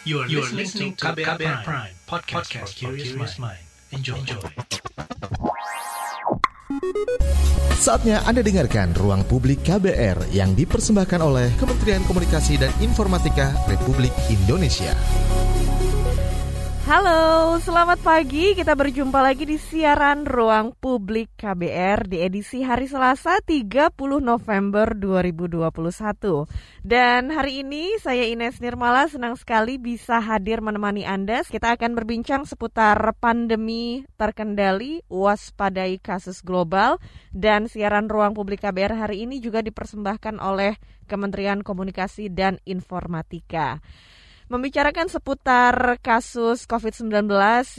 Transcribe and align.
You 0.00 0.24
are, 0.24 0.28
you 0.32 0.40
are 0.40 0.48
listening 0.48 0.96
to 0.96 1.12
KBR, 1.12 1.36
KBR 1.36 1.60
Prime, 1.60 1.64
Prime 1.64 1.94
podcast, 2.08 2.48
podcast 2.48 2.72
for 2.80 2.96
curious 2.96 3.36
mind. 3.36 3.60
Enjoy. 3.92 4.16
Enjoy. 4.16 4.40
Saatnya 7.76 8.24
Anda 8.24 8.40
dengarkan 8.40 8.96
Ruang 8.96 9.28
Publik 9.28 9.60
KBR 9.60 10.32
yang 10.32 10.56
dipersembahkan 10.56 11.20
oleh 11.20 11.52
Kementerian 11.60 12.00
Komunikasi 12.08 12.56
dan 12.56 12.72
Informatika 12.80 13.52
Republik 13.68 14.16
Indonesia. 14.32 14.96
Halo, 16.90 17.54
selamat 17.62 18.02
pagi. 18.02 18.50
Kita 18.50 18.74
berjumpa 18.74 19.22
lagi 19.22 19.46
di 19.46 19.62
siaran 19.62 20.26
Ruang 20.26 20.74
Publik 20.74 21.30
KBR 21.38 22.10
di 22.10 22.18
edisi 22.18 22.66
hari 22.66 22.90
Selasa 22.90 23.38
30 23.38 23.94
November 24.18 24.98
2021. 24.98 25.70
Dan 26.82 27.30
hari 27.30 27.62
ini 27.62 27.94
saya 28.02 28.26
Ines 28.26 28.58
Nirmala 28.58 29.06
senang 29.06 29.38
sekali 29.38 29.78
bisa 29.78 30.18
hadir 30.18 30.66
menemani 30.66 31.06
Anda. 31.06 31.46
Kita 31.46 31.78
akan 31.78 31.94
berbincang 31.94 32.42
seputar 32.42 32.98
pandemi 33.22 34.02
terkendali, 34.18 35.06
waspadai 35.06 36.02
kasus 36.02 36.42
global 36.42 36.98
dan 37.30 37.70
siaran 37.70 38.10
Ruang 38.10 38.34
Publik 38.34 38.66
KBR 38.66 38.98
hari 38.98 39.30
ini 39.30 39.38
juga 39.38 39.62
dipersembahkan 39.62 40.42
oleh 40.42 40.74
Kementerian 41.06 41.62
Komunikasi 41.62 42.34
dan 42.34 42.58
Informatika 42.66 43.78
membicarakan 44.50 45.06
seputar 45.06 46.02
kasus 46.02 46.66
COVID-19 46.66 47.30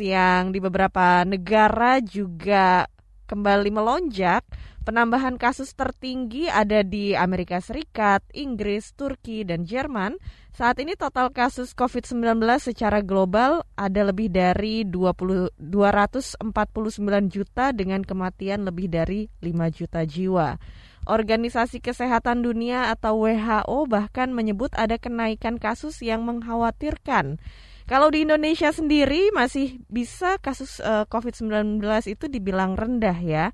yang 0.07 0.55
di 0.55 0.59
beberapa 0.63 1.27
negara 1.27 1.99
juga 1.99 2.87
kembali 3.27 3.69
melonjak. 3.75 4.47
Penambahan 4.81 5.35
kasus 5.37 5.75
tertinggi 5.77 6.49
ada 6.49 6.81
di 6.81 7.13
Amerika 7.13 7.61
Serikat, 7.61 8.23
Inggris, 8.33 8.95
Turki, 8.95 9.43
dan 9.43 9.67
Jerman. 9.67 10.15
Saat 10.55 10.79
ini 10.79 10.95
total 10.95 11.29
kasus 11.29 11.75
COVID-19 11.75 12.39
secara 12.57 13.03
global 13.03 13.67
ada 13.75 14.07
lebih 14.07 14.31
dari 14.31 14.87
20, 14.87 15.53
249 15.59 16.39
juta 17.29 17.75
dengan 17.75 18.01
kematian 18.01 18.63
lebih 18.63 18.87
dari 18.87 19.27
5 19.43 19.69
juta 19.75 20.01
jiwa. 20.07 20.55
Organisasi 21.09 21.81
Kesehatan 21.81 22.45
Dunia 22.45 22.93
atau 22.93 23.25
WHO 23.25 23.89
bahkan 23.89 24.29
menyebut 24.29 24.69
ada 24.77 25.01
kenaikan 25.01 25.57
kasus 25.57 26.01
yang 26.05 26.21
mengkhawatirkan. 26.27 27.41
Kalau 27.89 28.07
di 28.13 28.23
Indonesia 28.23 28.69
sendiri 28.69 29.33
masih 29.33 29.81
bisa 29.89 30.37
kasus 30.39 30.79
eh, 30.79 31.03
COVID-19 31.09 31.81
itu 32.07 32.25
dibilang 32.29 32.77
rendah 32.77 33.17
ya, 33.17 33.45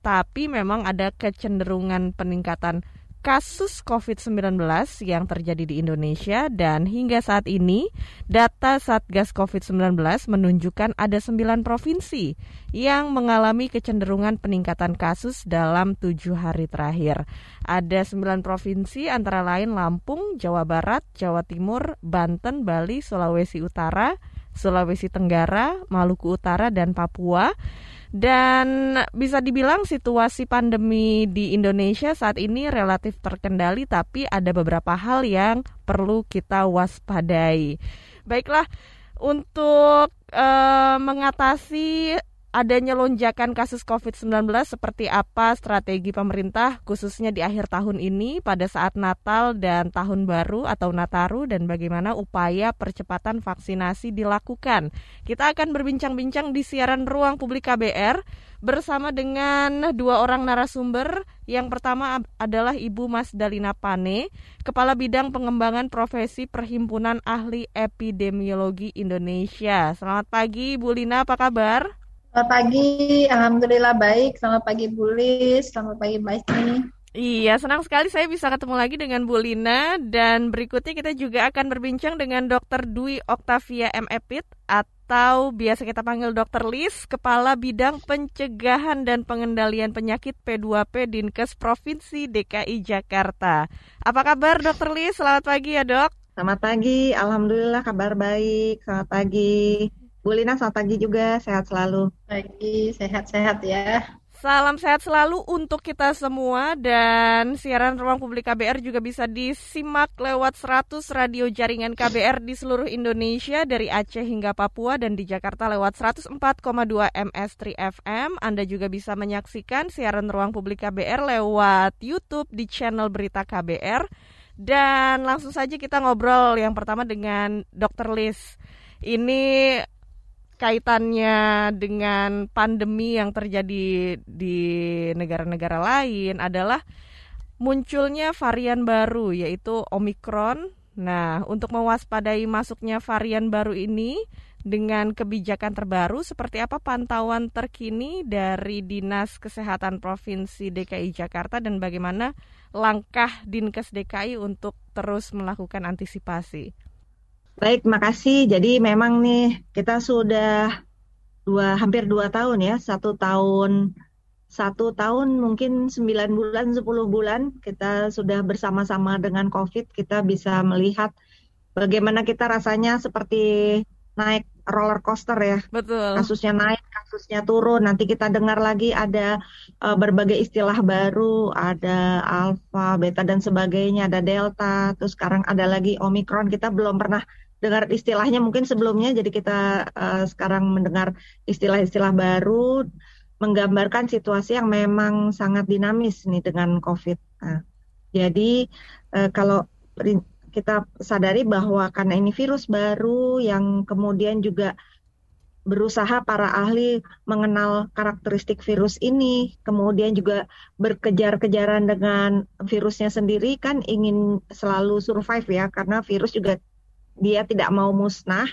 tapi 0.00 0.48
memang 0.48 0.84
ada 0.84 1.12
kecenderungan 1.12 2.16
peningkatan 2.16 2.84
kasus 3.24 3.80
COVID-19 3.88 4.60
yang 5.00 5.24
terjadi 5.24 5.64
di 5.64 5.80
Indonesia 5.80 6.52
dan 6.52 6.84
hingga 6.84 7.24
saat 7.24 7.48
ini 7.48 7.88
data 8.28 8.76
Satgas 8.76 9.32
COVID-19 9.32 9.96
menunjukkan 10.28 10.92
ada 10.92 11.16
9 11.16 11.64
provinsi 11.64 12.36
yang 12.76 13.16
mengalami 13.16 13.72
kecenderungan 13.72 14.36
peningkatan 14.36 14.92
kasus 14.92 15.48
dalam 15.48 15.96
tujuh 15.96 16.36
hari 16.36 16.68
terakhir. 16.68 17.24
Ada 17.64 18.04
9 18.04 18.44
provinsi 18.44 19.08
antara 19.08 19.40
lain 19.40 19.72
Lampung, 19.72 20.36
Jawa 20.36 20.68
Barat, 20.68 21.00
Jawa 21.16 21.48
Timur, 21.48 21.96
Banten, 22.04 22.68
Bali, 22.68 23.00
Sulawesi 23.00 23.64
Utara, 23.64 24.20
Sulawesi 24.52 25.08
Tenggara, 25.08 25.80
Maluku 25.88 26.36
Utara, 26.36 26.68
dan 26.68 26.92
Papua. 26.92 27.56
Dan 28.14 28.94
bisa 29.10 29.42
dibilang 29.42 29.82
situasi 29.82 30.46
pandemi 30.46 31.26
di 31.26 31.50
Indonesia 31.50 32.14
saat 32.14 32.38
ini 32.38 32.70
relatif 32.70 33.18
terkendali, 33.18 33.90
tapi 33.90 34.22
ada 34.22 34.54
beberapa 34.54 34.94
hal 34.94 35.26
yang 35.26 35.66
perlu 35.82 36.22
kita 36.22 36.70
waspadai. 36.70 37.74
Baiklah, 38.22 38.70
untuk 39.18 40.14
uh, 40.30 40.96
mengatasi 41.02 42.14
adanya 42.54 42.94
lonjakan 42.94 43.50
kasus 43.50 43.82
COVID-19 43.82 44.46
seperti 44.62 45.10
apa 45.10 45.58
strategi 45.58 46.14
pemerintah 46.14 46.78
khususnya 46.86 47.34
di 47.34 47.42
akhir 47.42 47.66
tahun 47.66 47.98
ini 47.98 48.38
pada 48.38 48.70
saat 48.70 48.94
Natal 48.94 49.58
dan 49.58 49.90
Tahun 49.90 50.22
Baru 50.22 50.62
atau 50.62 50.94
Nataru 50.94 51.50
dan 51.50 51.66
bagaimana 51.66 52.14
upaya 52.14 52.70
percepatan 52.70 53.42
vaksinasi 53.42 54.14
dilakukan. 54.14 54.94
Kita 55.26 55.50
akan 55.50 55.74
berbincang-bincang 55.74 56.54
di 56.54 56.62
siaran 56.62 57.10
Ruang 57.10 57.42
Publik 57.42 57.66
KBR 57.66 58.22
bersama 58.62 59.10
dengan 59.10 59.90
dua 59.90 60.22
orang 60.22 60.46
narasumber. 60.46 61.26
Yang 61.50 61.74
pertama 61.74 62.22
adalah 62.38 62.78
Ibu 62.78 63.10
Mas 63.10 63.34
Dalina 63.34 63.74
Pane, 63.74 64.30
Kepala 64.62 64.94
Bidang 64.94 65.34
Pengembangan 65.34 65.90
Profesi 65.90 66.46
Perhimpunan 66.46 67.18
Ahli 67.26 67.66
Epidemiologi 67.74 68.94
Indonesia. 68.94 69.90
Selamat 69.98 70.30
pagi 70.30 70.78
Bu 70.78 70.94
Lina, 70.94 71.26
apa 71.26 71.34
kabar? 71.34 72.03
Selamat 72.34 72.50
pagi, 72.50 73.30
Alhamdulillah 73.30 73.94
baik. 73.94 74.42
Selamat 74.42 74.66
pagi 74.66 74.90
Bu 74.90 75.06
Lis, 75.14 75.70
selamat 75.70 76.02
pagi 76.02 76.18
Mbak 76.18 76.34
Isni. 76.42 76.82
Iya, 77.14 77.54
senang 77.62 77.86
sekali 77.86 78.10
saya 78.10 78.26
bisa 78.26 78.50
ketemu 78.50 78.74
lagi 78.74 78.98
dengan 78.98 79.22
Bu 79.22 79.38
Lina 79.38 80.02
dan 80.02 80.50
berikutnya 80.50 80.98
kita 80.98 81.14
juga 81.14 81.46
akan 81.46 81.70
berbincang 81.70 82.18
dengan 82.18 82.50
Dr. 82.50 82.90
Dwi 82.90 83.22
Oktavia 83.30 83.86
M. 83.94 84.10
Epit 84.10 84.42
atau 84.66 85.54
biasa 85.54 85.86
kita 85.86 86.02
panggil 86.02 86.34
Dr. 86.34 86.66
Lis, 86.66 87.06
Kepala 87.06 87.54
Bidang 87.54 88.02
Pencegahan 88.02 89.06
dan 89.06 89.22
Pengendalian 89.22 89.94
Penyakit 89.94 90.34
P2P 90.42 91.06
Dinkes 91.06 91.54
Provinsi 91.54 92.26
DKI 92.26 92.82
Jakarta. 92.82 93.70
Apa 94.02 94.20
kabar 94.26 94.58
Dr. 94.58 94.90
Lis? 94.90 95.22
Selamat 95.22 95.46
pagi 95.46 95.78
ya 95.78 95.86
dok. 95.86 96.10
Selamat 96.34 96.58
pagi, 96.58 97.14
Alhamdulillah 97.14 97.86
kabar 97.86 98.18
baik. 98.18 98.82
Selamat 98.82 99.06
pagi. 99.06 99.86
Bu 100.24 100.32
Lina, 100.32 100.56
selamat 100.56 100.80
pagi 100.80 100.96
juga. 100.96 101.36
Sehat 101.36 101.68
selalu. 101.68 102.08
Pagi, 102.24 102.96
sehat-sehat 102.96 103.60
ya. 103.60 104.00
Salam 104.40 104.80
sehat 104.80 105.04
selalu 105.04 105.44
untuk 105.44 105.84
kita 105.84 106.16
semua 106.16 106.72
dan 106.80 107.60
siaran 107.60 108.00
Ruang 108.00 108.16
Publik 108.16 108.48
KBR 108.48 108.80
juga 108.80 109.04
bisa 109.04 109.28
disimak 109.28 110.16
lewat 110.16 110.56
100 110.56 111.04
radio 111.12 111.44
jaringan 111.52 111.92
KBR 111.92 112.40
di 112.40 112.56
seluruh 112.56 112.88
Indonesia 112.88 113.68
dari 113.68 113.92
Aceh 113.92 114.24
hingga 114.24 114.56
Papua 114.56 114.96
dan 114.96 115.12
di 115.12 115.28
Jakarta 115.28 115.68
lewat 115.68 115.92
104,2 115.96 116.40
MS3 117.12 117.76
FM. 117.76 118.40
Anda 118.40 118.64
juga 118.64 118.88
bisa 118.88 119.12
menyaksikan 119.16 119.92
siaran 119.92 120.32
Ruang 120.32 120.56
Publik 120.56 120.88
KBR 120.88 121.36
lewat 121.36 122.00
YouTube 122.00 122.48
di 122.48 122.64
channel 122.64 123.12
Berita 123.12 123.44
KBR. 123.44 124.08
Dan 124.56 125.28
langsung 125.28 125.52
saja 125.52 125.76
kita 125.76 126.00
ngobrol 126.00 126.56
yang 126.56 126.72
pertama 126.72 127.04
dengan 127.04 127.60
Dr. 127.76 128.08
Liz. 128.16 128.56
Ini 129.04 129.76
kaitannya 130.54 131.70
dengan 131.74 132.46
pandemi 132.50 133.18
yang 133.18 133.34
terjadi 133.34 134.18
di 134.22 134.58
negara-negara 135.12 135.78
lain 135.82 136.38
adalah 136.38 136.82
munculnya 137.58 138.34
varian 138.34 138.82
baru 138.86 139.34
yaitu 139.34 139.82
Omikron. 139.90 140.74
Nah, 140.94 141.42
untuk 141.50 141.74
mewaspadai 141.74 142.46
masuknya 142.46 143.02
varian 143.02 143.50
baru 143.50 143.74
ini 143.74 144.22
dengan 144.64 145.12
kebijakan 145.12 145.76
terbaru 145.76 146.24
seperti 146.24 146.62
apa 146.64 146.80
pantauan 146.80 147.52
terkini 147.52 148.24
dari 148.24 148.80
Dinas 148.80 149.36
Kesehatan 149.36 150.00
Provinsi 150.00 150.72
DKI 150.72 151.12
Jakarta 151.12 151.60
dan 151.60 151.82
bagaimana 151.82 152.32
langkah 152.72 153.28
Dinkes 153.44 153.92
DKI 153.92 154.40
untuk 154.40 154.72
terus 154.96 155.36
melakukan 155.36 155.84
antisipasi? 155.84 156.72
Baik, 157.54 157.86
makasih. 157.86 158.50
Jadi 158.50 158.82
memang 158.82 159.22
nih 159.22 159.62
kita 159.70 160.02
sudah 160.02 160.82
dua 161.46 161.78
hampir 161.78 162.02
dua 162.10 162.26
tahun 162.26 162.58
ya, 162.58 162.74
satu 162.82 163.14
tahun 163.14 163.94
satu 164.50 164.94
tahun 164.94 165.38
mungkin 165.38 165.90
sembilan 165.90 166.30
bulan, 166.34 166.74
sepuluh 166.74 167.06
bulan 167.06 167.54
kita 167.62 168.10
sudah 168.10 168.42
bersama-sama 168.42 169.18
dengan 169.22 169.50
COVID. 169.54 169.90
Kita 169.94 170.26
bisa 170.26 170.62
melihat 170.66 171.14
bagaimana 171.78 172.26
kita 172.26 172.50
rasanya 172.50 172.98
seperti 172.98 173.82
naik 174.14 174.46
roller 174.66 175.02
coaster 175.02 175.38
ya. 175.38 175.58
Betul. 175.70 176.18
Kasusnya 176.18 176.54
naik, 176.54 176.82
kasusnya 176.90 177.42
turun. 177.42 177.86
Nanti 177.86 178.06
kita 178.06 178.30
dengar 178.30 178.58
lagi 178.62 178.90
ada 178.94 179.42
uh, 179.82 179.94
berbagai 179.98 180.38
istilah 180.38 180.78
baru, 180.82 181.50
ada 181.54 182.22
alpha, 182.22 182.98
beta 182.98 183.22
dan 183.26 183.38
sebagainya, 183.42 184.06
ada 184.06 184.22
delta, 184.22 184.94
terus 184.98 185.14
sekarang 185.14 185.42
ada 185.46 185.66
lagi 185.66 185.98
omikron. 185.98 186.46
Kita 186.46 186.70
belum 186.70 186.98
pernah 186.98 187.22
dengar 187.64 187.88
istilahnya 187.88 188.44
mungkin 188.44 188.68
sebelumnya 188.68 189.16
jadi 189.16 189.30
kita 189.32 189.58
uh, 189.96 190.24
sekarang 190.28 190.68
mendengar 190.68 191.16
istilah-istilah 191.48 192.12
baru 192.12 192.84
menggambarkan 193.40 194.06
situasi 194.12 194.60
yang 194.60 194.68
memang 194.68 195.32
sangat 195.32 195.64
dinamis 195.64 196.28
nih 196.28 196.44
dengan 196.44 196.78
COVID. 196.78 197.18
Nah, 197.40 197.60
jadi 198.12 198.68
uh, 199.16 199.28
kalau 199.32 199.64
kita 200.54 200.86
sadari 201.02 201.42
bahwa 201.42 201.90
karena 201.90 202.14
ini 202.14 202.30
virus 202.30 202.70
baru 202.70 203.42
yang 203.42 203.82
kemudian 203.82 204.38
juga 204.38 204.78
berusaha 205.64 206.20
para 206.22 206.52
ahli 206.52 207.00
mengenal 207.24 207.88
karakteristik 207.96 208.60
virus 208.60 209.00
ini, 209.00 209.56
kemudian 209.64 210.12
juga 210.12 210.44
berkejar-kejaran 210.76 211.88
dengan 211.88 212.44
virusnya 212.60 213.08
sendiri 213.08 213.56
kan 213.56 213.80
ingin 213.88 214.44
selalu 214.52 215.00
survive 215.00 215.48
ya 215.48 215.72
karena 215.72 216.04
virus 216.04 216.36
juga 216.36 216.60
dia 217.18 217.46
tidak 217.46 217.70
mau 217.70 217.90
musnah. 217.94 218.46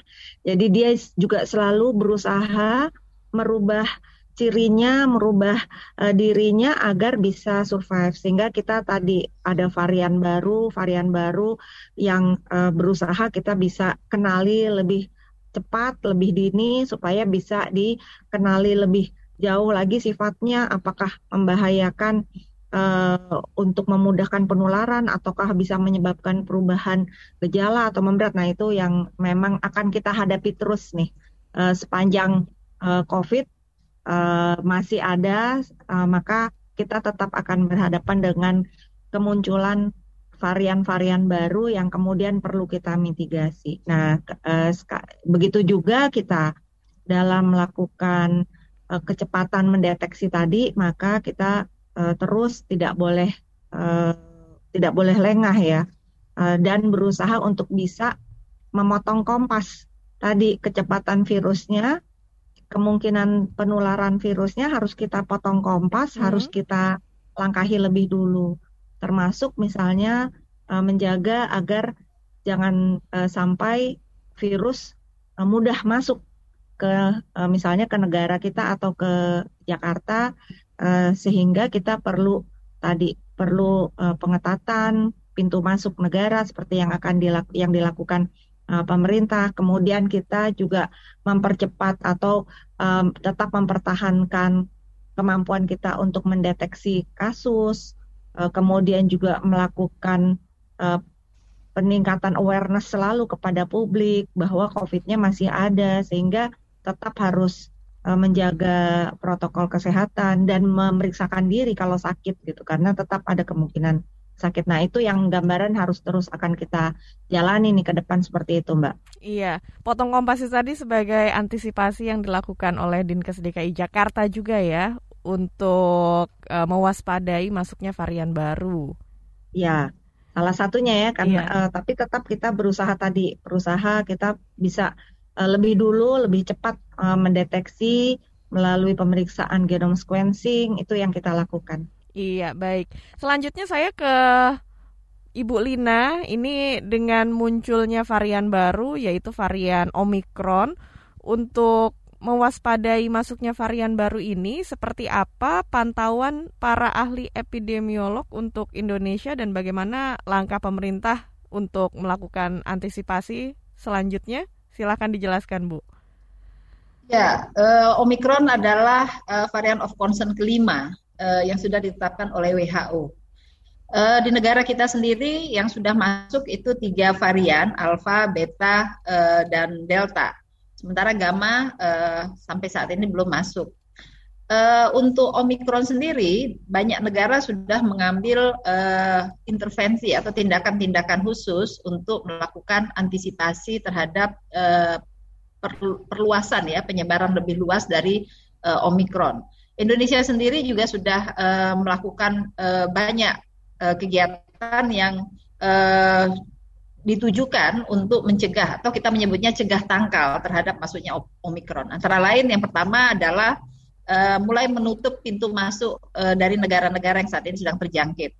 Jadi 0.45 0.65
dia 0.69 0.89
juga 1.17 1.43
selalu 1.45 1.93
berusaha 1.97 2.89
merubah 3.33 3.87
cirinya, 4.35 5.05
merubah 5.05 5.59
uh, 5.99 6.13
dirinya 6.15 6.73
agar 6.79 7.19
bisa 7.19 7.67
survive. 7.67 8.15
Sehingga 8.15 8.49
kita 8.49 8.81
tadi 8.81 9.27
ada 9.43 9.67
varian 9.67 10.17
baru, 10.17 10.71
varian 10.71 11.11
baru 11.11 11.59
yang 11.99 12.39
uh, 12.49 12.71
berusaha 12.71 13.29
kita 13.29 13.53
bisa 13.53 13.99
kenali 14.07 14.65
lebih 14.71 15.11
cepat, 15.51 15.99
lebih 16.07 16.31
dini 16.31 16.87
supaya 16.87 17.27
bisa 17.27 17.67
dikenali 17.69 18.73
lebih 18.87 19.11
jauh 19.41 19.73
lagi 19.73 19.97
sifatnya 19.97 20.69
apakah 20.69 21.11
membahayakan 21.33 22.29
uh, 22.71 23.39
untuk 23.55 23.85
memudahkan 23.87 24.47
penularan 24.47 25.11
ataukah 25.11 25.51
bisa 25.55 25.75
menyebabkan 25.77 26.43
perubahan 26.47 27.07
gejala 27.43 27.91
atau 27.91 28.01
memberat. 28.03 28.33
Nah, 28.33 28.49
itu 28.51 28.73
yang 28.73 29.11
memang 29.19 29.59
akan 29.61 29.91
kita 29.93 30.11
hadapi 30.11 30.55
terus 30.55 30.95
nih 30.95 31.11
uh, 31.55 31.75
sepanjang 31.75 32.47
uh, 32.81 33.03
COVID 33.07 33.45
uh, 34.07 34.57
masih 34.63 34.99
ada, 35.03 35.61
uh, 35.91 36.07
maka 36.07 36.49
kita 36.75 37.03
tetap 37.03 37.29
akan 37.35 37.69
berhadapan 37.69 38.17
dengan 38.23 38.55
kemunculan 39.11 39.91
varian-varian 40.41 41.29
baru 41.29 41.69
yang 41.69 41.93
kemudian 41.93 42.41
perlu 42.41 42.65
kita 42.65 42.97
mitigasi. 42.97 43.83
Nah, 43.85 44.17
uh, 44.47 44.71
begitu 45.29 45.61
juga 45.61 46.09
kita 46.09 46.57
dalam 47.05 47.53
melakukan 47.53 48.49
uh, 48.89 49.01
kecepatan 49.05 49.69
mendeteksi 49.69 50.33
tadi, 50.33 50.73
maka 50.73 51.21
kita 51.21 51.70
uh, 51.97 52.13
terus 52.15 52.63
tidak 52.67 52.95
boleh 52.95 53.31
uh, 53.73 54.13
tidak 54.71 54.93
boleh 54.95 55.15
lengah 55.15 55.57
ya, 55.59 55.81
uh, 56.39 56.55
dan 56.59 56.91
berusaha 56.91 57.39
untuk 57.43 57.67
bisa 57.71 58.15
memotong 58.71 59.27
kompas. 59.27 59.87
Tadi 60.21 60.61
kecepatan 60.61 61.25
virusnya, 61.25 61.99
kemungkinan 62.71 63.57
penularan 63.57 64.21
virusnya 64.21 64.71
harus 64.71 64.95
kita 64.95 65.27
potong 65.27 65.59
kompas, 65.59 66.15
hmm. 66.15 66.21
harus 66.23 66.47
kita 66.47 67.03
langkahi 67.35 67.81
lebih 67.81 68.07
dulu, 68.11 68.55
termasuk 69.03 69.57
misalnya 69.57 70.29
uh, 70.71 70.83
menjaga 70.83 71.49
agar 71.51 71.97
jangan 72.47 73.03
uh, 73.11 73.27
sampai 73.27 73.99
virus 74.39 74.95
uh, 75.35 75.45
mudah 75.45 75.77
masuk 75.83 76.23
ke 76.79 76.89
uh, 77.37 77.49
misalnya 77.49 77.85
ke 77.85 77.97
negara 77.99 78.41
kita 78.41 78.73
atau 78.73 78.97
ke 78.97 79.45
Jakarta 79.69 80.33
uh, 80.81 81.13
sehingga 81.13 81.69
kita 81.69 82.01
perlu 82.01 82.41
tadi 82.81 83.13
perlu 83.37 83.93
uh, 83.93 84.17
pengetatan 84.17 85.13
pintu 85.31 85.63
masuk 85.63 85.95
negara 86.01 86.43
seperti 86.43 86.81
yang 86.83 86.91
akan 86.91 87.21
dilaku, 87.21 87.51
yang 87.55 87.71
dilakukan 87.71 88.27
uh, 88.67 88.83
pemerintah. 88.83 89.55
Kemudian 89.55 90.11
kita 90.11 90.51
juga 90.51 90.91
mempercepat 91.23 92.01
atau 92.03 92.49
um, 92.81 93.15
tetap 93.15 93.53
mempertahankan 93.55 94.67
kemampuan 95.15 95.69
kita 95.69 95.95
untuk 96.01 96.27
mendeteksi 96.27 97.07
kasus, 97.15 97.95
uh, 98.35 98.51
kemudian 98.51 99.07
juga 99.07 99.39
melakukan 99.45 100.35
uh, 100.81 100.99
peningkatan 101.71 102.35
awareness 102.35 102.91
selalu 102.91 103.31
kepada 103.31 103.63
publik 103.63 104.27
bahwa 104.35 104.67
COVID-nya 104.75 105.15
masih 105.15 105.47
ada 105.47 106.03
sehingga 106.03 106.51
tetap 106.83 107.15
harus 107.15 107.70
menjaga 108.01 109.13
protokol 109.21 109.69
kesehatan 109.69 110.49
dan 110.49 110.65
memeriksakan 110.65 111.45
diri 111.45 111.77
kalau 111.77 112.01
sakit 112.01 112.33
gitu 112.41 112.65
karena 112.65 112.97
tetap 112.97 113.21
ada 113.29 113.45
kemungkinan 113.45 114.01
sakit. 114.41 114.65
Nah, 114.65 114.81
itu 114.81 114.97
yang 115.05 115.29
gambaran 115.29 115.77
harus 115.77 116.01
terus 116.01 116.25
akan 116.33 116.57
kita 116.57 116.97
jalani 117.29 117.69
nih 117.77 117.85
ke 117.85 117.93
depan 117.93 118.25
seperti 118.25 118.65
itu, 118.65 118.73
Mbak. 118.73 119.21
Iya, 119.21 119.61
potong 119.85 120.09
kompas 120.09 120.41
tadi 120.49 120.73
sebagai 120.73 121.29
antisipasi 121.29 122.09
yang 122.09 122.25
dilakukan 122.25 122.81
oleh 122.81 123.05
Dinkes 123.05 123.37
DKI 123.37 123.77
Jakarta 123.77 124.25
juga 124.25 124.57
ya 124.57 124.97
untuk 125.21 126.33
uh, 126.49 126.65
mewaspadai 126.65 127.53
masuknya 127.53 127.93
varian 127.93 128.33
baru. 128.33 128.97
Ya, 129.53 129.93
salah 130.33 130.55
satunya 130.57 130.97
ya 130.97 131.09
karena 131.13 131.41
iya. 131.45 131.53
uh, 131.53 131.69
tapi 131.69 131.93
tetap 131.93 132.25
kita 132.25 132.49
berusaha 132.49 132.97
tadi, 132.97 133.37
berusaha 133.45 134.01
kita 134.01 134.41
bisa 134.57 134.97
lebih 135.31 135.79
dulu, 135.79 136.27
lebih 136.27 136.43
cepat 136.43 136.75
uh, 137.01 137.17
mendeteksi 137.17 138.21
melalui 138.53 138.93
pemeriksaan 138.93 139.65
genome 139.65 139.97
sequencing 139.97 140.77
itu 140.77 140.93
yang 140.93 141.09
kita 141.09 141.33
lakukan. 141.33 141.89
Iya, 142.11 142.53
baik. 142.53 142.91
Selanjutnya 143.17 143.65
saya 143.65 143.89
ke 143.95 144.13
Ibu 145.31 145.63
Lina, 145.63 146.27
ini 146.27 146.83
dengan 146.83 147.31
munculnya 147.31 148.03
varian 148.03 148.51
baru 148.51 148.99
yaitu 148.99 149.31
varian 149.31 149.87
Omikron 149.95 150.75
untuk 151.23 151.95
mewaspadai 152.21 153.09
masuknya 153.09 153.55
varian 153.55 153.97
baru 153.97 154.21
ini 154.21 154.61
seperti 154.61 155.09
apa 155.09 155.65
pantauan 155.65 156.53
para 156.61 156.91
ahli 156.91 157.33
epidemiolog 157.33 158.29
untuk 158.29 158.69
Indonesia 158.77 159.33
dan 159.33 159.57
bagaimana 159.57 160.21
langkah 160.29 160.61
pemerintah 160.61 161.33
untuk 161.49 161.95
melakukan 161.97 162.61
antisipasi 162.67 163.57
selanjutnya? 163.79 164.45
Silakan 164.71 165.15
dijelaskan, 165.15 165.67
Bu. 165.67 165.83
Ya, 167.09 167.49
uh, 167.57 168.01
Omikron 168.03 168.45
adalah 168.51 169.09
uh, 169.25 169.47
varian 169.49 169.81
of 169.81 169.95
concern 169.97 170.37
kelima 170.37 170.93
uh, 171.21 171.41
yang 171.45 171.57
sudah 171.57 171.81
ditetapkan 171.81 172.29
oleh 172.33 172.53
WHO. 172.57 173.09
Uh, 173.91 174.23
di 174.23 174.31
negara 174.31 174.63
kita 174.63 174.87
sendiri 174.87 175.51
yang 175.51 175.67
sudah 175.67 175.91
masuk 175.91 176.47
itu 176.47 176.71
tiga 176.79 177.11
varian, 177.11 177.75
alpha, 177.75 178.31
beta, 178.31 178.87
uh, 179.03 179.43
dan 179.51 179.83
delta. 179.83 180.31
Sementara 180.79 181.11
gamma 181.11 181.75
uh, 181.75 182.31
sampai 182.39 182.71
saat 182.71 182.87
ini 182.95 183.05
belum 183.05 183.27
masuk. 183.27 183.67
Uh, 184.51 184.91
untuk 184.99 185.31
Omikron 185.31 185.87
sendiri, 185.87 186.59
banyak 186.67 186.99
negara 186.99 187.39
sudah 187.39 187.79
mengambil 187.83 188.51
uh, 188.67 189.31
intervensi 189.47 190.11
atau 190.11 190.35
tindakan-tindakan 190.35 191.23
khusus 191.23 191.79
untuk 191.87 192.27
melakukan 192.27 192.91
antisipasi 192.99 193.79
terhadap 193.79 194.35
uh, 194.51 194.99
perluasan 196.09 196.67
ya 196.73 196.81
penyebaran 196.81 197.37
lebih 197.37 197.61
luas 197.61 197.85
dari 197.85 198.25
uh, 198.65 198.89
Omikron. 198.89 199.45
Indonesia 199.77 200.21
sendiri 200.21 200.61
juga 200.65 200.85
sudah 200.85 201.21
uh, 201.37 201.73
melakukan 201.79 202.53
uh, 202.57 202.85
banyak 202.89 203.35
uh, 203.81 203.95
kegiatan 203.97 204.85
yang 204.89 205.25
uh, 205.61 206.29
ditujukan 207.01 207.89
untuk 207.89 208.29
mencegah 208.29 208.77
atau 208.77 208.93
kita 208.93 209.09
menyebutnya 209.09 209.49
cegah 209.49 209.81
tangkal 209.89 210.37
terhadap 210.45 210.77
masuknya 210.77 211.17
Omikron. 211.41 211.89
Antara 211.89 212.21
lain 212.21 212.45
yang 212.45 212.61
pertama 212.61 213.17
adalah 213.17 213.57
uh, 214.05 214.37
mulai 214.37 214.69
menutup 214.69 215.17
pintu 215.25 215.49
masuk 215.49 215.97
uh, 216.13 216.37
dari 216.37 216.61
negara-negara 216.61 217.25
yang 217.25 217.31
saat 217.31 217.45
ini 217.49 217.57
sedang 217.57 217.81
terjangkit. 217.81 218.37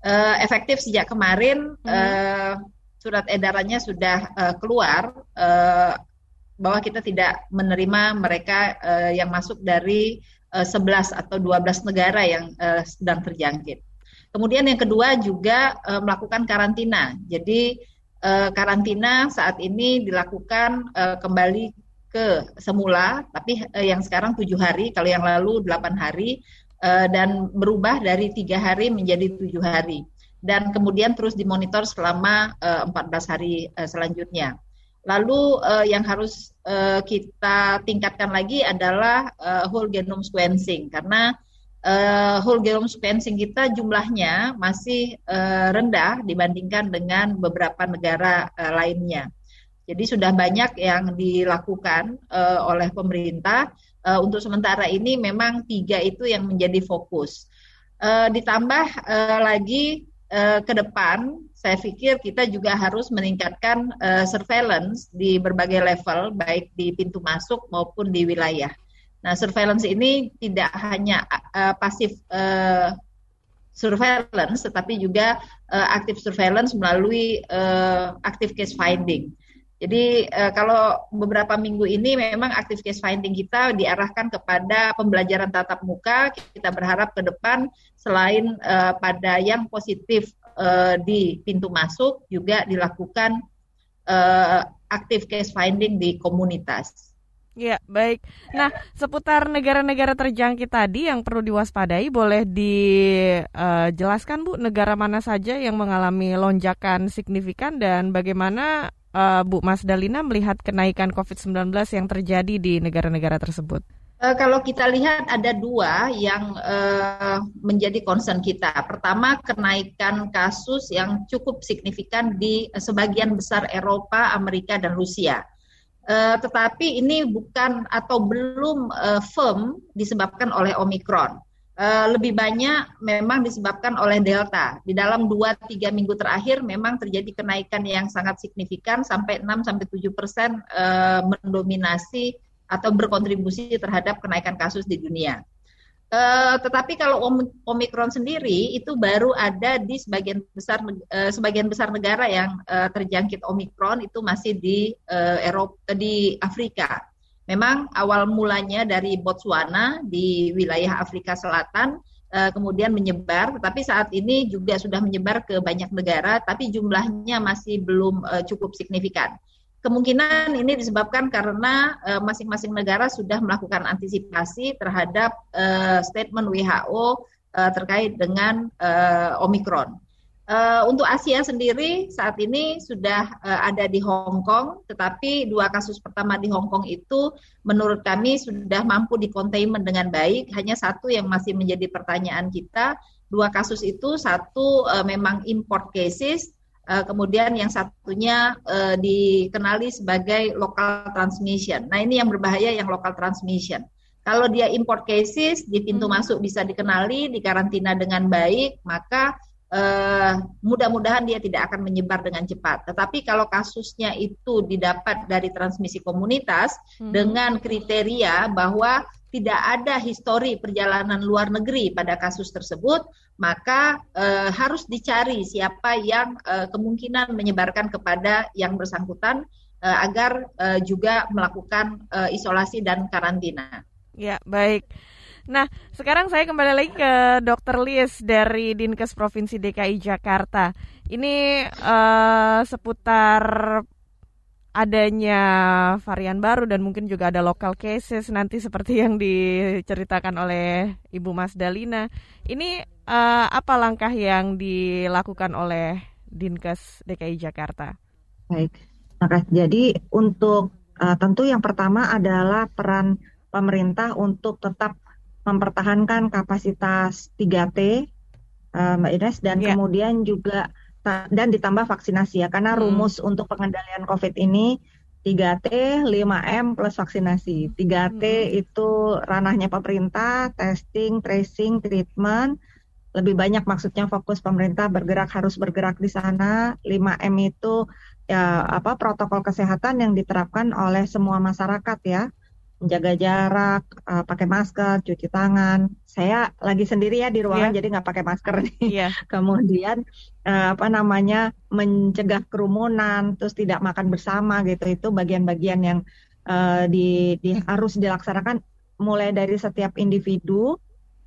Uh, 0.00 0.34
efektif 0.40 0.80
sejak 0.80 1.06
kemarin 1.06 1.76
hmm. 1.76 1.86
uh, 1.86 2.54
surat 2.98 3.24
edarannya 3.28 3.78
sudah 3.78 4.32
uh, 4.32 4.54
keluar 4.58 5.12
uh, 5.36 5.94
bahwa 6.60 6.84
kita 6.84 7.00
tidak 7.00 7.48
menerima 7.48 8.20
mereka 8.20 8.76
uh, 8.84 9.10
yang 9.10 9.32
masuk 9.32 9.56
dari 9.64 10.20
uh, 10.52 10.62
11 10.62 11.16
atau 11.16 11.40
12 11.40 11.88
negara 11.88 12.20
yang 12.28 12.52
uh, 12.60 12.84
sedang 12.84 13.24
terjangkit. 13.24 13.80
Kemudian 14.30 14.68
yang 14.68 14.78
kedua 14.78 15.18
juga 15.18 15.74
uh, 15.88 16.04
melakukan 16.04 16.44
karantina. 16.44 17.16
Jadi 17.26 17.80
uh, 18.22 18.52
karantina 18.52 19.32
saat 19.32 19.58
ini 19.58 20.04
dilakukan 20.04 20.92
uh, 20.94 21.16
kembali 21.18 21.72
ke 22.12 22.54
semula, 22.60 23.24
tapi 23.32 23.64
uh, 23.74 23.84
yang 23.86 24.04
sekarang 24.04 24.36
tujuh 24.36 24.60
hari, 24.60 24.92
kalau 24.92 25.08
yang 25.08 25.24
lalu 25.24 25.64
delapan 25.64 25.96
hari, 25.96 26.44
uh, 26.84 27.06
dan 27.08 27.48
berubah 27.50 27.98
dari 28.02 28.30
tiga 28.36 28.58
hari 28.60 28.92
menjadi 28.92 29.34
tujuh 29.34 29.62
hari, 29.62 30.04
dan 30.42 30.74
kemudian 30.74 31.14
terus 31.14 31.34
dimonitor 31.38 31.86
selama 31.86 32.54
uh, 32.60 32.86
14 32.90 33.32
hari 33.32 33.70
uh, 33.74 33.88
selanjutnya. 33.88 34.58
Lalu 35.08 35.40
uh, 35.64 35.84
yang 35.88 36.04
harus 36.04 36.52
uh, 36.68 37.00
kita 37.00 37.80
tingkatkan 37.88 38.28
lagi 38.28 38.60
adalah 38.60 39.32
uh, 39.40 39.64
whole 39.72 39.88
genome 39.88 40.20
sequencing 40.20 40.92
karena 40.92 41.32
uh, 41.84 42.44
whole 42.44 42.60
genome 42.60 42.84
sequencing 42.88 43.40
kita 43.40 43.72
jumlahnya 43.72 44.52
masih 44.60 45.16
uh, 45.24 45.72
rendah 45.72 46.20
dibandingkan 46.20 46.92
dengan 46.92 47.40
beberapa 47.40 47.88
negara 47.88 48.52
uh, 48.52 48.72
lainnya. 48.76 49.32
Jadi 49.90 50.04
sudah 50.06 50.30
banyak 50.30 50.78
yang 50.78 51.18
dilakukan 51.18 52.20
uh, 52.30 52.62
oleh 52.70 52.92
pemerintah. 52.94 53.74
Uh, 54.00 54.22
untuk 54.24 54.40
sementara 54.40 54.88
ini 54.88 55.20
memang 55.20 55.66
tiga 55.68 56.00
itu 56.00 56.24
yang 56.24 56.48
menjadi 56.48 56.80
fokus. 56.80 57.50
Uh, 58.00 58.32
ditambah 58.32 58.86
uh, 59.04 59.40
lagi 59.44 60.08
uh, 60.32 60.64
ke 60.64 60.72
depan, 60.72 61.36
saya 61.60 61.76
pikir 61.76 62.16
kita 62.24 62.48
juga 62.48 62.72
harus 62.72 63.12
meningkatkan 63.12 63.92
uh, 64.00 64.24
surveillance 64.24 65.12
di 65.12 65.36
berbagai 65.36 65.84
level, 65.84 66.32
baik 66.32 66.72
di 66.72 66.96
pintu 66.96 67.20
masuk 67.20 67.68
maupun 67.68 68.08
di 68.08 68.24
wilayah. 68.24 68.72
Nah, 69.20 69.36
surveillance 69.36 69.84
ini 69.84 70.32
tidak 70.40 70.72
hanya 70.72 71.28
uh, 71.52 71.76
pasif 71.76 72.16
uh, 72.32 72.96
surveillance, 73.76 74.64
tetapi 74.64 74.96
juga 74.96 75.36
uh, 75.68 75.88
active 75.92 76.16
surveillance 76.16 76.72
melalui 76.72 77.44
uh, 77.52 78.16
active 78.24 78.56
case 78.56 78.72
finding. 78.72 79.28
Jadi 79.80 80.28
kalau 80.52 81.08
beberapa 81.08 81.56
minggu 81.56 81.88
ini 81.88 82.12
memang 82.12 82.52
active 82.52 82.84
case 82.84 83.00
finding 83.00 83.32
kita 83.32 83.72
diarahkan 83.72 84.28
kepada 84.28 84.92
pembelajaran 84.92 85.48
tatap 85.48 85.80
muka. 85.88 86.28
Kita 86.36 86.68
berharap 86.68 87.16
ke 87.16 87.24
depan 87.24 87.64
selain 87.96 88.60
pada 89.00 89.40
yang 89.40 89.64
positif 89.72 90.36
uh, 90.56 90.96
di 91.02 91.38
pintu 91.44 91.70
masuk 91.70 92.26
juga 92.30 92.66
dilakukan 92.66 93.38
uh, 94.10 94.62
active 94.90 95.30
case 95.30 95.54
finding 95.54 96.02
di 96.02 96.18
komunitas. 96.18 97.10
Ya, 97.58 97.82
baik. 97.90 98.22
Nah, 98.54 98.70
seputar 98.94 99.50
negara-negara 99.50 100.14
terjangkit 100.14 100.70
tadi 100.70 101.10
yang 101.10 101.26
perlu 101.26 101.42
diwaspadai, 101.42 102.06
boleh 102.08 102.46
dijelaskan, 102.46 104.46
Bu, 104.46 104.54
negara 104.54 104.94
mana 104.94 105.18
saja 105.18 105.58
yang 105.58 105.74
mengalami 105.74 106.38
lonjakan 106.38 107.10
signifikan 107.10 107.82
dan 107.82 108.14
bagaimana 108.14 108.94
uh, 109.12 109.42
Bu 109.42 109.60
Mas 109.66 109.82
Dalina 109.82 110.22
melihat 110.22 110.62
kenaikan 110.62 111.10
COVID-19 111.10 111.74
yang 111.90 112.06
terjadi 112.06 112.54
di 112.56 112.78
negara-negara 112.78 113.42
tersebut? 113.42 113.82
Uh, 114.20 114.36
kalau 114.36 114.60
kita 114.60 114.84
lihat 114.84 115.32
ada 115.32 115.56
dua 115.56 116.12
yang 116.12 116.52
uh, 116.60 117.40
menjadi 117.64 118.04
concern 118.04 118.44
kita. 118.44 118.68
Pertama, 118.84 119.40
kenaikan 119.40 120.28
kasus 120.28 120.92
yang 120.92 121.24
cukup 121.24 121.64
signifikan 121.64 122.36
di 122.36 122.68
sebagian 122.76 123.32
besar 123.32 123.64
Eropa, 123.72 124.36
Amerika, 124.36 124.76
dan 124.76 124.92
Rusia. 124.92 125.40
Uh, 126.04 126.36
tetapi 126.36 127.00
ini 127.00 127.32
bukan 127.32 127.88
atau 127.88 128.20
belum 128.20 128.92
uh, 128.92 129.24
firm 129.24 129.80
disebabkan 129.96 130.52
oleh 130.52 130.76
Omikron. 130.76 131.40
Uh, 131.80 132.12
lebih 132.12 132.36
banyak 132.36 133.00
memang 133.00 133.40
disebabkan 133.40 133.96
oleh 133.96 134.20
Delta. 134.20 134.84
Di 134.84 134.92
dalam 134.92 135.32
2-3 135.32 135.64
minggu 135.96 136.12
terakhir 136.20 136.60
memang 136.60 137.00
terjadi 137.00 137.40
kenaikan 137.40 137.88
yang 137.88 138.12
sangat 138.12 138.36
signifikan 138.36 139.00
sampai 139.00 139.40
6-7 139.40 140.12
persen 140.12 140.60
mendominasi 141.24 142.36
atau 142.70 142.94
berkontribusi 142.94 143.74
terhadap 143.74 144.22
kenaikan 144.22 144.54
kasus 144.54 144.86
di 144.86 144.94
dunia. 145.02 145.42
Uh, 146.10 146.58
tetapi 146.66 146.98
kalau 146.98 147.22
Omikron 147.70 148.10
sendiri 148.10 148.74
itu 148.74 148.98
baru 148.98 149.30
ada 149.38 149.78
di 149.78 149.94
sebagian 149.94 150.42
besar 150.58 150.82
uh, 150.82 151.30
sebagian 151.30 151.70
besar 151.70 151.94
negara 151.94 152.26
yang 152.26 152.58
uh, 152.66 152.90
terjangkit 152.90 153.46
Omikron 153.46 154.02
itu 154.02 154.18
masih 154.18 154.58
di 154.58 154.90
Eropa 155.46 155.78
di 155.94 156.34
Afrika. 156.42 156.98
Memang 157.46 157.86
awal 157.94 158.26
mulanya 158.26 158.82
dari 158.82 159.22
Botswana 159.22 160.02
di 160.02 160.50
wilayah 160.54 160.98
Afrika 161.02 161.34
Selatan 161.34 161.98
kemudian 162.30 162.94
menyebar, 162.94 163.58
tetapi 163.58 163.82
saat 163.82 164.14
ini 164.14 164.46
juga 164.46 164.78
sudah 164.78 165.02
menyebar 165.02 165.42
ke 165.42 165.58
banyak 165.58 165.90
negara, 165.90 166.38
tapi 166.38 166.70
jumlahnya 166.70 167.42
masih 167.42 167.82
belum 167.82 168.22
cukup 168.46 168.78
signifikan. 168.78 169.34
Kemungkinan 169.80 170.52
ini 170.60 170.76
disebabkan 170.76 171.32
karena 171.32 171.96
eh, 172.04 172.20
masing-masing 172.20 172.76
uh, 172.76 172.84
negara 172.84 173.08
sudah 173.08 173.40
melakukan 173.40 173.88
antisipasi 173.88 174.76
terhadap 174.76 175.32
uh, 175.56 176.04
statement 176.04 176.52
WHO 176.52 177.24
uh, 177.56 177.70
terkait 177.72 178.20
dengan 178.20 178.68
uh, 178.76 179.40
Omikron. 179.40 179.96
Uh, 180.50 180.82
untuk 180.90 181.06
Asia 181.06 181.46
sendiri 181.46 182.10
saat 182.10 182.34
ini 182.42 182.82
sudah 182.82 183.30
uh, 183.38 183.60
ada 183.70 183.86
di 183.86 184.02
Hong 184.02 184.42
Kong, 184.42 184.82
tetapi 184.90 185.46
dua 185.46 185.70
kasus 185.70 186.02
pertama 186.02 186.42
di 186.42 186.50
Hong 186.50 186.66
Kong 186.66 186.90
itu 186.90 187.30
menurut 187.62 188.02
kami 188.02 188.34
sudah 188.34 188.82
mampu 188.82 189.14
dikontainment 189.14 189.86
dengan 189.86 190.10
baik. 190.10 190.50
Hanya 190.50 190.74
satu 190.74 191.06
yang 191.06 191.30
masih 191.30 191.54
menjadi 191.54 191.86
pertanyaan 191.86 192.50
kita. 192.50 192.98
Dua 193.30 193.46
kasus 193.54 193.86
itu 193.86 194.18
satu 194.18 194.90
uh, 194.90 195.06
memang 195.06 195.46
import 195.46 195.94
cases, 195.94 196.50
Uh, 196.88 197.04
kemudian 197.06 197.54
yang 197.54 197.70
satunya 197.70 198.56
uh, 198.66 198.98
dikenali 198.98 199.92
sebagai 199.94 200.56
local 200.58 201.12
transmission. 201.14 201.86
Nah 201.86 202.02
ini 202.02 202.18
yang 202.18 202.26
berbahaya 202.26 202.74
yang 202.74 202.88
local 202.90 203.14
transmission. 203.14 203.86
Kalau 204.20 204.52
dia 204.52 204.68
import 204.68 205.08
cases 205.08 205.64
di 205.64 205.80
pintu 205.80 206.04
hmm. 206.04 206.14
masuk 206.20 206.38
bisa 206.44 206.60
dikenali, 206.60 207.32
dikarantina 207.32 207.96
dengan 207.96 208.28
baik, 208.28 208.84
maka 208.84 209.38
uh, 209.72 210.34
mudah-mudahan 210.60 211.24
dia 211.24 211.40
tidak 211.40 211.72
akan 211.72 211.86
menyebar 211.86 212.20
dengan 212.20 212.44
cepat. 212.44 212.84
Tetapi 212.84 213.24
kalau 213.24 213.48
kasusnya 213.48 214.12
itu 214.18 214.66
didapat 214.66 215.24
dari 215.24 215.48
transmisi 215.54 216.04
komunitas 216.04 216.76
hmm. 217.00 217.12
dengan 217.14 217.56
kriteria 217.56 218.50
bahwa 218.52 219.06
tidak 219.30 219.56
ada 219.56 220.02
histori 220.02 220.58
perjalanan 220.58 221.22
luar 221.22 221.54
negeri 221.54 221.94
pada 221.94 222.18
kasus 222.18 222.50
tersebut, 222.50 223.06
maka 223.38 224.02
e, 224.10 224.50
harus 224.50 224.84
dicari 224.90 225.46
siapa 225.46 225.96
yang 226.02 226.34
e, 226.42 226.66
kemungkinan 226.70 227.32
menyebarkan 227.32 227.88
kepada 227.94 228.50
yang 228.58 228.74
bersangkutan 228.74 229.46
e, 229.78 229.88
agar 229.88 230.50
e, 230.58 230.66
juga 230.82 231.30
melakukan 231.30 232.02
e, 232.10 232.34
isolasi 232.34 232.82
dan 232.82 233.06
karantina. 233.06 233.86
Ya, 234.18 234.42
baik. 234.42 234.90
Nah, 235.50 235.66
sekarang 235.96 236.28
saya 236.28 236.44
kembali 236.44 236.72
lagi 236.76 236.92
ke 236.94 237.42
Dr. 237.42 237.82
Lies 237.82 238.20
dari 238.22 238.76
Dinkes 238.76 239.16
Provinsi 239.16 239.56
DKI 239.58 239.96
Jakarta. 239.98 240.70
Ini 241.10 241.66
uh, 241.66 242.62
seputar 242.62 243.42
adanya 244.70 245.42
varian 246.06 246.38
baru 246.38 246.62
dan 246.62 246.78
mungkin 246.86 247.10
juga 247.10 247.34
ada 247.34 247.42
local 247.42 247.74
cases 247.74 248.30
nanti 248.30 248.62
seperti 248.62 249.02
yang 249.02 249.18
diceritakan 249.18 250.38
oleh 250.38 250.94
Ibu 251.10 251.30
Mas 251.34 251.58
Dalina. 251.58 252.06
Ini 252.46 252.86
uh, 253.10 253.46
apa 253.50 253.74
langkah 253.74 254.14
yang 254.14 254.54
dilakukan 254.54 255.50
oleh 255.58 255.98
Dinkes 256.30 257.02
DKI 257.02 257.34
Jakarta? 257.34 257.98
Baik, 258.46 258.70
maka 259.18 259.42
jadi 259.50 259.98
untuk 260.14 260.70
uh, 261.02 261.16
tentu 261.18 261.42
yang 261.42 261.58
pertama 261.58 262.14
adalah 262.14 262.70
peran 262.70 263.18
pemerintah 263.50 264.14
untuk 264.14 264.62
tetap 264.62 264.94
mempertahankan 265.42 266.30
kapasitas 266.30 267.34
3T, 267.34 267.78
uh, 267.80 268.78
eh, 268.78 268.94
Mbak 269.02 269.12
Ines, 269.18 269.36
dan 269.42 269.58
yeah. 269.58 269.74
kemudian 269.74 270.22
juga 270.22 270.70
dan 271.04 271.48
ditambah 271.48 271.88
vaksinasi 271.88 272.44
ya 272.44 272.48
karena 272.52 272.76
hmm. 272.76 272.80
rumus 272.84 273.16
untuk 273.18 273.48
pengendalian 273.48 274.04
COVID 274.04 274.36
ini 274.36 274.76
3T, 275.20 275.68
5M 276.08 276.76
plus 276.76 276.96
vaksinasi. 276.96 277.76
3T 277.76 278.24
hmm. 278.24 278.60
itu 278.60 278.88
ranahnya 279.20 279.68
pemerintah, 279.68 280.52
testing, 280.56 281.20
tracing, 281.20 281.84
treatment. 281.84 282.56
Lebih 283.12 283.34
banyak 283.36 283.64
maksudnya 283.68 284.08
fokus 284.08 284.40
pemerintah 284.40 284.88
bergerak 284.88 285.28
harus 285.32 285.60
bergerak 285.60 286.00
di 286.00 286.08
sana. 286.08 286.76
5M 286.84 287.34
itu 287.42 287.84
ya 288.30 288.64
apa 288.64 288.94
protokol 288.96 289.42
kesehatan 289.44 290.00
yang 290.00 290.12
diterapkan 290.14 290.72
oleh 290.72 291.04
semua 291.04 291.42
masyarakat 291.42 291.98
ya 292.06 292.22
menjaga 292.80 293.12
jarak, 293.12 293.84
uh, 294.08 294.24
pakai 294.24 294.48
masker, 294.48 295.04
cuci 295.04 295.28
tangan. 295.28 295.92
Saya 296.08 296.48
lagi 296.58 296.88
sendiri 296.88 297.20
ya 297.20 297.28
di 297.28 297.44
ruangan, 297.44 297.70
yeah. 297.70 297.76
jadi 297.76 297.86
nggak 297.92 298.06
pakai 298.08 298.24
masker 298.24 298.54
nih. 298.64 298.76
Yeah. 298.88 299.12
Kemudian 299.32 300.08
uh, 300.48 300.72
apa 300.72 300.88
namanya 300.88 301.52
mencegah 301.68 302.42
kerumunan, 302.48 303.36
terus 303.36 303.52
tidak 303.52 303.84
makan 303.84 304.08
bersama 304.08 304.64
gitu. 304.64 304.88
Itu 304.88 305.12
bagian-bagian 305.12 305.80
yang 305.84 305.98
uh, 306.48 306.88
di, 306.88 307.36
di 307.44 307.60
harus 307.68 308.00
dilaksanakan 308.00 308.64
mulai 308.96 309.36
dari 309.36 309.60
setiap 309.60 310.00
individu 310.00 310.80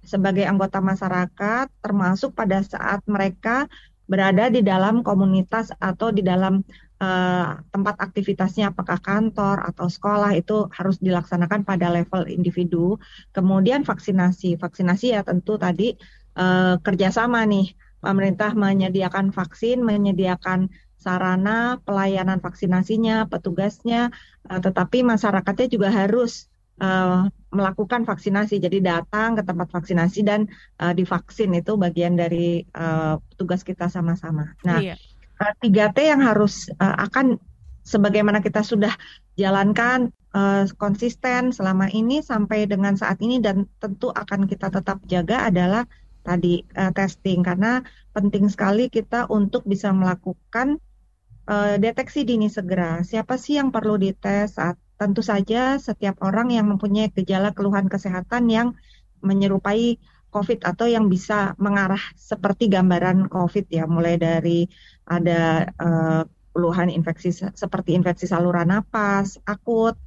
sebagai 0.03 0.43
anggota 0.49 0.81
masyarakat, 0.81 1.69
termasuk 1.79 2.35
pada 2.35 2.59
saat 2.65 3.05
mereka 3.07 3.69
berada 4.03 4.51
di 4.51 4.59
dalam 4.59 4.99
komunitas 4.99 5.71
atau 5.79 6.11
di 6.11 6.25
dalam 6.25 6.59
uh, 7.03 7.59
tempat 7.69 7.95
aktivitasnya 7.99 8.71
apakah 8.71 8.99
kantor 9.03 9.67
atau 9.67 9.91
sekolah 9.91 10.31
itu 10.39 10.71
harus 10.71 10.97
dilaksanakan 11.03 11.67
pada 11.67 11.91
level 11.91 12.23
individu. 12.31 12.97
Kemudian 13.35 13.83
vaksinasi, 13.83 14.55
vaksinasi 14.55 15.13
ya 15.13 15.21
tentu 15.27 15.59
tadi 15.59 15.93
uh, 16.39 16.79
kerjasama 16.79 17.43
nih 17.43 17.75
pemerintah 17.99 18.55
menyediakan 18.55 19.35
vaksin, 19.35 19.83
menyediakan 19.83 20.71
sarana 20.99 21.83
pelayanan 21.83 22.39
vaksinasinya, 22.39 23.27
petugasnya, 23.27 24.15
uh, 24.47 24.59
tetapi 24.63 25.03
masyarakatnya 25.03 25.67
juga 25.67 25.91
harus 25.91 26.47
melakukan 27.53 28.01
vaksinasi. 28.03 28.57
Jadi 28.59 28.81
datang 28.81 29.37
ke 29.39 29.45
tempat 29.45 29.69
vaksinasi 29.71 30.25
dan 30.25 30.49
uh, 30.81 30.91
divaksin 30.91 31.53
itu 31.53 31.77
bagian 31.77 32.17
dari 32.17 32.65
uh, 32.75 33.21
tugas 33.37 33.61
kita 33.61 33.87
sama-sama. 33.87 34.57
Nah. 34.65 34.81
Iya 34.81 34.97
3T 35.39 35.97
yang 36.03 36.21
harus 36.21 36.69
uh, 36.77 36.95
akan 37.09 37.39
sebagaimana 37.83 38.39
kita 38.39 38.63
sudah 38.63 38.95
jalankan 39.35 40.13
uh, 40.31 40.63
konsisten 40.79 41.51
selama 41.51 41.91
ini 41.91 42.23
sampai 42.23 42.65
dengan 42.69 42.95
saat 42.95 43.19
ini 43.19 43.43
dan 43.43 43.67
tentu 43.81 44.09
akan 44.13 44.47
kita 44.47 44.71
tetap 44.71 45.03
jaga 45.09 45.49
adalah 45.49 45.83
tadi 46.23 46.63
uh, 46.79 46.93
testing 46.95 47.43
karena 47.43 47.83
penting 48.15 48.47
sekali 48.47 48.87
kita 48.87 49.27
untuk 49.27 49.67
bisa 49.67 49.91
melakukan 49.91 50.79
uh, 51.51 51.75
deteksi 51.75 52.23
dini 52.23 52.47
segera. 52.47 53.03
Siapa 53.03 53.35
sih 53.35 53.59
yang 53.59 53.69
perlu 53.75 53.99
dites 53.99 54.55
saat 54.55 54.79
tentu 54.95 55.19
saja 55.19 55.75
setiap 55.81 56.23
orang 56.23 56.55
yang 56.55 56.71
mempunyai 56.71 57.11
gejala 57.11 57.51
keluhan 57.51 57.91
kesehatan 57.91 58.47
yang 58.47 58.71
menyerupai 59.19 59.99
COVID 60.33 60.65
atau 60.65 60.89
yang 60.89 61.11
bisa 61.13 61.53
mengarah 61.61 62.01
seperti 62.17 62.65
gambaran 62.65 63.29
COVID 63.29 63.69
ya, 63.69 63.85
mulai 63.85 64.17
dari 64.17 64.65
ada 65.07 65.71
uh, 65.81 66.23
keluhan 66.53 66.93
infeksi 66.93 67.33
seperti 67.33 67.97
infeksi 67.97 68.29
saluran 68.29 68.69
napas 68.69 69.41
akut, 69.49 69.97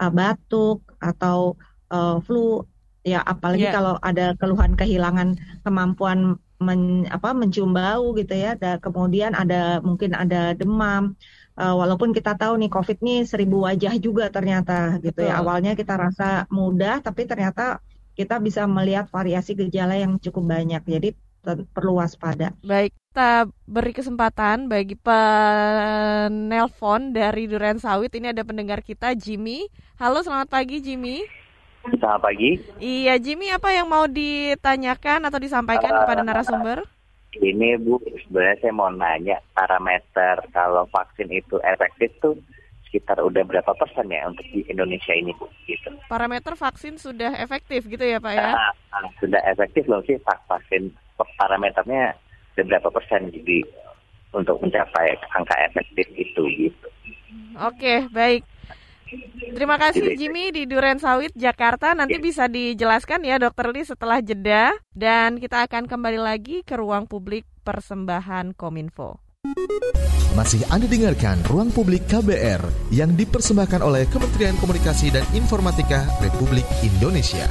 uh, 0.00 0.12
batuk 0.12 0.80
atau 0.98 1.54
uh, 1.92 2.18
flu. 2.24 2.64
Ya 3.00 3.24
apalagi 3.24 3.64
yeah. 3.68 3.72
kalau 3.72 3.94
ada 4.04 4.36
keluhan 4.36 4.76
kehilangan 4.76 5.40
kemampuan 5.64 6.36
men, 6.60 7.08
apa 7.08 7.32
mencium 7.32 7.72
bau 7.72 8.12
gitu 8.16 8.32
ya. 8.32 8.56
Ada 8.56 8.80
kemudian 8.80 9.32
ada 9.36 9.80
mungkin 9.80 10.16
ada 10.16 10.52
demam. 10.56 11.16
Uh, 11.60 11.76
walaupun 11.76 12.16
kita 12.16 12.40
tahu 12.40 12.56
nih 12.56 12.72
covid 12.72 13.04
nih 13.04 13.28
seribu 13.28 13.68
wajah 13.68 13.92
juga 14.00 14.32
ternyata 14.32 14.96
gitu 15.04 15.24
ya. 15.24 15.40
Awalnya 15.44 15.76
kita 15.76 15.96
rasa 15.96 16.48
mudah 16.48 17.04
tapi 17.04 17.28
ternyata 17.28 17.84
kita 18.16 18.36
bisa 18.40 18.68
melihat 18.68 19.08
variasi 19.08 19.56
gejala 19.56 19.96
yang 19.96 20.20
cukup 20.20 20.44
banyak. 20.44 20.82
Jadi 20.84 21.08
perlu 21.44 21.96
waspada. 21.96 22.52
Baik, 22.60 22.92
kita 23.10 23.48
beri 23.64 23.92
kesempatan 23.96 24.68
bagi 24.68 24.94
penelpon 25.00 26.36
dari 27.16 27.48
Duren 27.48 27.80
Sawit. 27.80 28.12
Ini 28.12 28.36
ada 28.36 28.44
pendengar 28.44 28.84
kita, 28.84 29.16
Jimmy. 29.16 29.66
Halo, 29.96 30.20
selamat 30.20 30.52
pagi, 30.52 30.80
Jimmy. 30.84 31.24
Selamat 31.80 32.20
pagi. 32.28 32.60
Iya, 32.76 33.16
Jimmy, 33.16 33.48
apa 33.48 33.72
yang 33.72 33.88
mau 33.88 34.04
ditanyakan 34.04 35.24
atau 35.32 35.40
disampaikan 35.40 35.96
uh, 35.96 36.04
kepada 36.04 36.20
narasumber? 36.20 36.84
Ini 37.30 37.78
Bu, 37.80 38.02
sebenarnya 38.26 38.58
saya 38.60 38.74
mau 38.74 38.90
nanya 38.92 39.40
parameter 39.54 40.44
kalau 40.50 40.84
vaksin 40.90 41.30
itu 41.30 41.56
efektif 41.62 42.10
tuh 42.20 42.36
sekitar 42.90 43.22
udah 43.22 43.46
berapa 43.46 43.70
persen 43.78 44.10
ya 44.10 44.26
untuk 44.26 44.42
di 44.50 44.66
Indonesia 44.66 45.14
ini 45.14 45.32
Bu? 45.38 45.46
Gitu. 45.64 45.88
Parameter 46.10 46.52
vaksin 46.58 46.98
sudah 47.00 47.32
efektif 47.38 47.86
gitu 47.86 48.02
ya 48.02 48.18
Pak 48.20 48.34
ya? 48.34 48.50
Nah, 48.52 48.74
sudah 49.22 49.40
efektif 49.46 49.86
belum 49.86 50.04
sih 50.04 50.18
vaksin 50.20 50.92
parameternya 51.36 52.16
berapa 52.60 52.92
persen 52.92 53.32
jadi 53.32 53.64
untuk 54.36 54.60
mencapai 54.60 55.16
angka 55.32 55.56
efektif 55.72 56.06
itu 56.14 56.42
gitu. 56.60 56.86
Oke, 57.56 58.06
baik. 58.12 58.44
Terima 59.50 59.74
kasih 59.74 60.14
Jimmy 60.14 60.54
di 60.54 60.70
Duren 60.70 61.02
Sawit, 61.02 61.34
Jakarta. 61.34 61.98
Nanti 61.98 62.22
ya. 62.22 62.22
bisa 62.22 62.44
dijelaskan 62.46 63.26
ya 63.26 63.42
Dokter 63.42 63.74
Lee 63.74 63.82
setelah 63.82 64.22
jeda. 64.22 64.70
Dan 64.94 65.42
kita 65.42 65.66
akan 65.66 65.90
kembali 65.90 66.20
lagi 66.22 66.62
ke 66.62 66.78
ruang 66.78 67.10
publik 67.10 67.42
persembahan 67.66 68.54
Kominfo. 68.54 69.18
Masih 70.38 70.62
Anda 70.70 70.86
dengarkan 70.86 71.42
Ruang 71.42 71.74
Publik 71.74 72.06
KBR 72.06 72.92
yang 72.94 73.18
dipersembahkan 73.18 73.82
oleh 73.82 74.06
Kementerian 74.06 74.54
Komunikasi 74.62 75.10
dan 75.10 75.26
Informatika 75.34 76.06
Republik 76.22 76.68
Indonesia. 76.86 77.50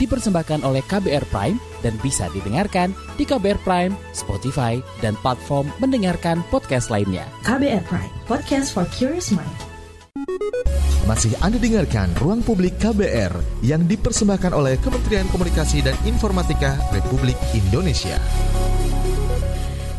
Dipersembahkan 0.00 0.66
oleh 0.66 0.82
KBR 0.86 1.24
Prime 1.30 1.58
dan 1.84 1.94
bisa 2.02 2.26
didengarkan 2.34 2.90
di 3.14 3.22
KBR 3.28 3.60
Prime, 3.62 3.94
Spotify, 4.10 4.82
dan 5.04 5.14
platform 5.22 5.70
mendengarkan 5.78 6.42
podcast 6.50 6.90
lainnya. 6.90 7.24
KBR 7.46 7.84
Prime, 7.86 8.12
podcast 8.26 8.74
for 8.74 8.88
curious 8.90 9.30
mind. 9.30 9.74
Masih 11.04 11.36
Anda 11.44 11.60
dengarkan 11.60 12.16
Ruang 12.16 12.40
Publik 12.40 12.80
KBR 12.80 13.60
yang 13.60 13.84
dipersembahkan 13.84 14.56
oleh 14.56 14.80
Kementerian 14.80 15.28
Komunikasi 15.28 15.84
dan 15.84 15.92
Informatika 16.08 16.80
Republik 16.96 17.36
Indonesia. 17.52 18.16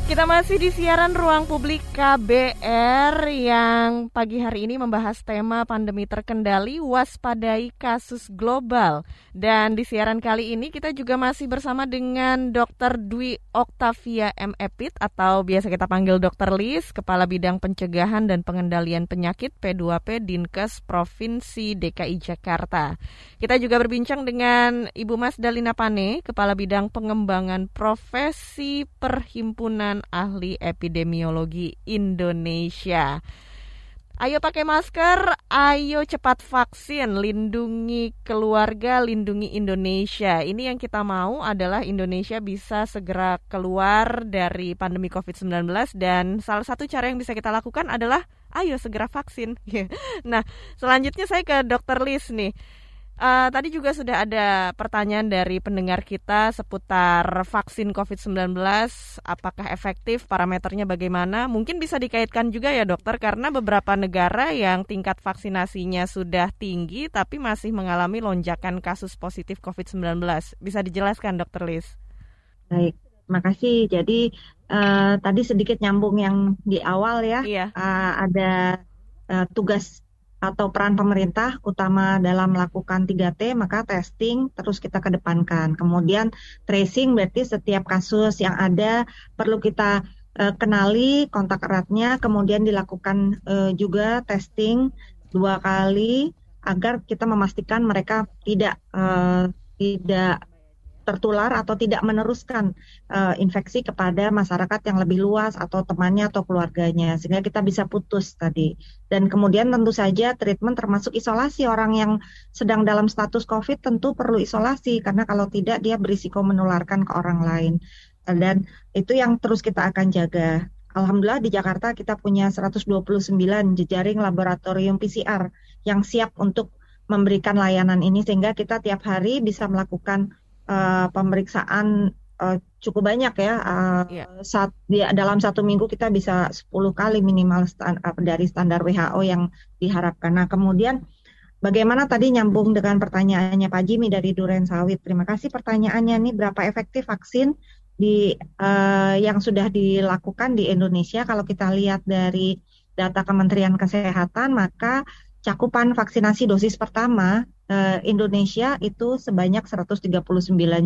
Kita 0.06 0.30
masih 0.30 0.62
di 0.62 0.70
siaran 0.70 1.18
ruang 1.18 1.50
publik 1.50 1.82
KBR 1.89 3.26
yang 3.26 4.13
pagi 4.13 4.38
hari 4.38 4.70
ini 4.70 4.78
membahas 4.78 5.26
tema 5.26 5.65
pandemi 5.65 6.06
terkendali 6.06 6.78
waspadai 6.78 7.74
kasus 7.74 8.30
global. 8.30 9.02
Dan 9.34 9.74
di 9.74 9.82
siaran 9.82 10.22
kali 10.22 10.54
ini 10.54 10.70
kita 10.70 10.94
juga 10.94 11.18
masih 11.18 11.50
bersama 11.50 11.89
dengan 11.89 12.54
Dr. 12.54 13.02
Dwi 13.02 13.41
Oktavia 13.50 14.30
M. 14.38 14.54
Epit 14.62 14.94
atau 15.02 15.41
biasa 15.41 15.74
kita 15.74 15.89
panggil 15.89 16.22
Dr. 16.22 16.54
Lis, 16.54 16.94
Kepala 16.94 17.26
Bidang 17.26 17.58
Pencegahan 17.58 18.30
dan 18.30 18.46
Pengendalian 18.46 19.10
Penyakit 19.10 19.58
P2P 19.58 20.22
Dinkes 20.22 20.86
Provinsi 20.86 21.74
DKI 21.82 22.22
Jakarta. 22.22 22.94
Kita 23.41 23.58
juga 23.58 23.82
berbincang 23.82 24.22
dengan 24.22 24.86
Ibu 24.94 25.18
Mas 25.18 25.34
Dalina 25.41 25.74
Pane, 25.74 26.22
Kepala 26.22 26.54
Bidang 26.54 26.94
Pengembangan 26.94 27.74
Profesi 27.74 28.86
Perhimpunan 28.86 29.94
Ahli 30.10 30.58
Epidemiologi 30.58 31.75
Indonesia. 31.86 33.19
Ayo 34.15 34.39
pakai 34.39 34.63
masker, 34.63 35.36
ayo 35.51 35.99
cepat 36.08 36.39
vaksin, 36.39 37.19
lindungi 37.19 38.15
keluarga, 38.23 39.03
lindungi 39.03 39.60
Indonesia. 39.60 40.39
Ini 40.39 40.71
yang 40.71 40.79
kita 40.79 41.03
mau 41.03 41.43
adalah 41.43 41.84
Indonesia 41.84 42.39
bisa 42.39 42.88
segera 42.88 43.43
keluar 43.51 44.23
dari 44.23 44.71
pandemi 44.71 45.12
COVID-19 45.12 45.67
dan 45.99 46.39
salah 46.39 46.63
satu 46.63 46.88
cara 46.88 47.12
yang 47.12 47.19
bisa 47.19 47.36
kita 47.36 47.51
lakukan 47.51 47.91
adalah 47.91 48.23
ayo 48.55 48.79
segera 48.79 49.12
vaksin. 49.12 49.60
nah, 50.31 50.47
selanjutnya 50.79 51.27
saya 51.27 51.43
ke 51.43 51.67
Dr. 51.67 51.99
Lis 52.08 52.31
nih. 52.31 52.55
Uh, 53.15 53.47
tadi 53.47 53.71
juga 53.71 53.95
sudah 53.95 54.28
ada 54.28 54.75
pertanyaan 54.75 55.32
dari 55.32 55.63
pendengar 55.63 56.04
kita 56.04 56.51
seputar 56.51 57.23
vaksin 57.47 57.95
COVID-19, 57.95 58.51
apakah 59.23 59.71
efektif, 59.71 60.28
parameternya 60.28 60.84
bagaimana? 60.84 61.47
Mungkin 61.47 61.80
bisa 61.80 61.95
dikaitkan 61.95 62.51
juga 62.51 62.75
ya 62.75 62.84
dokter, 62.84 63.15
karena 63.15 63.56
beberapa 63.56 63.95
negara 63.95 64.51
yang 64.51 64.84
tingkat 64.84 65.23
vaksinasinya 65.23 66.12
sudah 66.12 66.51
tinggi, 66.60 67.08
tapi 67.08 67.39
masih 67.39 67.71
mengalami 67.71 68.19
lonjakan 68.19 68.84
kasus 68.84 69.15
positif 69.15 69.63
COVID-19. 69.63 70.19
Bisa 70.60 70.84
dijelaskan 70.84 71.39
dokter 71.39 71.63
Lis? 71.63 71.88
Baik, 72.67 72.99
makasih. 73.32 73.88
Jadi 73.88 74.36
uh, 74.67 75.15
tadi 75.23 75.41
sedikit 75.47 75.80
nyambung 75.80 76.19
yang 76.19 76.60
di 76.67 76.84
awal 76.84 77.23
ya, 77.23 77.47
iya. 77.47 77.71
uh, 77.71 78.28
ada 78.28 78.84
uh, 79.32 79.47
tugas 79.56 80.05
atau 80.51 80.69
peran 80.69 80.93
pemerintah 80.93 81.58
utama 81.65 82.21
dalam 82.21 82.53
melakukan 82.53 83.08
3T 83.10 83.55
maka 83.58 83.81
testing 83.88 84.51
terus 84.53 84.77
kita 84.77 85.01
kedepankan. 85.01 85.73
Kemudian 85.73 86.29
tracing 86.69 87.17
berarti 87.17 87.47
setiap 87.47 87.88
kasus 87.88 88.43
yang 88.43 88.53
ada 88.53 89.10
perlu 89.34 89.58
kita 89.58 90.05
uh, 90.39 90.53
kenali 90.58 91.25
kontak 91.31 91.63
eratnya, 91.65 92.21
kemudian 92.21 92.67
dilakukan 92.67 93.39
uh, 93.47 93.71
juga 93.73 94.21
testing 94.23 94.91
dua 95.34 95.60
kali 95.60 96.31
agar 96.65 97.03
kita 97.05 97.29
memastikan 97.29 97.86
mereka 97.86 98.25
tidak 98.41 98.81
uh, 98.95 99.51
tidak 99.77 100.41
tertular 101.06 101.54
atau 101.54 101.78
tidak 101.78 102.02
meneruskan 102.02 102.74
uh, 103.13 103.38
infeksi 103.38 103.86
kepada 103.86 104.34
masyarakat 104.34 104.82
yang 104.89 104.98
lebih 104.98 105.22
luas 105.22 105.54
atau 105.54 105.86
temannya 105.86 106.28
atau 106.34 106.41
keluarganya 106.41 107.15
sehingga 107.22 107.46
kita 107.46 107.62
bisa 107.62 107.86
putus 107.86 108.34
tadi. 108.34 108.74
Dan 109.06 109.30
kemudian 109.30 109.70
tentu 109.70 109.94
saja 109.94 110.34
treatment 110.34 110.76
termasuk 110.76 111.13
isolasi. 111.13 111.70
Orang 111.70 111.94
yang 111.94 112.18
sedang 112.50 112.84
dalam 112.84 113.06
status 113.06 113.46
COVID 113.46 113.86
tentu 113.86 114.18
perlu 114.18 114.41
isolasi 114.41 115.06
karena 115.06 115.30
kalau 115.30 115.46
tidak 115.46 115.86
dia 115.86 116.02
berisiko 116.02 116.41
menularkan 116.41 117.06
ke 117.06 117.13
orang 117.13 117.39
lain. 117.46 117.74
Dan 118.26 118.65
itu 118.98 119.13
yang 119.13 119.38
terus 119.38 119.62
kita 119.62 119.86
akan 119.94 120.10
jaga. 120.10 120.65
Alhamdulillah 120.96 121.44
di 121.44 121.52
Jakarta 121.52 121.91
kita 121.91 122.18
punya 122.18 122.50
129 122.50 123.36
jejaring 123.76 124.18
laboratorium 124.18 124.98
PCR 124.98 125.52
yang 125.84 126.02
siap 126.02 126.34
untuk 126.39 126.74
memberikan 127.06 127.60
layanan 127.60 128.02
ini 128.02 128.26
sehingga 128.26 128.58
kita 128.58 128.82
tiap 128.82 129.06
hari 129.06 129.44
bisa 129.44 129.70
melakukan 129.70 130.34
uh, 130.69 131.08
pemeriksaan 131.12 132.12
uh, 132.41 132.58
cukup 132.84 133.10
banyak 133.10 133.34
ya. 133.39 133.54
Uh, 133.62 134.04
Iya. 134.12 134.25
saat 134.45 134.71
di 134.86 135.01
dalam 135.01 135.41
satu 135.41 135.65
minggu 135.65 135.89
kita 135.89 136.12
bisa 136.13 136.51
10 136.51 136.93
kali 136.93 137.19
minimal 137.25 137.65
stan- 137.65 138.01
uh, 138.01 138.15
dari 138.21 138.45
standar 138.45 138.84
WHO 138.86 139.21
yang 139.25 139.49
diharapkan. 139.82 140.36
Nah, 140.36 140.45
kemudian 140.45 141.01
bagaimana 141.63 142.06
tadi 142.06 142.30
nyambung 142.36 142.75
dengan 142.75 143.01
pertanyaannya 143.01 143.67
Pak 143.71 143.84
Jimmy 143.88 144.08
dari 144.13 144.36
Duren 144.38 144.69
Sawit. 144.69 145.01
Terima 145.01 145.25
kasih 145.25 145.49
pertanyaannya 145.49 146.15
nih 146.21 146.34
berapa 146.36 146.62
efektif 146.67 147.10
vaksin 147.10 147.58
di 147.95 148.36
uh, 148.60 149.15
yang 149.15 149.39
sudah 149.39 149.71
dilakukan 149.71 150.60
di 150.60 150.67
Indonesia 150.67 151.23
kalau 151.23 151.47
kita 151.47 151.71
lihat 151.71 152.04
dari 152.04 152.60
data 152.95 153.23
Kementerian 153.23 153.75
Kesehatan 153.80 154.51
maka 154.51 155.08
cakupan 155.45 155.93
vaksinasi 155.93 156.49
dosis 156.49 156.73
pertama 156.73 157.45
eh, 157.69 158.01
Indonesia 158.01 158.81
itu 158.81 159.21
sebanyak 159.21 159.62
139 159.69 160.10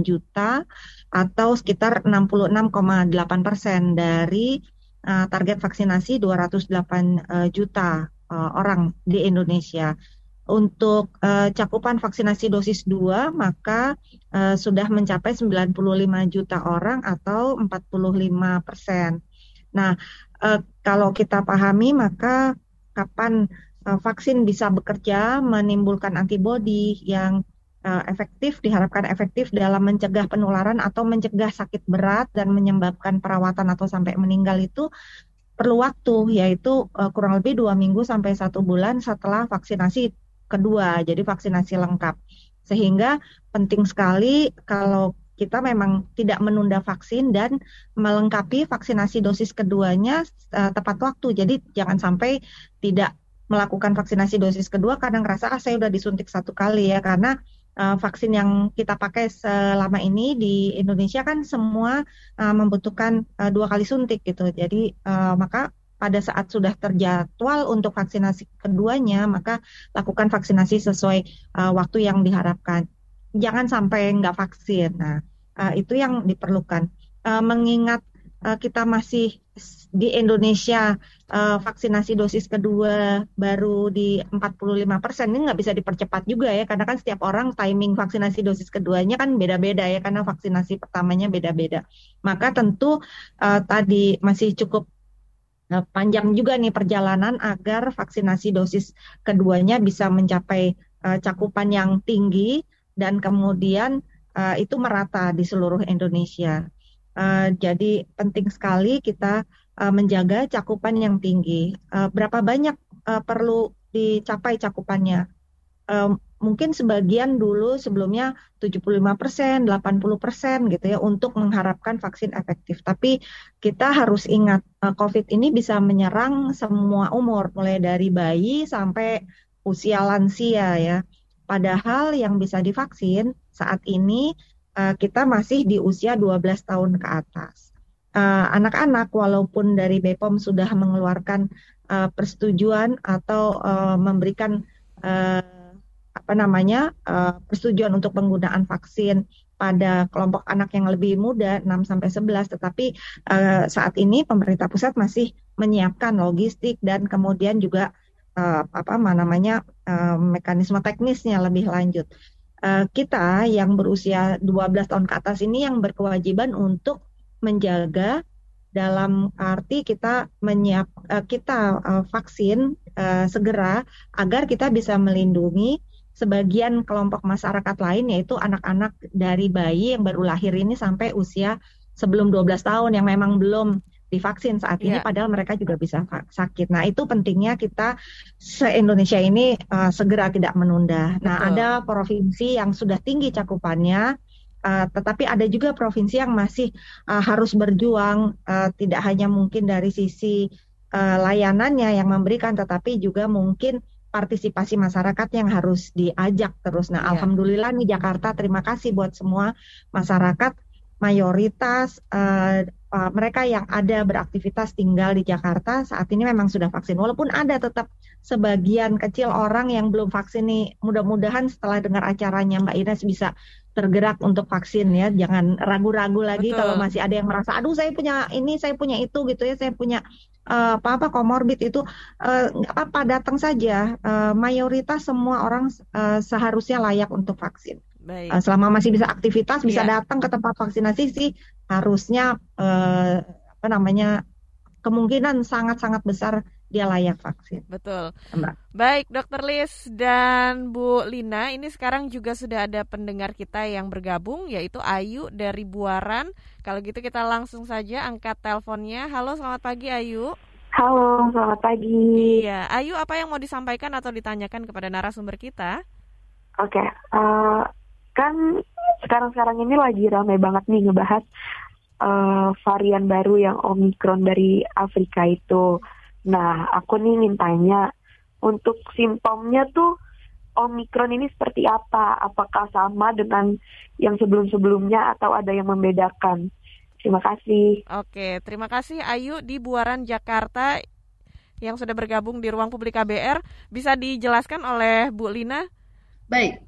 juta 0.04 0.68
atau 1.08 1.50
sekitar 1.56 2.04
66,8 2.04 3.48
persen 3.48 3.96
dari 3.96 4.60
eh, 5.08 5.26
target 5.32 5.64
vaksinasi 5.64 6.20
208 6.20 6.76
eh, 6.76 7.48
juta 7.56 8.12
eh, 8.12 8.52
orang 8.52 8.92
di 9.08 9.24
Indonesia. 9.24 9.96
Untuk 10.50 11.14
cakupan 11.54 12.02
vaksinasi 12.02 12.50
dosis 12.50 12.82
2 12.90 13.30
maka 13.30 13.94
sudah 14.58 14.90
mencapai 14.90 15.38
95 15.38 15.78
juta 16.34 16.58
orang 16.66 17.06
atau 17.06 17.54
45 17.62 17.70
persen. 18.66 19.22
Nah, 19.78 19.94
kalau 20.82 21.14
kita 21.14 21.46
pahami 21.46 21.94
maka 21.94 22.58
kapan 22.98 23.46
uh, 23.88 24.00
vaksin 24.02 24.44
bisa 24.44 24.68
bekerja 24.74 25.40
menimbulkan 25.40 26.18
antibodi 26.20 27.00
yang 27.06 27.46
uh, 27.86 28.04
efektif 28.08 28.60
diharapkan 28.60 29.08
efektif 29.08 29.52
dalam 29.54 29.86
mencegah 29.86 30.28
penularan 30.28 30.84
atau 30.84 31.08
mencegah 31.08 31.52
sakit 31.52 31.86
berat 31.88 32.28
dan 32.36 32.52
menyebabkan 32.52 33.24
perawatan 33.24 33.72
atau 33.72 33.88
sampai 33.88 34.16
meninggal 34.20 34.60
itu 34.60 34.92
perlu 35.56 35.84
waktu 35.84 36.40
yaitu 36.40 36.88
uh, 36.96 37.12
kurang 37.12 37.36
lebih 37.40 37.60
dua 37.60 37.76
minggu 37.76 38.04
sampai 38.08 38.32
satu 38.32 38.64
bulan 38.64 39.04
setelah 39.04 39.44
vaksinasi 39.48 40.16
kedua 40.48 41.04
jadi 41.04 41.22
vaksinasi 41.24 41.76
lengkap. 41.76 42.16
Sehingga 42.64 43.20
penting 43.52 43.84
sekali 43.84 44.52
kalau 44.64 45.16
kita 45.40 45.64
memang 45.64 46.04
tidak 46.20 46.44
menunda 46.44 46.84
vaksin 46.84 47.32
dan 47.32 47.64
melengkapi 47.96 48.68
vaksinasi 48.68 49.24
dosis 49.24 49.56
keduanya 49.56 50.28
uh, 50.52 50.72
tepat 50.76 51.00
waktu. 51.00 51.32
Jadi 51.32 51.64
jangan 51.72 51.96
sampai 51.96 52.44
tidak 52.84 53.16
melakukan 53.50 53.98
vaksinasi 53.98 54.38
dosis 54.38 54.70
kedua 54.70 55.02
karena 55.02 55.26
ngerasa 55.26 55.50
ah 55.50 55.60
saya 55.60 55.82
udah 55.82 55.90
disuntik 55.90 56.30
satu 56.30 56.54
kali 56.54 56.94
ya. 56.94 57.02
Karena 57.02 57.36
uh, 57.76 57.98
vaksin 57.98 58.38
yang 58.38 58.70
kita 58.78 58.96
pakai 58.96 59.28
selama 59.28 59.98
ini 59.98 60.38
di 60.38 60.56
Indonesia 60.78 61.26
kan 61.26 61.42
semua 61.42 62.06
uh, 62.38 62.54
membutuhkan 62.54 63.26
uh, 63.42 63.50
dua 63.50 63.66
kali 63.66 63.84
suntik 63.84 64.22
gitu. 64.22 64.54
Jadi 64.54 64.94
maka 65.36 65.74
pada 66.00 66.24
saat 66.24 66.48
sudah 66.48 66.72
terjadwal 66.80 67.68
untuk 67.68 67.92
vaksinasi 67.92 68.48
keduanya 68.64 69.28
maka 69.28 69.60
lakukan 69.92 70.32
vaksinasi 70.32 70.80
sesuai 70.80 71.28
waktu 71.76 72.08
yang 72.08 72.24
diharapkan. 72.24 72.88
Jangan 73.36 73.68
sampai 73.68 74.16
nggak 74.16 74.32
vaksin. 74.32 74.96
Nah 74.96 75.20
itu 75.76 76.00
yang 76.00 76.24
diperlukan. 76.24 76.88
Mengingat 77.44 78.00
uh, 78.46 78.58
kita 78.58 78.84
masih 78.88 79.40
di 79.90 80.16
Indonesia 80.16 80.96
uh, 81.34 81.58
vaksinasi 81.60 82.16
dosis 82.16 82.48
kedua 82.48 83.28
baru 83.36 83.92
di 83.92 84.24
45 84.32 85.04
persen 85.04 85.28
ini 85.34 85.50
nggak 85.50 85.60
bisa 85.60 85.74
dipercepat 85.76 86.24
juga 86.30 86.54
ya 86.54 86.64
karena 86.64 86.88
kan 86.88 86.96
setiap 86.96 87.26
orang 87.26 87.52
timing 87.58 87.98
vaksinasi 87.98 88.46
dosis 88.46 88.72
keduanya 88.72 89.20
kan 89.20 89.36
beda-beda 89.36 89.84
ya 89.90 90.00
karena 90.00 90.24
vaksinasi 90.24 90.80
pertamanya 90.80 91.28
beda-beda 91.28 91.84
maka 92.24 92.56
tentu 92.56 93.02
uh, 93.44 93.60
tadi 93.66 94.22
masih 94.24 94.56
cukup 94.56 94.88
panjang 95.70 96.34
juga 96.34 96.58
nih 96.58 96.74
perjalanan 96.74 97.38
agar 97.38 97.94
vaksinasi 97.94 98.50
dosis 98.50 98.98
keduanya 99.22 99.78
bisa 99.78 100.10
mencapai 100.10 100.74
uh, 101.06 101.22
cakupan 101.22 101.70
yang 101.70 102.02
tinggi 102.02 102.66
dan 102.98 103.22
kemudian 103.22 104.02
uh, 104.34 104.56
itu 104.58 104.76
merata 104.82 105.30
di 105.30 105.46
seluruh 105.46 105.86
Indonesia. 105.86 106.66
Uh, 107.18 107.54
jadi 107.58 108.06
penting 108.16 108.48
sekali 108.50 109.02
kita 109.02 109.44
uh, 109.80 109.92
menjaga 109.94 110.46
cakupan 110.50 111.00
yang 111.00 111.18
tinggi. 111.24 111.74
Uh, 111.90 112.12
berapa 112.12 112.44
banyak 112.44 112.76
uh, 113.08 113.22
perlu 113.24 113.72
dicapai 113.96 114.60
cakupannya? 114.60 115.26
Uh, 115.90 116.20
mungkin 116.40 116.72
sebagian 116.72 117.36
dulu 117.36 117.76
sebelumnya 117.76 118.34
75 118.64 119.20
persen, 119.20 119.68
80 119.68 120.24
persen 120.24 120.58
gitu 120.72 120.86
ya 120.96 120.98
untuk 121.00 121.36
mengharapkan 121.36 122.00
vaksin 122.00 122.32
efektif. 122.32 122.80
Tapi 122.82 123.20
kita 123.60 123.92
harus 123.92 124.24
ingat 124.26 124.64
uh, 124.84 124.96
COVID 124.96 125.28
ini 125.34 125.52
bisa 125.52 125.78
menyerang 125.84 126.56
semua 126.56 127.12
umur, 127.12 127.52
mulai 127.52 127.78
dari 127.84 128.08
bayi 128.08 128.64
sampai 128.64 129.24
usia 129.68 130.02
lansia 130.04 130.80
ya. 130.80 130.98
Padahal 131.44 132.14
yang 132.16 132.38
bisa 132.40 132.62
divaksin 132.62 133.36
saat 133.50 133.82
ini 133.90 134.38
uh, 134.80 134.94
kita 134.96 135.28
masih 135.28 135.68
di 135.68 135.76
usia 135.76 136.16
12 136.16 136.40
tahun 136.64 136.96
ke 136.96 137.08
atas. 137.08 137.76
Anak-anak 138.16 139.14
uh, 139.14 139.16
walaupun 139.22 139.78
dari 139.78 140.02
BPOM 140.02 140.42
sudah 140.42 140.72
mengeluarkan 140.74 141.52
uh, 141.92 142.10
persetujuan 142.16 142.98
atau 143.04 143.60
uh, 143.60 144.00
memberikan 144.00 144.64
uh, 145.04 145.44
apa 146.16 146.34
namanya 146.34 146.96
uh, 147.06 147.38
persetujuan 147.46 147.94
untuk 147.94 148.18
penggunaan 148.18 148.66
vaksin 148.66 149.30
pada 149.60 150.08
kelompok 150.10 150.48
anak 150.48 150.72
yang 150.72 150.88
lebih 150.88 151.20
muda 151.20 151.60
6 151.62 151.68
sampai 151.84 152.08
11 152.08 152.56
tetapi 152.56 152.86
uh, 153.28 153.68
saat 153.68 153.94
ini 154.00 154.24
pemerintah 154.24 154.72
pusat 154.72 154.96
masih 154.96 155.36
menyiapkan 155.60 156.16
logistik 156.16 156.80
dan 156.80 157.06
kemudian 157.06 157.60
juga 157.60 157.92
uh, 158.40 158.64
apa 158.72 158.96
namanya 158.96 159.68
uh, 159.84 160.16
mekanisme 160.16 160.80
teknisnya 160.80 161.44
lebih 161.44 161.68
lanjut. 161.68 162.08
Uh, 162.60 162.84
kita 162.92 163.48
yang 163.48 163.80
berusia 163.80 164.36
12 164.44 164.92
tahun 164.92 165.08
ke 165.08 165.14
atas 165.16 165.40
ini 165.40 165.64
yang 165.64 165.80
berkewajiban 165.80 166.52
untuk 166.52 167.00
menjaga 167.40 168.28
dalam 168.76 169.32
arti 169.40 169.88
kita 169.88 170.28
menyiap 170.44 170.92
uh, 171.08 171.24
kita 171.24 171.80
uh, 171.80 172.04
vaksin 172.12 172.76
segera 173.32 173.88
agar 174.12 174.44
kita 174.44 174.68
bisa 174.68 175.00
melindungi 175.00 175.80
sebagian 176.12 176.84
kelompok 176.84 177.24
masyarakat 177.24 177.80
lain 177.80 178.12
yaitu 178.12 178.36
anak-anak 178.36 178.92
dari 179.16 179.48
bayi 179.48 179.96
yang 179.96 180.04
baru 180.04 180.28
lahir 180.28 180.52
ini 180.52 180.76
sampai 180.76 181.16
usia 181.16 181.64
sebelum 181.96 182.28
12 182.28 182.60
tahun 182.60 182.92
yang 183.00 183.08
memang 183.08 183.40
belum 183.40 183.80
divaksin 184.10 184.58
saat 184.58 184.82
ini 184.82 184.98
Iya. 184.98 185.06
padahal 185.06 185.30
mereka 185.30 185.54
juga 185.54 185.78
bisa 185.78 186.02
sakit. 186.10 186.74
Nah, 186.74 186.84
itu 186.90 187.06
pentingnya 187.06 187.56
kita 187.56 187.96
se-Indonesia 188.42 189.22
ini 189.22 189.54
uh, 189.70 189.94
segera 189.94 190.34
tidak 190.34 190.58
menunda. 190.58 191.16
Nah, 191.22 191.38
Betul. 191.40 191.50
ada 191.54 191.68
provinsi 191.86 192.58
yang 192.58 192.74
sudah 192.74 192.98
tinggi 192.98 193.30
cakupannya 193.30 194.18
uh, 194.66 194.86
tetapi 194.92 195.24
ada 195.30 195.46
juga 195.46 195.72
provinsi 195.78 196.20
yang 196.20 196.34
masih 196.34 196.74
uh, 197.08 197.22
harus 197.24 197.56
berjuang 197.56 198.36
uh, 198.44 198.70
tidak 198.76 199.02
hanya 199.06 199.30
mungkin 199.32 199.70
dari 199.70 199.94
sisi 199.94 200.50
uh, 200.92 201.18
layanannya 201.22 201.96
yang 201.96 202.10
memberikan 202.10 202.58
tetapi 202.58 203.00
juga 203.00 203.30
mungkin 203.30 203.80
partisipasi 204.10 204.74
masyarakat 204.74 205.30
yang 205.38 205.54
harus 205.54 205.94
diajak 205.94 206.58
terus. 206.66 206.90
Nah, 206.90 207.06
Iya. 207.06 207.10
alhamdulillah 207.14 207.70
nih 207.78 207.94
Jakarta 207.94 208.34
terima 208.34 208.66
kasih 208.66 208.90
buat 208.98 209.14
semua 209.14 209.54
masyarakat 209.94 210.58
mayoritas 211.00 212.04
eh, 212.12 212.68
eh, 212.68 213.10
mereka 213.16 213.48
yang 213.48 213.66
ada 213.72 214.04
beraktivitas 214.04 214.76
tinggal 214.76 215.16
di 215.16 215.24
Jakarta 215.24 215.88
saat 215.88 216.08
ini 216.12 216.28
memang 216.28 216.52
sudah 216.52 216.68
vaksin. 216.68 217.00
Walaupun 217.00 217.32
ada 217.32 217.56
tetap 217.58 217.88
sebagian 218.20 219.00
kecil 219.00 219.32
orang 219.32 219.72
yang 219.72 219.90
belum 219.90 220.12
vaksin 220.12 220.46
nih. 220.46 220.76
Mudah-mudahan 220.84 221.48
setelah 221.48 221.80
dengar 221.80 222.04
acaranya 222.04 222.60
Mbak 222.62 222.76
Ines 222.76 223.02
bisa 223.08 223.28
tergerak 223.72 224.20
untuk 224.20 224.46
vaksin 224.52 224.92
ya. 224.92 225.08
Jangan 225.10 225.56
ragu-ragu 225.64 226.20
lagi 226.20 226.52
Betul. 226.52 226.60
kalau 226.60 226.76
masih 226.76 227.00
ada 227.00 227.16
yang 227.16 227.28
merasa 227.32 227.56
aduh 227.56 227.72
saya 227.72 227.96
punya 227.96 228.28
ini, 228.36 228.60
saya 228.60 228.76
punya 228.76 229.00
itu 229.00 229.24
gitu 229.24 229.44
ya. 229.48 229.56
Saya 229.56 229.72
punya 229.72 230.04
eh, 230.52 230.76
apa-apa 230.78 231.16
komorbid 231.16 231.64
itu 231.64 231.80
eh, 232.20 232.48
nggak 232.52 232.74
apa-apa 232.76 233.00
datang 233.08 233.38
saja. 233.40 233.96
Eh, 233.96 234.34
mayoritas 234.36 235.08
semua 235.08 235.48
orang 235.48 235.72
eh, 235.96 236.20
seharusnya 236.20 236.84
layak 236.84 237.10
untuk 237.10 237.40
vaksin. 237.40 237.80
Baik. 238.10 238.30
Uh, 238.34 238.42
selama 238.42 238.82
masih 238.82 238.90
bisa 238.90 239.06
aktivitas, 239.06 239.62
bisa 239.62 239.86
Iya. 239.86 240.02
datang 240.02 240.18
ke 240.18 240.28
tempat 240.34 240.58
vaksinasi 240.58 241.04
sih 241.14 241.30
harusnya 241.70 242.42
eh, 242.58 243.22
apa 243.22 243.68
namanya 243.70 244.26
kemungkinan 244.82 245.46
sangat-sangat 245.46 246.02
besar 246.02 246.42
dia 246.70 246.86
layak 246.86 247.18
vaksin. 247.22 247.66
Betul. 247.66 248.14
Mbak. 248.34 248.54
Baik, 248.74 249.06
Dokter 249.10 249.42
Lis 249.42 249.90
dan 249.90 250.70
Bu 250.70 251.02
Lina, 251.06 251.50
ini 251.50 251.70
sekarang 251.70 252.14
juga 252.14 252.38
sudah 252.38 252.70
ada 252.70 252.86
pendengar 252.86 253.34
kita 253.34 253.66
yang 253.66 253.90
bergabung, 253.90 254.46
yaitu 254.50 254.78
Ayu 254.82 255.34
dari 255.34 255.66
Buaran. 255.66 256.30
Kalau 256.62 256.80
gitu 256.86 257.02
kita 257.02 257.26
langsung 257.26 257.66
saja 257.66 258.06
angkat 258.06 258.38
teleponnya. 258.42 259.10
Halo, 259.10 259.34
selamat 259.34 259.62
pagi 259.66 259.90
Ayu. 259.90 260.34
Halo, 260.70 261.34
selamat 261.34 261.60
pagi. 261.60 262.46
Iya, 262.46 262.70
Ayu 262.70 262.94
apa 262.94 263.18
yang 263.18 263.34
mau 263.34 263.42
disampaikan 263.42 263.90
atau 263.98 264.14
ditanyakan 264.14 264.70
kepada 264.70 264.88
narasumber 264.94 265.42
kita? 265.42 265.82
Oke, 266.62 266.82
eh, 266.86 267.62
kan 268.20 268.36
sekarang-sekarang 269.08 269.64
ini 269.64 269.80
lagi 269.80 270.04
ramai 270.12 270.36
banget 270.36 270.68
nih 270.68 270.92
ngebahas 270.92 271.24
uh, 272.04 272.52
varian 272.68 273.08
baru 273.08 273.40
yang 273.40 273.58
Omikron 273.64 274.28
dari 274.28 274.68
Afrika 274.76 275.24
itu. 275.24 275.80
Nah, 276.28 276.68
aku 276.76 277.00
nih 277.00 277.16
mintanya 277.16 277.96
untuk 278.44 278.76
simptomnya 278.92 279.64
tuh 279.72 279.96
Omikron 280.60 281.16
ini 281.16 281.32
seperti 281.32 281.64
apa? 281.64 282.20
Apakah 282.20 282.68
sama 282.76 283.16
dengan 283.16 283.56
yang 283.96 284.20
sebelum-sebelumnya 284.20 285.16
atau 285.16 285.32
ada 285.32 285.56
yang 285.56 285.72
membedakan? 285.72 286.52
Terima 287.00 287.24
kasih. 287.24 287.88
Oke, 287.88 288.44
terima 288.44 288.68
kasih 288.68 289.00
Ayu 289.00 289.40
di 289.40 289.56
Buaran 289.56 290.04
Jakarta 290.04 290.84
yang 291.64 291.80
sudah 291.80 291.96
bergabung 291.96 292.44
di 292.44 292.52
ruang 292.52 292.68
publik 292.68 293.00
KBR. 293.00 293.40
Bisa 293.72 293.96
dijelaskan 293.96 294.68
oleh 294.68 295.08
Bu 295.08 295.32
Lina? 295.32 295.64
Baik, 296.28 296.60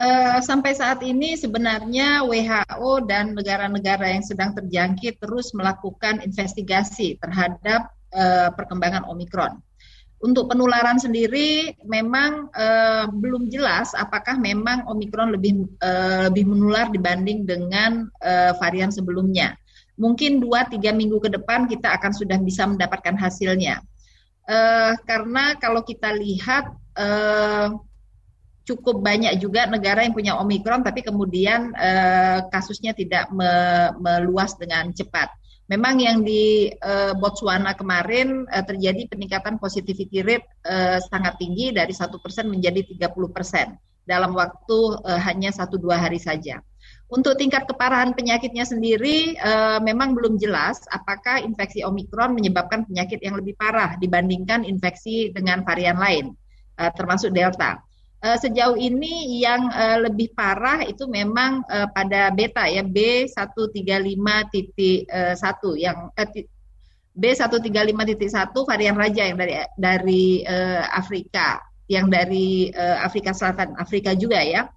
Uh, 0.00 0.40
sampai 0.40 0.72
saat 0.72 1.04
ini 1.04 1.36
sebenarnya 1.36 2.24
WHO 2.24 3.04
dan 3.04 3.36
negara-negara 3.36 4.08
yang 4.16 4.24
sedang 4.24 4.56
terjangkit 4.56 5.20
terus 5.20 5.52
melakukan 5.52 6.24
investigasi 6.24 7.20
terhadap 7.20 7.92
uh, 8.16 8.48
perkembangan 8.56 9.04
Omikron. 9.04 9.60
Untuk 10.24 10.48
penularan 10.48 10.96
sendiri 10.96 11.76
memang 11.84 12.48
uh, 12.48 13.12
belum 13.12 13.52
jelas 13.52 13.92
apakah 13.92 14.40
memang 14.40 14.88
Omikron 14.88 15.36
lebih 15.36 15.68
lebih 16.28 16.44
menular 16.48 16.88
dibanding 16.88 17.44
dengan 17.44 18.08
varian 18.56 18.88
sebelumnya. 18.88 19.52
Mungkin 20.00 20.40
2-3 20.40 20.80
minggu 20.96 21.20
ke 21.20 21.28
depan 21.28 21.68
kita 21.68 21.92
akan 22.00 22.12
sudah 22.16 22.40
bisa 22.40 22.64
mendapatkan 22.64 23.16
hasilnya. 23.20 23.84
Karena 25.08 25.56
kalau 25.56 25.80
kita 25.84 26.12
lihat 26.12 26.68
cukup 28.70 29.02
banyak 29.02 29.34
juga 29.42 29.66
negara 29.66 30.06
yang 30.06 30.14
punya 30.14 30.38
omikron 30.38 30.86
tapi 30.86 31.02
kemudian 31.02 31.74
uh, 31.74 32.46
kasusnya 32.54 32.94
tidak 32.94 33.26
me 33.34 33.50
meluas 33.98 34.54
dengan 34.54 34.94
cepat. 34.94 35.34
Memang 35.70 36.02
yang 36.02 36.26
di 36.26 36.66
uh, 36.82 37.14
Botswana 37.14 37.78
kemarin 37.78 38.42
uh, 38.50 38.64
terjadi 38.66 39.06
peningkatan 39.06 39.62
positivity 39.62 40.18
rate 40.22 40.46
uh, 40.66 40.98
sangat 40.98 41.38
tinggi 41.38 41.70
dari 41.70 41.94
satu 41.94 42.18
persen 42.18 42.50
menjadi 42.50 42.82
30 43.06 43.06
persen 43.30 43.78
dalam 44.02 44.34
waktu 44.34 44.78
uh, 45.06 45.20
hanya 45.22 45.54
satu 45.54 45.78
dua 45.78 45.98
hari 46.02 46.18
saja. 46.18 46.58
Untuk 47.10 47.38
tingkat 47.38 47.66
keparahan 47.66 48.14
penyakitnya 48.14 48.62
sendiri 48.62 49.34
uh, 49.38 49.82
memang 49.82 50.14
belum 50.14 50.38
jelas 50.38 50.82
apakah 50.90 51.42
infeksi 51.42 51.82
omikron 51.82 52.34
menyebabkan 52.34 52.86
penyakit 52.86 53.18
yang 53.22 53.34
lebih 53.38 53.58
parah 53.58 53.98
dibandingkan 53.98 54.62
infeksi 54.62 55.34
dengan 55.34 55.66
varian 55.66 55.98
lain, 55.98 56.34
uh, 56.78 56.90
termasuk 56.94 57.34
delta. 57.34 57.82
Uh, 58.20 58.36
sejauh 58.36 58.76
ini 58.76 59.40
yang 59.40 59.72
uh, 59.72 60.04
lebih 60.04 60.36
parah 60.36 60.84
itu 60.84 61.08
memang 61.08 61.64
uh, 61.64 61.88
pada 61.88 62.28
beta 62.28 62.68
ya 62.68 62.84
B135.1 62.84 65.08
yang 65.80 66.12
uh, 66.12 66.28
B135.1 67.16 68.52
varian 68.68 68.96
raja 69.00 69.24
yang 69.24 69.40
dari 69.40 69.56
dari 69.72 70.44
uh, 70.44 70.84
Afrika 70.92 71.64
yang 71.88 72.12
dari 72.12 72.68
uh, 72.70 73.00
Afrika 73.00 73.32
Selatan 73.32 73.72
Afrika 73.80 74.12
juga 74.12 74.44
ya. 74.44 74.68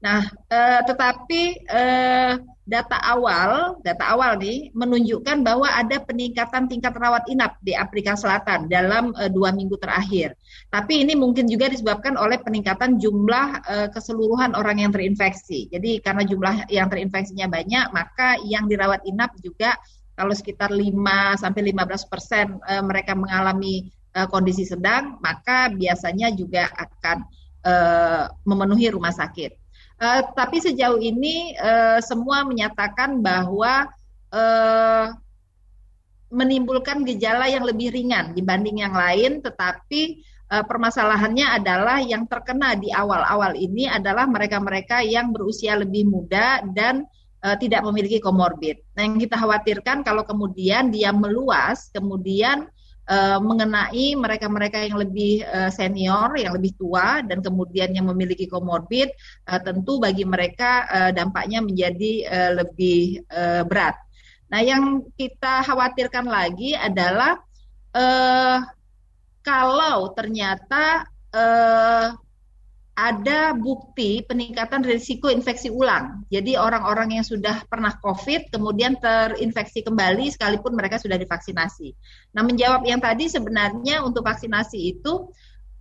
Nah, 0.00 0.24
uh, 0.48 0.80
tetapi 0.88 1.68
uh, 1.68 2.40
data 2.64 2.98
awal, 3.04 3.76
data 3.84 4.16
awal 4.16 4.40
nih 4.40 4.72
menunjukkan 4.72 5.44
bahwa 5.44 5.68
ada 5.68 6.00
peningkatan 6.00 6.72
tingkat 6.72 6.96
rawat 6.96 7.28
inap 7.28 7.60
di 7.60 7.76
Afrika 7.76 8.16
Selatan 8.16 8.72
dalam 8.72 9.12
uh, 9.12 9.28
dua 9.28 9.52
minggu 9.52 9.76
terakhir. 9.76 10.32
Tapi 10.72 11.04
ini 11.04 11.12
mungkin 11.12 11.44
juga 11.52 11.68
disebabkan 11.68 12.16
oleh 12.16 12.40
peningkatan 12.40 12.96
jumlah 12.96 13.48
uh, 13.60 13.88
keseluruhan 13.92 14.56
orang 14.56 14.80
yang 14.80 14.88
terinfeksi. 14.88 15.68
Jadi 15.68 16.00
karena 16.00 16.24
jumlah 16.24 16.72
yang 16.72 16.88
terinfeksinya 16.88 17.52
banyak, 17.52 17.92
maka 17.92 18.40
yang 18.48 18.72
dirawat 18.72 19.04
inap 19.04 19.36
juga 19.44 19.76
kalau 20.16 20.32
sekitar 20.32 20.72
5 20.72 20.96
sampai 21.44 21.76
15 21.76 22.12
persen 22.12 22.46
uh, 22.56 22.80
mereka 22.80 23.12
mengalami 23.12 23.92
uh, 24.16 24.24
kondisi 24.32 24.64
sedang, 24.64 25.20
maka 25.20 25.68
biasanya 25.68 26.32
juga 26.32 26.72
akan 26.72 27.18
uh, 27.68 28.24
memenuhi 28.48 28.88
rumah 28.92 29.12
sakit. 29.12 29.60
Uh, 30.00 30.24
tapi 30.32 30.64
sejauh 30.64 30.96
ini 30.96 31.52
uh, 31.60 32.00
semua 32.00 32.40
menyatakan 32.48 33.20
bahwa 33.20 33.84
uh, 34.32 35.12
menimbulkan 36.32 37.04
gejala 37.04 37.52
yang 37.52 37.68
lebih 37.68 37.92
ringan 37.92 38.32
dibanding 38.32 38.80
yang 38.80 38.96
lain, 38.96 39.44
tetapi 39.44 40.24
uh, 40.48 40.64
permasalahannya 40.64 41.60
adalah 41.60 42.00
yang 42.00 42.24
terkena 42.24 42.80
di 42.80 42.88
awal-awal 42.88 43.52
ini 43.52 43.92
adalah 43.92 44.24
mereka-mereka 44.24 45.04
yang 45.04 45.36
berusia 45.36 45.76
lebih 45.76 46.08
muda 46.08 46.64
dan 46.72 47.04
uh, 47.44 47.60
tidak 47.60 47.84
memiliki 47.84 48.24
komorbid. 48.24 48.80
Nah, 48.96 49.04
yang 49.04 49.20
kita 49.20 49.36
khawatirkan 49.36 50.00
kalau 50.00 50.24
kemudian 50.24 50.88
dia 50.88 51.12
meluas, 51.12 51.92
kemudian 51.92 52.72
uh, 53.10 53.38
mengenai 53.42 54.14
mereka-mereka 54.14 54.86
yang 54.86 54.96
lebih 55.02 55.42
uh, 55.42 55.68
senior, 55.68 56.38
yang 56.38 56.54
lebih 56.54 56.78
tua, 56.78 57.20
dan 57.26 57.42
kemudian 57.42 57.90
yang 57.90 58.06
memiliki 58.06 58.46
komorbid, 58.46 59.10
uh, 59.50 59.58
tentu 59.58 59.98
bagi 59.98 60.22
mereka 60.22 60.86
uh, 60.86 61.10
dampaknya 61.10 61.58
menjadi 61.60 62.12
uh, 62.30 62.50
lebih 62.62 63.26
uh, 63.34 63.66
berat. 63.66 63.98
Nah, 64.50 64.62
yang 64.62 65.06
kita 65.18 65.66
khawatirkan 65.66 66.26
lagi 66.26 66.74
adalah 66.78 67.38
uh, 67.94 68.58
kalau 69.42 70.10
ternyata 70.14 71.06
uh, 71.34 72.14
ada 73.00 73.56
bukti 73.56 74.20
peningkatan 74.20 74.84
risiko 74.84 75.32
infeksi 75.32 75.72
ulang. 75.72 76.28
Jadi 76.28 76.60
orang-orang 76.60 77.16
yang 77.16 77.24
sudah 77.24 77.64
pernah 77.64 77.96
COVID 77.96 78.52
kemudian 78.52 79.00
terinfeksi 79.00 79.80
kembali 79.80 80.28
sekalipun 80.28 80.76
mereka 80.76 81.00
sudah 81.00 81.16
divaksinasi. 81.16 81.96
Nah, 82.36 82.44
menjawab 82.44 82.84
yang 82.84 83.00
tadi 83.00 83.32
sebenarnya 83.32 84.04
untuk 84.04 84.28
vaksinasi 84.28 85.00
itu 85.00 85.32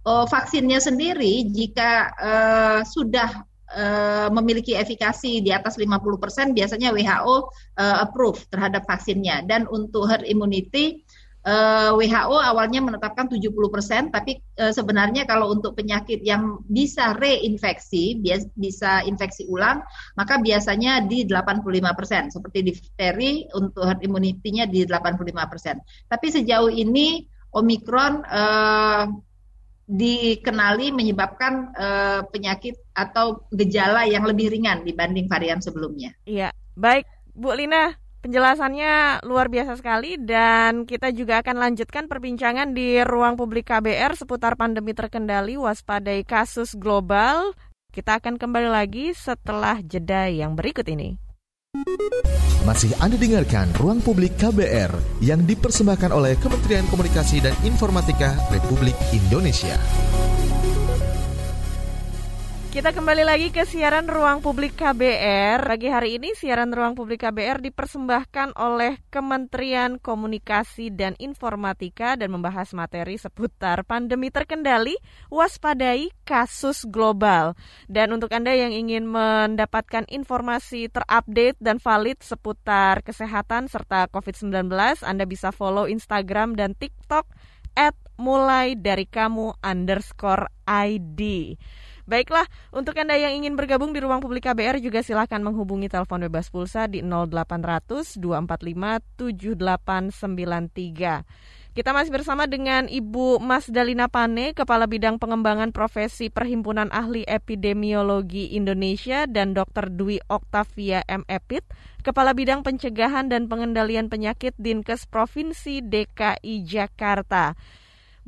oh, 0.08 0.26
vaksinnya 0.32 0.80
sendiri 0.80 1.44
jika 1.52 1.92
uh, 2.16 2.80
sudah 2.88 3.44
uh, 3.76 4.28
memiliki 4.32 4.80
efikasi 4.80 5.44
di 5.44 5.52
atas 5.52 5.76
50% 5.76 6.56
biasanya 6.56 6.96
WHO 6.96 7.38
eh, 7.78 7.98
approve 8.02 8.40
terhadap 8.50 8.88
vaksinnya 8.88 9.46
dan 9.46 9.68
untuk 9.70 10.08
herd 10.10 10.26
immunity 10.26 11.04
uh, 11.46 11.96
eh, 11.96 12.10
WHO 12.10 12.38
awalnya 12.40 12.80
menetapkan 12.84 13.32
70%, 13.32 14.12
tapi 14.12 14.40
uh, 14.60 14.74
sebenarnya 14.74 15.24
kalau 15.24 15.54
untuk 15.54 15.78
penyakit 15.78 16.20
yang 16.24 16.60
bisa 16.68 17.16
reinfeksi, 17.16 18.20
bisa 18.56 19.04
infeksi 19.08 19.48
ulang, 19.48 19.84
maka 20.20 20.42
biasanya 20.42 21.06
di 21.06 21.24
85%, 21.24 22.36
seperti 22.36 22.60
difteri 22.66 23.48
untuk 23.56 23.86
herd 23.86 24.02
immunity-nya 24.04 24.68
di 24.68 24.84
85%. 24.84 26.10
Tapi 26.10 26.28
sejauh 26.28 26.72
ini 26.72 27.24
Omikron 27.50 28.22
uh, 28.30 29.10
dikenali 29.90 30.94
menyebabkan 30.94 31.74
uh, 31.74 32.22
penyakit 32.30 32.78
atau 32.94 33.50
gejala 33.50 34.06
yang 34.06 34.22
lebih 34.22 34.54
ringan 34.54 34.86
dibanding 34.86 35.26
varian 35.26 35.58
sebelumnya. 35.58 36.14
Iya, 36.30 36.54
baik 36.78 37.10
Bu 37.34 37.58
Lina, 37.58 37.98
Penjelasannya 38.20 39.24
luar 39.24 39.48
biasa 39.48 39.80
sekali 39.80 40.20
dan 40.20 40.84
kita 40.84 41.16
juga 41.16 41.40
akan 41.40 41.56
lanjutkan 41.56 42.12
perbincangan 42.12 42.76
di 42.76 43.00
ruang 43.08 43.40
publik 43.40 43.72
KBR 43.72 44.20
seputar 44.20 44.60
pandemi 44.60 44.92
terkendali 44.92 45.56
waspadai 45.56 46.28
kasus 46.28 46.76
global. 46.76 47.56
Kita 47.96 48.20
akan 48.20 48.36
kembali 48.36 48.68
lagi 48.68 49.16
setelah 49.16 49.80
jeda 49.80 50.28
yang 50.28 50.60
berikut 50.60 50.84
ini. 50.92 51.16
Masih 52.68 52.92
Anda 53.00 53.16
dengarkan 53.16 53.72
Ruang 53.78 54.04
Publik 54.04 54.36
KBR 54.36 55.24
yang 55.24 55.48
dipersembahkan 55.48 56.12
oleh 56.12 56.36
Kementerian 56.38 56.86
Komunikasi 56.92 57.42
dan 57.42 57.56
Informatika 57.64 58.36
Republik 58.52 58.98
Indonesia. 59.16 59.80
Kita 62.70 62.94
kembali 62.94 63.26
lagi 63.26 63.50
ke 63.50 63.66
siaran 63.66 64.06
Ruang 64.06 64.46
Publik 64.46 64.78
KBR. 64.78 65.66
Pagi 65.66 65.90
hari 65.90 66.22
ini 66.22 66.38
siaran 66.38 66.70
Ruang 66.70 66.94
Publik 66.94 67.26
KBR 67.26 67.66
dipersembahkan 67.66 68.54
oleh 68.54 69.02
Kementerian 69.10 69.98
Komunikasi 69.98 70.94
dan 70.94 71.18
Informatika 71.18 72.14
dan 72.14 72.30
membahas 72.30 72.70
materi 72.78 73.18
seputar 73.18 73.82
pandemi 73.90 74.30
terkendali, 74.30 74.94
waspadai 75.34 76.14
kasus 76.22 76.86
global. 76.86 77.58
Dan 77.90 78.14
untuk 78.14 78.30
Anda 78.38 78.54
yang 78.54 78.70
ingin 78.70 79.10
mendapatkan 79.10 80.06
informasi 80.06 80.94
terupdate 80.94 81.58
dan 81.58 81.82
valid 81.82 82.22
seputar 82.22 83.02
kesehatan 83.02 83.66
serta 83.66 84.06
COVID-19, 84.14 84.70
Anda 85.02 85.26
bisa 85.26 85.50
follow 85.50 85.90
Instagram 85.90 86.54
dan 86.54 86.78
TikTok 86.78 87.26
at 87.74 87.98
mulai 88.22 88.78
dari 88.78 89.10
kamu 89.10 89.58
underscore 89.58 90.54
ID. 90.70 91.58
Baiklah, 92.10 92.50
untuk 92.74 92.98
Anda 92.98 93.22
yang 93.22 93.38
ingin 93.38 93.54
bergabung 93.54 93.94
di 93.94 94.02
Ruang 94.02 94.18
Publik 94.18 94.50
KBR 94.50 94.82
juga 94.82 95.06
silahkan 95.06 95.38
menghubungi 95.46 95.94
telepon 95.94 96.26
bebas 96.26 96.50
pulsa 96.50 96.90
di 96.90 97.06
0800 97.06 98.18
245 98.18 99.14
7893. 99.14 101.78
Kita 101.78 101.94
masih 101.94 102.10
bersama 102.10 102.50
dengan 102.50 102.90
Ibu 102.90 103.38
Mas 103.38 103.70
Dalina 103.70 104.10
Pane, 104.10 104.58
Kepala 104.58 104.90
Bidang 104.90 105.22
Pengembangan 105.22 105.70
Profesi 105.70 106.34
Perhimpunan 106.34 106.90
Ahli 106.90 107.22
Epidemiologi 107.30 108.58
Indonesia 108.58 109.30
dan 109.30 109.54
Dr. 109.54 109.94
Dwi 109.94 110.18
Oktavia 110.34 111.06
M. 111.06 111.22
Epit, 111.30 111.62
Kepala 112.02 112.34
Bidang 112.34 112.66
Pencegahan 112.66 113.30
dan 113.30 113.46
Pengendalian 113.46 114.10
Penyakit 114.10 114.58
Dinkes 114.58 115.06
Provinsi 115.06 115.86
DKI 115.86 116.66
Jakarta. 116.66 117.54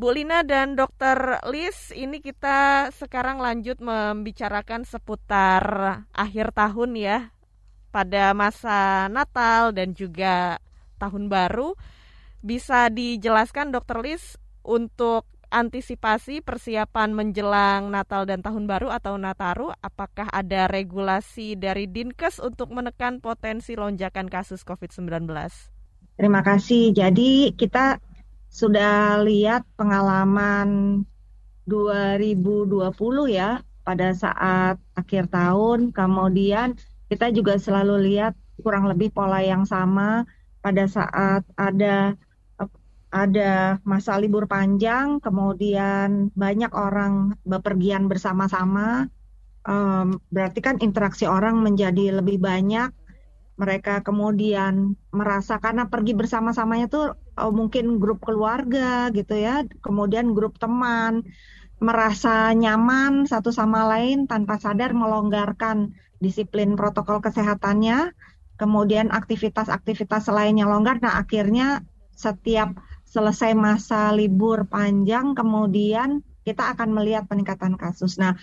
Bu 0.02 0.10
Lina 0.18 0.42
dan 0.42 0.74
Dr. 0.74 1.46
Lis, 1.54 1.94
ini 1.94 2.26
kita 2.26 2.90
sekarang 2.90 3.38
lanjut 3.38 3.78
membicarakan 3.78 4.82
seputar 4.82 5.62
akhir 6.10 6.58
tahun 6.58 6.98
ya, 6.98 7.30
pada 7.94 8.34
masa 8.34 9.06
Natal 9.14 9.70
dan 9.70 9.94
juga 9.94 10.58
tahun 10.98 11.30
baru. 11.30 11.78
Bisa 12.42 12.90
dijelaskan 12.90 13.70
Dokter 13.70 14.02
Lis 14.02 14.42
untuk 14.66 15.30
antisipasi 15.54 16.42
persiapan 16.42 17.14
menjelang 17.14 17.94
Natal 17.94 18.26
dan 18.26 18.42
Tahun 18.42 18.66
Baru 18.66 18.90
atau 18.90 19.22
Nataru, 19.22 19.70
apakah 19.86 20.34
ada 20.34 20.66
regulasi 20.66 21.54
dari 21.54 21.86
Dinkes 21.86 22.42
untuk 22.42 22.74
menekan 22.74 23.22
potensi 23.22 23.78
lonjakan 23.78 24.34
kasus 24.34 24.66
COVID-19? 24.66 25.30
Terima 26.18 26.42
kasih. 26.42 26.90
Jadi 26.90 27.54
kita 27.54 28.02
sudah 28.52 29.24
lihat 29.24 29.64
pengalaman 29.80 31.02
2020 31.64 32.92
ya 33.32 33.64
pada 33.88 34.12
saat 34.12 34.76
akhir 34.94 35.32
tahun, 35.32 35.96
kemudian 35.96 36.76
kita 37.08 37.32
juga 37.32 37.56
selalu 37.56 38.12
lihat 38.12 38.36
kurang 38.60 38.92
lebih 38.92 39.10
pola 39.10 39.42
yang 39.42 39.64
sama 39.64 40.28
pada 40.62 40.86
saat 40.86 41.42
ada 41.58 42.14
ada 43.12 43.76
masa 43.84 44.16
libur 44.16 44.48
panjang, 44.48 45.20
kemudian 45.20 46.32
banyak 46.32 46.72
orang 46.72 47.36
bepergian 47.44 48.08
bersama-sama, 48.08 49.12
um, 49.68 50.16
berarti 50.32 50.64
kan 50.64 50.80
interaksi 50.80 51.28
orang 51.28 51.60
menjadi 51.60 52.24
lebih 52.24 52.40
banyak. 52.40 52.88
Mereka 53.62 54.02
kemudian 54.02 54.98
merasa 55.14 55.62
karena 55.62 55.86
pergi 55.86 56.18
bersama-samanya 56.18 56.90
tuh 56.90 57.14
oh, 57.38 57.54
mungkin 57.54 58.02
grup 58.02 58.26
keluarga 58.26 59.14
gitu 59.14 59.38
ya, 59.38 59.62
kemudian 59.86 60.34
grup 60.34 60.58
teman, 60.58 61.22
merasa 61.78 62.58
nyaman 62.58 63.30
satu 63.30 63.54
sama 63.54 63.86
lain 63.86 64.26
tanpa 64.26 64.58
sadar 64.58 64.98
melonggarkan 64.98 65.94
disiplin 66.18 66.74
protokol 66.74 67.22
kesehatannya, 67.22 68.18
kemudian 68.58 69.14
aktivitas-aktivitas 69.14 70.26
lainnya 70.34 70.66
longgar. 70.66 70.98
Nah 70.98 71.22
akhirnya 71.22 71.86
setiap 72.18 72.82
selesai 73.06 73.54
masa 73.54 74.10
libur 74.10 74.66
panjang, 74.66 75.38
kemudian 75.38 76.26
kita 76.42 76.74
akan 76.74 76.90
melihat 76.98 77.30
peningkatan 77.30 77.78
kasus. 77.78 78.18
Nah, 78.18 78.38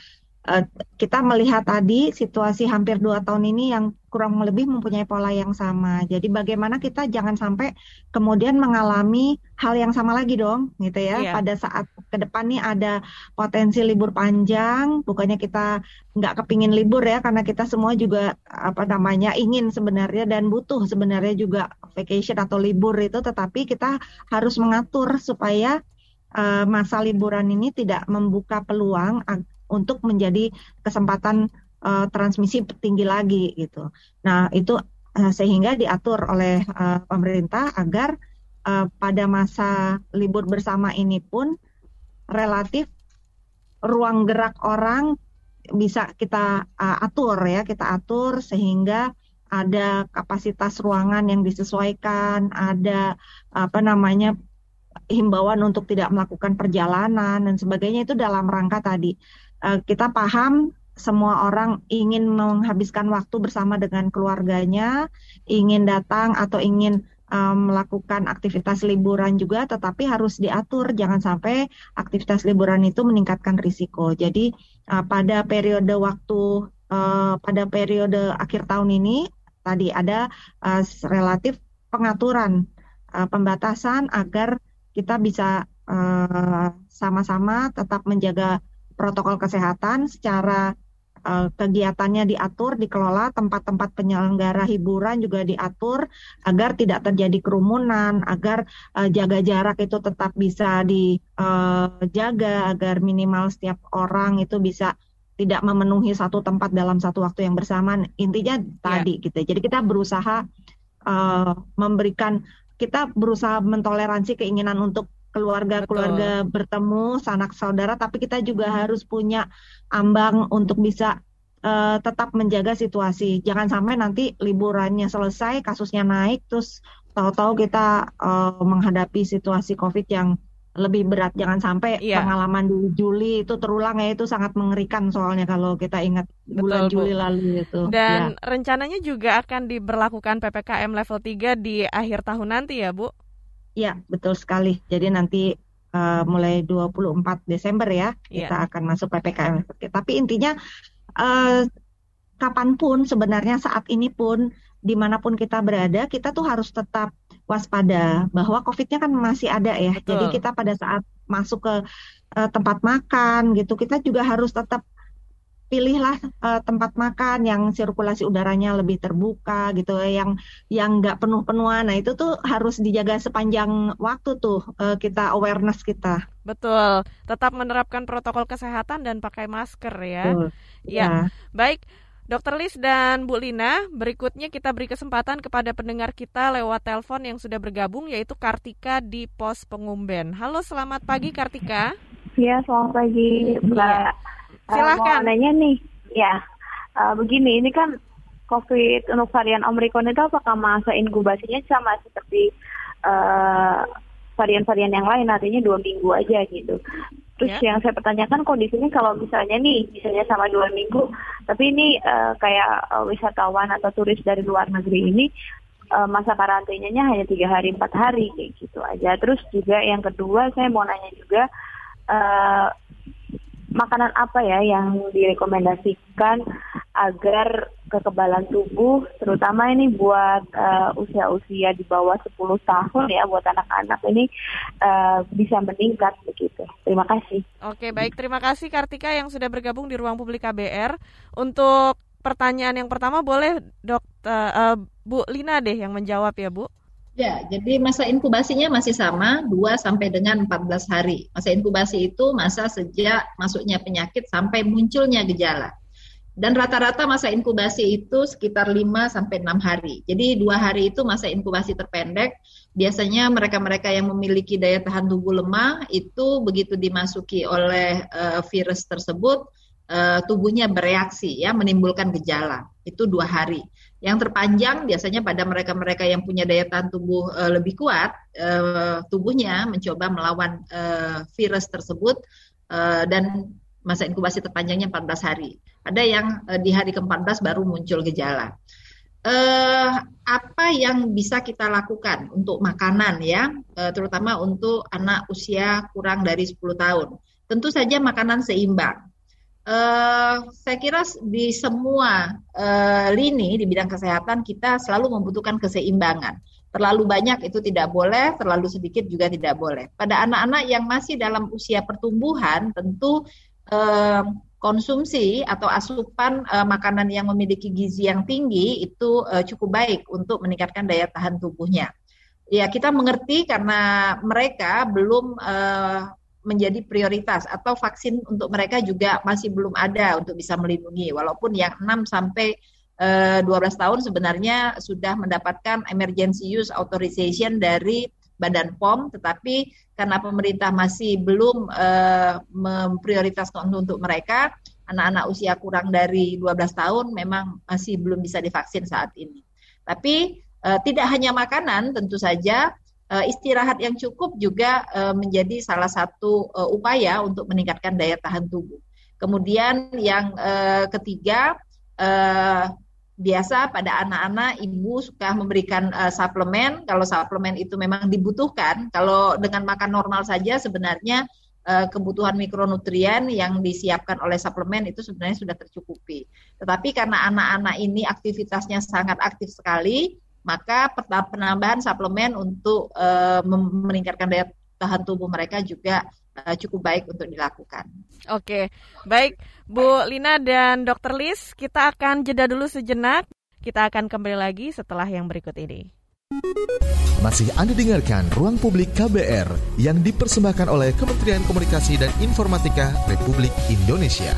eh, 0.49 0.65
kita 0.97 1.21
melihat 1.21 1.63
tadi 1.63 2.11
situasi 2.11 2.65
hampir 2.65 2.97
dua 2.99 3.21
tahun 3.21 3.45
ini 3.53 3.65
yang 3.77 3.93
kurang 4.09 4.41
lebih 4.41 4.65
mempunyai 4.65 5.05
pola 5.05 5.29
yang 5.29 5.53
sama. 5.53 6.01
Jadi 6.09 6.33
bagaimana 6.33 6.81
kita 6.81 7.05
jangan 7.13 7.37
sampai 7.37 7.77
kemudian 8.09 8.57
mengalami 8.57 9.37
hal 9.61 9.77
yang 9.77 9.93
sama 9.93 10.17
lagi 10.17 10.41
dong, 10.41 10.73
gitu 10.81 10.97
ya. 10.97 11.21
Yeah. 11.21 11.35
Pada 11.37 11.53
saat 11.61 11.85
ke 12.09 12.17
depan 12.17 12.49
nih 12.49 12.61
ada 12.65 13.05
potensi 13.37 13.85
libur 13.85 14.17
panjang, 14.17 15.05
bukannya 15.05 15.37
kita 15.37 15.85
nggak 16.17 16.35
kepingin 16.41 16.73
libur 16.73 17.05
ya, 17.05 17.21
karena 17.21 17.45
kita 17.45 17.69
semua 17.69 17.93
juga 17.93 18.33
apa 18.49 18.89
namanya 18.89 19.37
ingin 19.37 19.69
sebenarnya 19.69 20.25
dan 20.25 20.49
butuh 20.49 20.89
sebenarnya 20.89 21.37
juga 21.37 21.69
vacation 21.93 22.41
atau 22.41 22.57
libur 22.57 22.97
itu, 22.97 23.21
tetapi 23.21 23.69
kita 23.69 24.01
harus 24.33 24.57
mengatur 24.57 25.21
supaya 25.21 25.85
uh, 26.33 26.65
masa 26.65 27.05
liburan 27.05 27.45
ini 27.53 27.77
tidak 27.77 28.09
membuka 28.09 28.65
peluang 28.65 29.21
untuk 29.68 30.02
menjadi 30.04 30.50
kesempatan 30.83 31.48
uh, 31.85 32.07
transmisi 32.11 32.64
tinggi 32.83 33.04
lagi 33.04 33.54
gitu. 33.54 33.92
Nah 34.24 34.48
itu 34.50 34.76
uh, 35.14 35.33
sehingga 35.33 35.76
diatur 35.78 36.24
oleh 36.28 36.64
uh, 36.64 37.04
pemerintah 37.07 37.72
agar 37.76 38.16
uh, 38.66 38.87
pada 38.98 39.24
masa 39.28 40.02
libur 40.12 40.44
bersama 40.48 40.92
ini 40.92 41.22
pun 41.22 41.54
relatif 42.28 42.90
ruang 43.78 44.26
gerak 44.26 44.59
orang 44.66 45.14
bisa 45.68 46.16
kita 46.16 46.64
uh, 46.64 46.96
atur 47.04 47.38
ya 47.44 47.62
kita 47.62 47.94
atur 47.94 48.40
sehingga 48.40 49.12
ada 49.48 50.04
kapasitas 50.12 50.76
ruangan 50.85 51.24
yang 51.24 51.40
disesuaikan, 51.40 52.52
ada 52.52 53.16
apa 53.48 53.81
namanya 53.81 54.37
himbauan 55.09 55.64
untuk 55.64 55.88
tidak 55.88 56.12
melakukan 56.12 56.52
perjalanan 56.52 57.40
dan 57.40 57.57
sebagainya 57.57 58.04
itu 58.04 58.12
dalam 58.12 58.44
rangka 58.44 58.85
tadi 58.85 59.16
uh, 59.64 59.79
kita 59.85 60.11
paham 60.12 60.75
semua 60.99 61.47
orang 61.47 61.81
ingin 61.88 62.27
menghabiskan 62.27 63.07
waktu 63.09 63.38
bersama 63.38 63.79
dengan 63.79 64.11
keluarganya, 64.11 65.07
ingin 65.47 65.87
datang 65.87 66.35
atau 66.35 66.59
ingin 66.59 67.07
um, 67.31 67.71
melakukan 67.71 68.27
aktivitas 68.27 68.83
liburan 68.83 69.38
juga, 69.38 69.64
tetapi 69.71 70.11
harus 70.11 70.42
diatur, 70.42 70.92
jangan 70.92 71.23
sampai 71.23 71.71
aktivitas 71.94 72.42
liburan 72.44 72.83
itu 72.83 73.07
meningkatkan 73.07 73.57
risiko. 73.57 74.12
Jadi 74.12 74.53
uh, 74.90 75.07
pada 75.07 75.47
periode 75.47 75.94
waktu 75.94 76.68
uh, 76.90 77.38
pada 77.38 77.62
periode 77.71 78.35
akhir 78.35 78.66
tahun 78.66 78.90
ini 78.90 79.31
tadi 79.62 79.94
ada 79.94 80.27
uh, 80.66 80.83
relatif 81.07 81.62
pengaturan 81.94 82.66
uh, 83.14 83.31
pembatasan 83.31 84.11
agar 84.12 84.59
kita 84.92 85.16
bisa 85.23 85.64
sama-sama 86.92 87.73
uh, 87.73 87.73
tetap 87.73 88.05
menjaga 88.05 88.61
protokol 88.99 89.39
kesehatan 89.39 90.11
secara 90.11 90.75
Eh, 91.29 91.49
kegiatannya 91.61 92.31
diatur, 92.31 92.79
dikelola, 92.79 93.35
tempat-tempat 93.35 93.91
penyelenggara 93.93 94.65
hiburan 94.65 95.19
juga 95.19 95.43
diatur 95.43 96.07
agar 96.47 96.79
tidak 96.79 97.05
terjadi 97.05 97.39
kerumunan, 97.43 98.23
agar 98.25 98.65
uh, 98.95 99.11
jaga 99.11 99.43
jarak 99.43 99.77
itu 99.83 99.99
tetap 99.99 100.33
bisa 100.39 100.87
dijaga, 100.87 102.55
uh, 102.55 102.71
agar 102.73 103.03
minimal 103.03 103.51
setiap 103.51 103.83
orang 103.93 104.39
itu 104.41 104.57
bisa 104.63 104.95
tidak 105.37 105.61
memenuhi 105.61 106.15
satu 106.15 106.43
tempat 106.43 106.71
dalam 106.73 107.03
satu 107.03 107.21
waktu 107.27 107.51
yang 107.51 107.59
bersamaan. 107.59 108.09
Intinya 108.17 108.57
tadi 108.81 109.19
yeah. 109.19 109.25
gitu. 109.29 109.39
Jadi 109.43 109.61
kita 109.61 109.83
berusaha 109.83 110.47
uh, 111.05 111.53
memberikan 111.75 112.47
kita 112.79 113.11
berusaha 113.13 113.59
mentoleransi 113.59 114.39
keinginan 114.39 114.79
untuk 114.79 115.11
keluarga-keluarga 115.33 116.45
bertemu, 116.49 117.21
sanak 117.21 117.53
saudara, 117.53 117.95
tapi 118.01 118.19
kita 118.23 118.41
juga 118.41 118.73
harus 118.73 119.05
punya 119.05 119.47
ambang 119.93 120.49
untuk 120.49 120.81
bisa 120.81 121.21
uh, 121.62 121.99
tetap 122.01 122.33
menjaga 122.35 122.75
situasi. 122.75 123.45
Jangan 123.45 123.69
sampai 123.69 123.95
nanti 123.99 124.35
liburannya 124.38 125.07
selesai, 125.11 125.61
kasusnya 125.62 126.03
naik, 126.07 126.47
terus 126.49 126.81
tahu-tahu 127.12 127.67
kita 127.67 128.14
uh, 128.19 128.62
menghadapi 128.62 129.27
situasi 129.27 129.75
COVID 129.75 130.07
yang 130.09 130.38
lebih 130.79 131.11
berat. 131.11 131.35
Jangan 131.35 131.59
sampai 131.59 131.99
yeah. 131.99 132.23
pengalaman 132.23 132.71
di 132.71 132.79
Juli 132.95 133.43
itu 133.43 133.59
terulang 133.59 133.99
ya 133.99 134.14
itu 134.14 134.25
sangat 134.31 134.55
mengerikan 134.55 135.11
soalnya 135.11 135.45
kalau 135.45 135.75
kita 135.75 135.99
ingat 136.01 136.31
Betul, 136.47 136.62
bulan 136.62 136.81
Bu. 136.87 136.91
Juli 136.95 137.12
lalu 137.19 137.43
itu. 137.67 137.81
Dan 137.91 138.38
ya. 138.38 138.47
rencananya 138.47 138.99
juga 139.03 139.43
akan 139.43 139.67
diberlakukan 139.67 140.38
PPKM 140.38 140.91
level 140.95 141.19
3 141.19 141.59
di 141.59 141.77
akhir 141.85 142.23
tahun 142.23 142.49
nanti 142.55 142.79
ya, 142.81 142.95
Bu? 142.95 143.11
Ya, 143.79 143.95
betul 144.11 144.35
sekali. 144.35 144.83
Jadi 144.91 145.07
nanti 145.07 145.55
uh, 145.95 146.27
mulai 146.27 146.67
24 146.67 147.47
Desember 147.47 147.87
ya, 147.87 148.11
yeah. 148.27 148.51
kita 148.51 148.57
akan 148.67 148.83
masuk 148.91 149.07
PPKM. 149.14 149.62
Tapi 149.95 150.19
intinya 150.19 150.59
uh, 151.14 151.62
kapan 152.43 152.75
pun 152.75 153.07
sebenarnya 153.07 153.62
saat 153.62 153.87
ini 153.87 154.11
pun 154.11 154.51
di 154.83 154.95
mana 154.99 155.23
pun 155.23 155.38
kita 155.38 155.62
berada, 155.62 156.11
kita 156.11 156.35
tuh 156.35 156.43
harus 156.43 156.75
tetap 156.75 157.14
waspada 157.47 158.27
bahwa 158.35 158.67
COVID-nya 158.67 158.99
kan 158.99 159.14
masih 159.14 159.47
ada 159.47 159.79
ya. 159.79 159.95
Betul. 159.95 160.11
Jadi 160.11 160.25
kita 160.38 160.51
pada 160.59 160.75
saat 160.75 161.03
masuk 161.31 161.62
ke 161.62 161.75
uh, 162.35 162.49
tempat 162.51 162.83
makan 162.83 163.55
gitu, 163.55 163.79
kita 163.79 164.03
juga 164.03 164.27
harus 164.27 164.51
tetap 164.51 164.83
pilihlah 165.68 166.16
uh, 166.40 166.61
tempat 166.64 166.96
makan 166.96 167.44
yang 167.44 167.62
sirkulasi 167.70 168.24
udaranya 168.24 168.72
lebih 168.74 168.96
terbuka 168.96 169.70
gitu 169.76 170.00
yang 170.00 170.40
yang 170.73 171.04
nggak 171.04 171.21
penuh 171.21 171.44
penuhan 171.44 171.87
nah 171.87 171.96
itu 171.96 172.16
tuh 172.16 172.40
harus 172.40 172.81
dijaga 172.81 173.21
sepanjang 173.21 173.92
waktu 174.00 174.40
tuh 174.40 174.64
uh, 174.81 174.96
kita 174.96 175.37
awareness 175.37 175.85
kita 175.85 176.25
betul 176.42 177.04
tetap 177.29 177.52
menerapkan 177.52 178.08
protokol 178.08 178.48
kesehatan 178.48 179.04
dan 179.04 179.21
pakai 179.21 179.44
masker 179.44 179.92
ya 180.08 180.33
betul. 180.33 180.48
ya, 180.88 181.04
ya. 181.04 181.10
baik 181.52 181.85
Dokter 182.29 182.60
Lis 182.60 182.77
dan 182.77 183.25
Bu 183.25 183.40
Lina, 183.40 183.88
berikutnya 183.88 184.52
kita 184.52 184.69
beri 184.77 184.85
kesempatan 184.85 185.40
kepada 185.40 185.73
pendengar 185.73 186.12
kita 186.12 186.52
lewat 186.52 186.85
telepon 186.85 187.25
yang 187.25 187.40
sudah 187.40 187.56
bergabung 187.56 188.04
yaitu 188.12 188.37
Kartika 188.37 189.00
di 189.00 189.25
Pos 189.33 189.64
Pengumben. 189.64 190.37
Halo, 190.37 190.60
selamat 190.60 191.08
pagi 191.08 191.33
Kartika. 191.33 191.96
Iya, 192.37 192.60
selamat 192.69 192.90
pagi 192.92 193.56
Mbak. 193.64 194.12
Ya. 194.12 194.37
Silahkan. 194.69 195.21
Uh, 195.21 195.25
nanya 195.25 195.50
nih, 195.56 195.77
ya 196.12 196.44
uh, 196.94 197.16
begini, 197.16 197.58
ini 197.58 197.73
kan 197.73 197.96
COVID 198.48 199.12
untuk 199.12 199.29
varian 199.33 199.64
Omicron 199.64 200.08
itu 200.08 200.23
apakah 200.25 200.56
masa 200.56 200.92
inkubasinya 200.96 201.60
sama 201.69 201.96
seperti 202.04 202.52
uh, 203.04 203.85
varian-varian 204.38 204.94
yang 204.94 205.02
lain 205.02 205.27
artinya 205.27 205.58
dua 205.58 205.83
minggu 205.83 206.08
aja 206.14 206.46
gitu. 206.46 206.79
Terus 207.38 207.54
Ya. 207.62 207.71
yang 207.71 207.79
saya 207.79 207.94
pertanyakan 207.94 208.42
kondisinya 208.42 208.90
kalau 208.90 209.14
misalnya 209.14 209.62
nih 209.62 209.87
misalnya 209.94 210.27
sama 210.27 210.50
dua 210.50 210.66
minggu, 210.75 211.06
tapi 211.46 211.71
ini 211.71 211.94
eh, 212.02 212.33
kayak 212.35 212.90
eh, 212.90 213.04
wisatawan 213.06 213.71
atau 213.79 213.94
turis 213.94 214.19
dari 214.27 214.42
luar 214.42 214.66
negeri 214.75 215.06
ini 215.14 215.31
eh, 215.87 216.08
masa 216.10 216.35
karantinanya 216.35 217.14
hanya 217.14 217.25
tiga 217.31 217.46
hari 217.46 217.71
empat 217.71 217.94
hari 217.94 218.35
kayak 218.35 218.58
gitu 218.58 218.83
aja. 218.83 219.14
Terus 219.23 219.38
juga 219.54 219.79
yang 219.79 220.02
kedua 220.02 220.50
saya 220.58 220.66
mau 220.66 220.83
nanya 220.83 221.14
juga 221.14 221.46
eh, 222.10 222.66
makanan 223.69 224.12
apa 224.16 224.40
ya 224.40 224.64
yang 224.64 224.96
direkomendasikan 225.12 226.40
agar 226.96 227.69
kekebalan 227.88 228.48
tubuh 228.48 229.04
terutama 229.21 229.69
ini 229.71 229.92
buat 229.92 230.44
eh, 230.52 230.90
usia-usia 230.96 231.77
di 231.77 231.85
bawah 231.85 232.16
10 232.16 232.35
tahun 232.64 233.04
ya 233.12 233.29
buat 233.29 233.44
anak-anak 233.44 234.00
ini 234.08 234.25
eh, 234.81 235.21
bisa 235.33 235.60
meningkat 235.60 236.16
begitu. 236.25 236.64
Terima 236.85 237.04
kasih. 237.04 237.44
Oke, 237.64 237.92
baik. 237.92 238.16
Terima 238.16 238.40
kasih 238.40 238.73
Kartika 238.73 239.12
yang 239.12 239.29
sudah 239.29 239.52
bergabung 239.52 239.87
di 239.87 239.96
ruang 240.00 240.16
publik 240.16 240.44
KBR. 240.44 240.96
Untuk 241.37 242.00
pertanyaan 242.25 242.77
yang 242.85 242.88
pertama 242.90 243.21
boleh 243.21 243.60
dokter 243.85 244.52
eh, 244.52 244.77
Bu 245.04 245.25
Lina 245.29 245.60
deh 245.60 245.77
yang 245.77 245.92
menjawab 245.92 246.33
ya, 246.37 246.48
Bu. 246.48 246.69
Ya, 247.19 247.42
jadi 247.50 247.83
masa 247.83 248.06
inkubasinya 248.06 248.71
masih 248.71 248.94
sama 248.94 249.42
2 249.50 249.75
sampai 249.75 250.06
dengan 250.06 250.46
14 250.46 250.87
hari. 250.87 251.27
Masa 251.35 251.50
inkubasi 251.50 252.14
itu 252.14 252.31
masa 252.31 252.71
sejak 252.71 253.27
masuknya 253.35 253.83
penyakit 253.83 254.31
sampai 254.31 254.62
munculnya 254.62 255.27
gejala. 255.27 255.75
Dan 256.38 256.54
rata-rata 256.54 257.10
masa 257.10 257.35
inkubasi 257.35 257.83
itu 257.98 258.23
sekitar 258.23 258.71
5 258.71 259.10
sampai 259.10 259.42
6 259.42 259.58
hari. 259.58 260.06
Jadi 260.06 260.38
dua 260.38 260.62
hari 260.62 260.94
itu 260.94 261.02
masa 261.02 261.27
inkubasi 261.27 261.75
terpendek. 261.75 262.38
Biasanya 262.79 263.27
mereka-mereka 263.35 263.90
yang 263.90 264.14
memiliki 264.14 264.54
daya 264.54 264.79
tahan 264.79 265.10
tubuh 265.10 265.42
lemah 265.42 265.90
itu 265.90 266.38
begitu 266.46 266.79
dimasuki 266.79 267.42
oleh 267.42 268.06
eh, 268.06 268.40
virus 268.46 268.87
tersebut 268.87 269.50
eh, 269.90 270.23
tubuhnya 270.31 270.71
bereaksi 270.71 271.42
ya 271.42 271.50
menimbulkan 271.50 272.14
gejala. 272.14 272.71
Itu 272.87 273.10
dua 273.10 273.27
hari. 273.27 273.66
Yang 273.99 274.29
terpanjang 274.29 274.87
biasanya 274.87 275.27
pada 275.27 275.42
mereka-mereka 275.42 276.07
yang 276.07 276.23
punya 276.23 276.46
daya 276.46 276.67
tahan 276.71 276.87
tubuh 276.90 277.35
eh, 277.35 277.51
lebih 277.51 277.75
kuat, 277.75 278.15
eh, 278.35 279.03
tubuhnya 279.11 279.67
mencoba 279.67 280.07
melawan 280.07 280.63
eh, 280.71 281.27
virus 281.35 281.67
tersebut 281.67 282.23
eh, 282.71 283.05
dan 283.11 283.51
masa 283.83 284.07
inkubasi 284.07 284.38
terpanjangnya 284.38 284.92
14 284.92 285.29
hari. 285.29 285.59
Ada 285.83 286.03
yang 286.07 286.27
eh, 286.46 286.61
di 286.63 286.71
hari 286.71 286.94
ke-14 286.94 287.42
baru 287.42 287.67
muncul 287.67 288.07
gejala. 288.07 288.55
Eh, 289.19 289.92
apa 290.29 290.67
yang 290.71 291.11
bisa 291.11 291.42
kita 291.42 291.67
lakukan 291.67 292.31
untuk 292.31 292.63
makanan 292.63 293.19
ya, 293.19 293.51
eh, 293.51 293.90
terutama 293.90 294.38
untuk 294.38 294.87
anak 294.94 295.27
usia 295.27 295.90
kurang 295.90 296.23
dari 296.23 296.46
10 296.46 296.79
tahun? 296.79 297.19
Tentu 297.51 297.69
saja 297.75 297.99
makanan 297.99 298.46
seimbang. 298.46 299.11
Eh, 299.69 300.37
saya 300.64 300.77
kira 300.81 301.04
di 301.29 301.52
semua 301.52 302.33
eh, 302.56 303.08
lini 303.12 303.60
di 303.60 303.69
bidang 303.69 303.92
kesehatan 303.92 304.40
kita 304.40 304.81
selalu 304.81 305.21
membutuhkan 305.21 305.60
keseimbangan. 305.60 306.40
Terlalu 306.73 307.04
banyak 307.04 307.52
itu 307.52 307.60
tidak 307.60 307.92
boleh, 307.92 308.33
terlalu 308.40 308.64
sedikit 308.73 309.04
juga 309.04 309.29
tidak 309.29 309.60
boleh. 309.60 309.92
Pada 309.92 310.25
anak-anak 310.25 310.62
yang 310.73 310.88
masih 310.88 311.21
dalam 311.21 311.52
usia 311.52 311.85
pertumbuhan, 311.85 312.73
tentu 312.73 313.29
eh, 313.69 314.25
konsumsi 314.56 315.44
atau 315.44 315.69
asupan 315.69 316.48
eh, 316.48 316.64
makanan 316.64 317.12
yang 317.12 317.29
memiliki 317.29 317.69
gizi 317.69 318.08
yang 318.08 318.25
tinggi 318.25 318.81
itu 318.81 319.21
eh, 319.29 319.44
cukup 319.44 319.69
baik 319.85 320.08
untuk 320.08 320.40
meningkatkan 320.48 320.88
daya 320.88 321.12
tahan 321.12 321.37
tubuhnya. 321.37 321.92
Ya, 322.48 322.73
kita 322.73 322.88
mengerti 322.88 323.44
karena 323.44 324.16
mereka 324.25 324.88
belum 324.88 325.37
eh, 325.37 326.00
menjadi 326.49 326.81
prioritas 326.81 327.44
atau 327.44 327.77
vaksin 327.77 328.25
untuk 328.25 328.49
mereka 328.49 328.81
juga 328.81 329.21
masih 329.29 329.53
belum 329.53 329.77
ada 329.77 330.17
untuk 330.17 330.33
bisa 330.40 330.57
melindungi 330.57 331.13
walaupun 331.13 331.53
yang 331.53 331.77
6 331.77 332.09
sampai 332.09 332.57
eh, 332.96 333.40
12 333.44 333.53
tahun 333.77 333.99
sebenarnya 334.01 334.81
sudah 334.81 335.13
mendapatkan 335.21 335.85
emergency 335.92 336.49
use 336.49 336.73
authorization 336.73 337.61
dari 337.61 338.09
Badan 338.40 338.81
POM 338.81 339.13
tetapi 339.13 339.69
karena 339.92 340.17
pemerintah 340.25 340.73
masih 340.73 341.21
belum 341.21 341.69
eh, 341.69 342.40
memprioritaskan 342.49 343.69
untuk 343.69 344.01
mereka 344.01 344.57
anak-anak 344.88 345.29
usia 345.29 345.53
kurang 345.61 345.92
dari 345.92 346.40
12 346.40 346.49
tahun 346.73 347.07
memang 347.13 347.61
masih 347.69 348.01
belum 348.01 348.25
bisa 348.25 348.40
divaksin 348.40 348.88
saat 348.88 349.13
ini. 349.21 349.44
Tapi 349.85 350.40
eh, 350.40 350.79
tidak 350.81 351.13
hanya 351.13 351.37
makanan 351.37 351.92
tentu 351.92 352.17
saja 352.17 352.73
Eh, 352.73 352.88
istirahat 353.09 353.81
yang 353.81 353.96
cukup 353.96 354.37
juga 354.37 354.85
eh, 354.92 355.17
menjadi 355.17 355.65
salah 355.65 355.88
satu 355.88 356.52
eh, 356.52 356.69
upaya 356.69 357.25
untuk 357.25 357.48
meningkatkan 357.48 357.96
daya 357.96 358.21
tahan 358.21 358.44
tubuh. 358.52 358.77
Kemudian 359.17 359.96
yang 359.96 360.37
eh, 360.37 360.85
ketiga 360.92 361.56
eh, 361.96 362.69
biasa 363.19 363.75
pada 363.75 364.06
anak-anak 364.06 364.63
ibu 364.63 365.00
suka 365.00 365.33
memberikan 365.33 365.88
eh, 365.90 366.13
suplemen. 366.13 366.85
Kalau 366.85 367.09
suplemen 367.09 367.56
itu 367.56 367.81
memang 367.81 368.13
dibutuhkan. 368.13 368.92
Kalau 368.92 369.40
dengan 369.40 369.65
makan 369.65 369.88
normal 369.88 370.29
saja 370.29 370.61
sebenarnya 370.61 371.25
eh, 371.65 371.87
kebutuhan 371.88 372.37
mikronutrien 372.37 373.33
yang 373.33 373.65
disiapkan 373.65 374.21
oleh 374.21 374.37
suplemen 374.37 374.85
itu 374.85 375.00
sebenarnya 375.00 375.48
sudah 375.48 375.56
tercukupi. 375.56 376.29
Tetapi 376.61 376.92
karena 376.92 377.25
anak-anak 377.33 377.81
ini 377.81 378.04
aktivitasnya 378.04 378.85
sangat 378.85 379.17
aktif 379.19 379.48
sekali, 379.48 380.21
maka 380.49 380.88
penambahan 381.29 381.85
suplemen 381.85 382.33
untuk 382.33 382.88
uh, 382.96 383.44
meningkatkan 383.44 384.33
daya 384.33 384.49
tahan 384.81 385.05
tubuh 385.05 385.29
mereka 385.29 385.61
juga 385.61 386.09
uh, 386.40 386.55
cukup 386.57 386.81
baik 386.81 387.05
untuk 387.13 387.29
dilakukan. 387.29 387.85
Oke, 388.33 388.73
baik 389.05 389.37
Bu 389.69 390.09
Lina 390.09 390.40
dan 390.40 390.88
Dr. 390.88 391.13
Lis, 391.13 391.53
kita 391.53 391.92
akan 391.92 392.25
jeda 392.25 392.49
dulu 392.49 392.65
sejenak. 392.65 393.29
Kita 393.61 393.92
akan 393.92 394.09
kembali 394.09 394.38
lagi 394.38 394.73
setelah 394.73 395.05
yang 395.05 395.29
berikut 395.29 395.53
ini. 395.61 395.92
Masih 397.19 397.51
Anda 397.59 397.75
dengarkan 397.75 398.31
Ruang 398.31 398.61
Publik 398.63 398.94
KBR 398.94 399.81
yang 399.81 400.05
dipersembahkan 400.05 400.71
oleh 400.71 400.94
Kementerian 400.94 401.42
Komunikasi 401.44 401.99
dan 401.99 402.13
Informatika 402.23 402.94
Republik 403.11 403.51
Indonesia. 403.67 404.33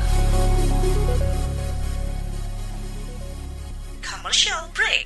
Commercial 4.01 4.65
break. 4.73 5.05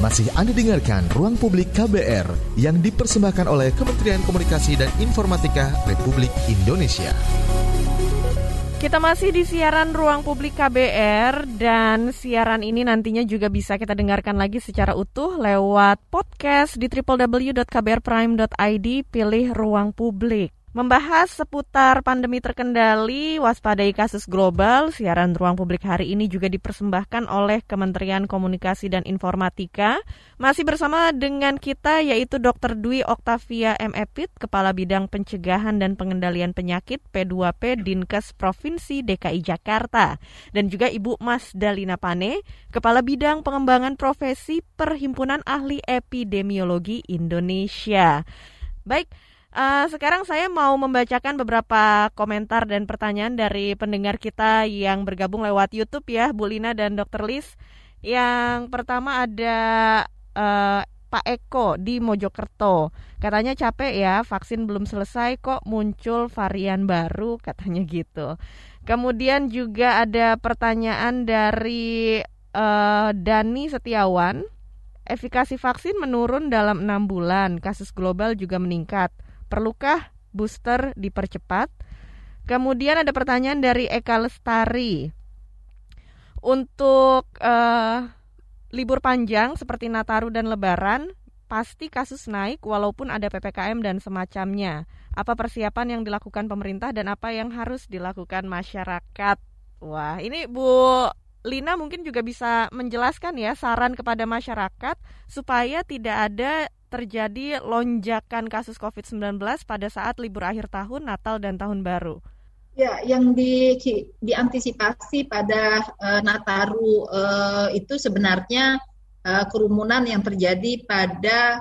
Masih 0.00 0.32
Anda 0.32 0.56
dengarkan 0.56 1.12
Ruang 1.12 1.36
Publik 1.36 1.76
KBR 1.76 2.56
yang 2.56 2.80
dipersembahkan 2.80 3.44
oleh 3.44 3.68
Kementerian 3.76 4.24
Komunikasi 4.24 4.80
dan 4.80 4.88
Informatika 4.96 5.76
Republik 5.84 6.32
Indonesia. 6.48 7.12
Kita 8.80 8.96
masih 9.00 9.32
di 9.32 9.44
siaran 9.44 9.92
Ruang 9.92 10.24
Publik 10.24 10.56
KBR 10.56 11.44
dan 11.60 12.16
siaran 12.16 12.64
ini 12.64 12.84
nantinya 12.84 13.24
juga 13.28 13.52
bisa 13.52 13.76
kita 13.76 13.92
dengarkan 13.92 14.40
lagi 14.40 14.56
secara 14.60 14.96
utuh 14.96 15.36
lewat 15.36 16.00
podcast 16.08 16.80
di 16.80 16.88
www.kbrprime.id 16.88 18.88
pilih 19.08 19.52
Ruang 19.52 19.92
Publik. 19.92 20.63
Membahas 20.74 21.30
seputar 21.30 22.02
pandemi 22.02 22.42
terkendali, 22.42 23.38
waspadai 23.38 23.94
kasus 23.94 24.26
global, 24.26 24.90
siaran 24.90 25.30
ruang 25.30 25.54
publik 25.54 25.86
hari 25.86 26.10
ini 26.10 26.26
juga 26.26 26.50
dipersembahkan 26.50 27.30
oleh 27.30 27.62
Kementerian 27.62 28.26
Komunikasi 28.26 28.90
dan 28.90 29.06
Informatika. 29.06 30.02
Masih 30.34 30.66
bersama 30.66 31.14
dengan 31.14 31.62
kita 31.62 32.02
yaitu 32.02 32.42
Dr. 32.42 32.74
Dwi 32.74 33.06
Oktavia 33.06 33.78
M. 33.78 33.94
Epit, 33.94 34.34
Kepala 34.34 34.74
Bidang 34.74 35.06
Pencegahan 35.06 35.78
dan 35.78 35.94
Pengendalian 35.94 36.50
Penyakit 36.50 36.98
P2P 37.14 37.78
Dinkes 37.86 38.34
Provinsi 38.34 39.06
DKI 39.06 39.46
Jakarta. 39.46 40.18
Dan 40.50 40.74
juga 40.74 40.90
Ibu 40.90 41.22
Mas 41.22 41.54
Dalina 41.54 41.94
Pane, 41.94 42.42
Kepala 42.74 43.06
Bidang 43.06 43.46
Pengembangan 43.46 43.94
Profesi 43.94 44.58
Perhimpunan 44.74 45.38
Ahli 45.46 45.78
Epidemiologi 45.86 46.98
Indonesia. 47.06 48.26
Baik, 48.82 49.06
Uh, 49.54 49.86
sekarang 49.86 50.26
saya 50.26 50.50
mau 50.50 50.74
membacakan 50.74 51.38
beberapa 51.38 52.10
komentar 52.18 52.66
dan 52.66 52.90
pertanyaan 52.90 53.38
dari 53.38 53.78
pendengar 53.78 54.18
kita 54.18 54.66
yang 54.66 55.06
bergabung 55.06 55.46
lewat 55.46 55.70
YouTube 55.70 56.10
ya, 56.10 56.34
Bu 56.34 56.50
Lina 56.50 56.74
dan 56.74 56.98
Dr. 56.98 57.22
Lis. 57.22 57.54
Yang 58.02 58.74
pertama 58.74 59.22
ada 59.22 59.58
uh, 60.34 60.82
Pak 60.82 61.24
Eko 61.30 61.78
di 61.78 62.02
Mojokerto. 62.02 62.90
Katanya 63.22 63.54
capek 63.54 63.94
ya, 63.94 64.14
vaksin 64.26 64.66
belum 64.66 64.90
selesai 64.90 65.38
kok 65.38 65.62
muncul 65.70 66.26
varian 66.26 66.90
baru, 66.90 67.38
katanya 67.46 67.86
gitu. 67.86 68.34
Kemudian 68.82 69.54
juga 69.54 70.02
ada 70.02 70.34
pertanyaan 70.34 71.30
dari 71.30 72.18
uh, 72.58 73.14
Dani 73.14 73.70
Setiawan. 73.70 74.42
Efikasi 75.06 75.54
vaksin 75.54 75.94
menurun 76.02 76.50
dalam 76.50 76.82
enam 76.82 77.06
bulan, 77.06 77.62
kasus 77.62 77.94
global 77.94 78.34
juga 78.34 78.58
meningkat. 78.58 79.14
Perlukah 79.54 80.10
booster 80.34 80.90
dipercepat? 80.98 81.70
Kemudian 82.42 82.98
ada 82.98 83.14
pertanyaan 83.14 83.62
dari 83.62 83.86
Eka 83.86 84.18
Lestari. 84.18 85.14
Untuk 86.42 87.30
uh, 87.38 87.98
libur 88.74 88.98
panjang 88.98 89.54
seperti 89.54 89.86
Nataru 89.86 90.34
dan 90.34 90.50
Lebaran, 90.50 91.14
pasti 91.46 91.86
kasus 91.86 92.26
naik 92.26 92.66
walaupun 92.66 93.14
ada 93.14 93.30
PPKM 93.30 93.78
dan 93.78 94.02
semacamnya. 94.02 94.90
Apa 95.14 95.38
persiapan 95.38 95.94
yang 95.94 96.02
dilakukan 96.02 96.50
pemerintah 96.50 96.90
dan 96.90 97.06
apa 97.06 97.30
yang 97.30 97.54
harus 97.54 97.86
dilakukan 97.86 98.50
masyarakat? 98.50 99.38
Wah, 99.78 100.18
ini 100.18 100.50
Bu 100.50 101.06
Lina 101.46 101.78
mungkin 101.78 102.02
juga 102.02 102.26
bisa 102.26 102.66
menjelaskan 102.74 103.38
ya 103.38 103.54
saran 103.54 103.94
kepada 103.94 104.26
masyarakat 104.26 104.98
supaya 105.30 105.86
tidak 105.86 106.32
ada 106.32 106.66
terjadi 106.94 107.58
lonjakan 107.58 108.46
kasus 108.46 108.78
COVID-19 108.78 109.42
pada 109.66 109.88
saat 109.90 110.22
libur 110.22 110.46
akhir 110.46 110.70
tahun, 110.70 111.10
Natal 111.10 111.42
dan 111.42 111.58
Tahun 111.58 111.82
Baru? 111.82 112.22
Ya, 112.78 113.02
yang 113.02 113.34
di, 113.34 113.74
diantisipasi 114.22 115.26
pada 115.26 115.82
uh, 115.98 116.20
Nataru 116.22 117.06
uh, 117.10 117.68
itu 117.74 117.98
sebenarnya 117.98 118.78
uh, 119.26 119.44
kerumunan 119.50 120.06
yang 120.06 120.22
terjadi 120.22 120.86
pada 120.86 121.58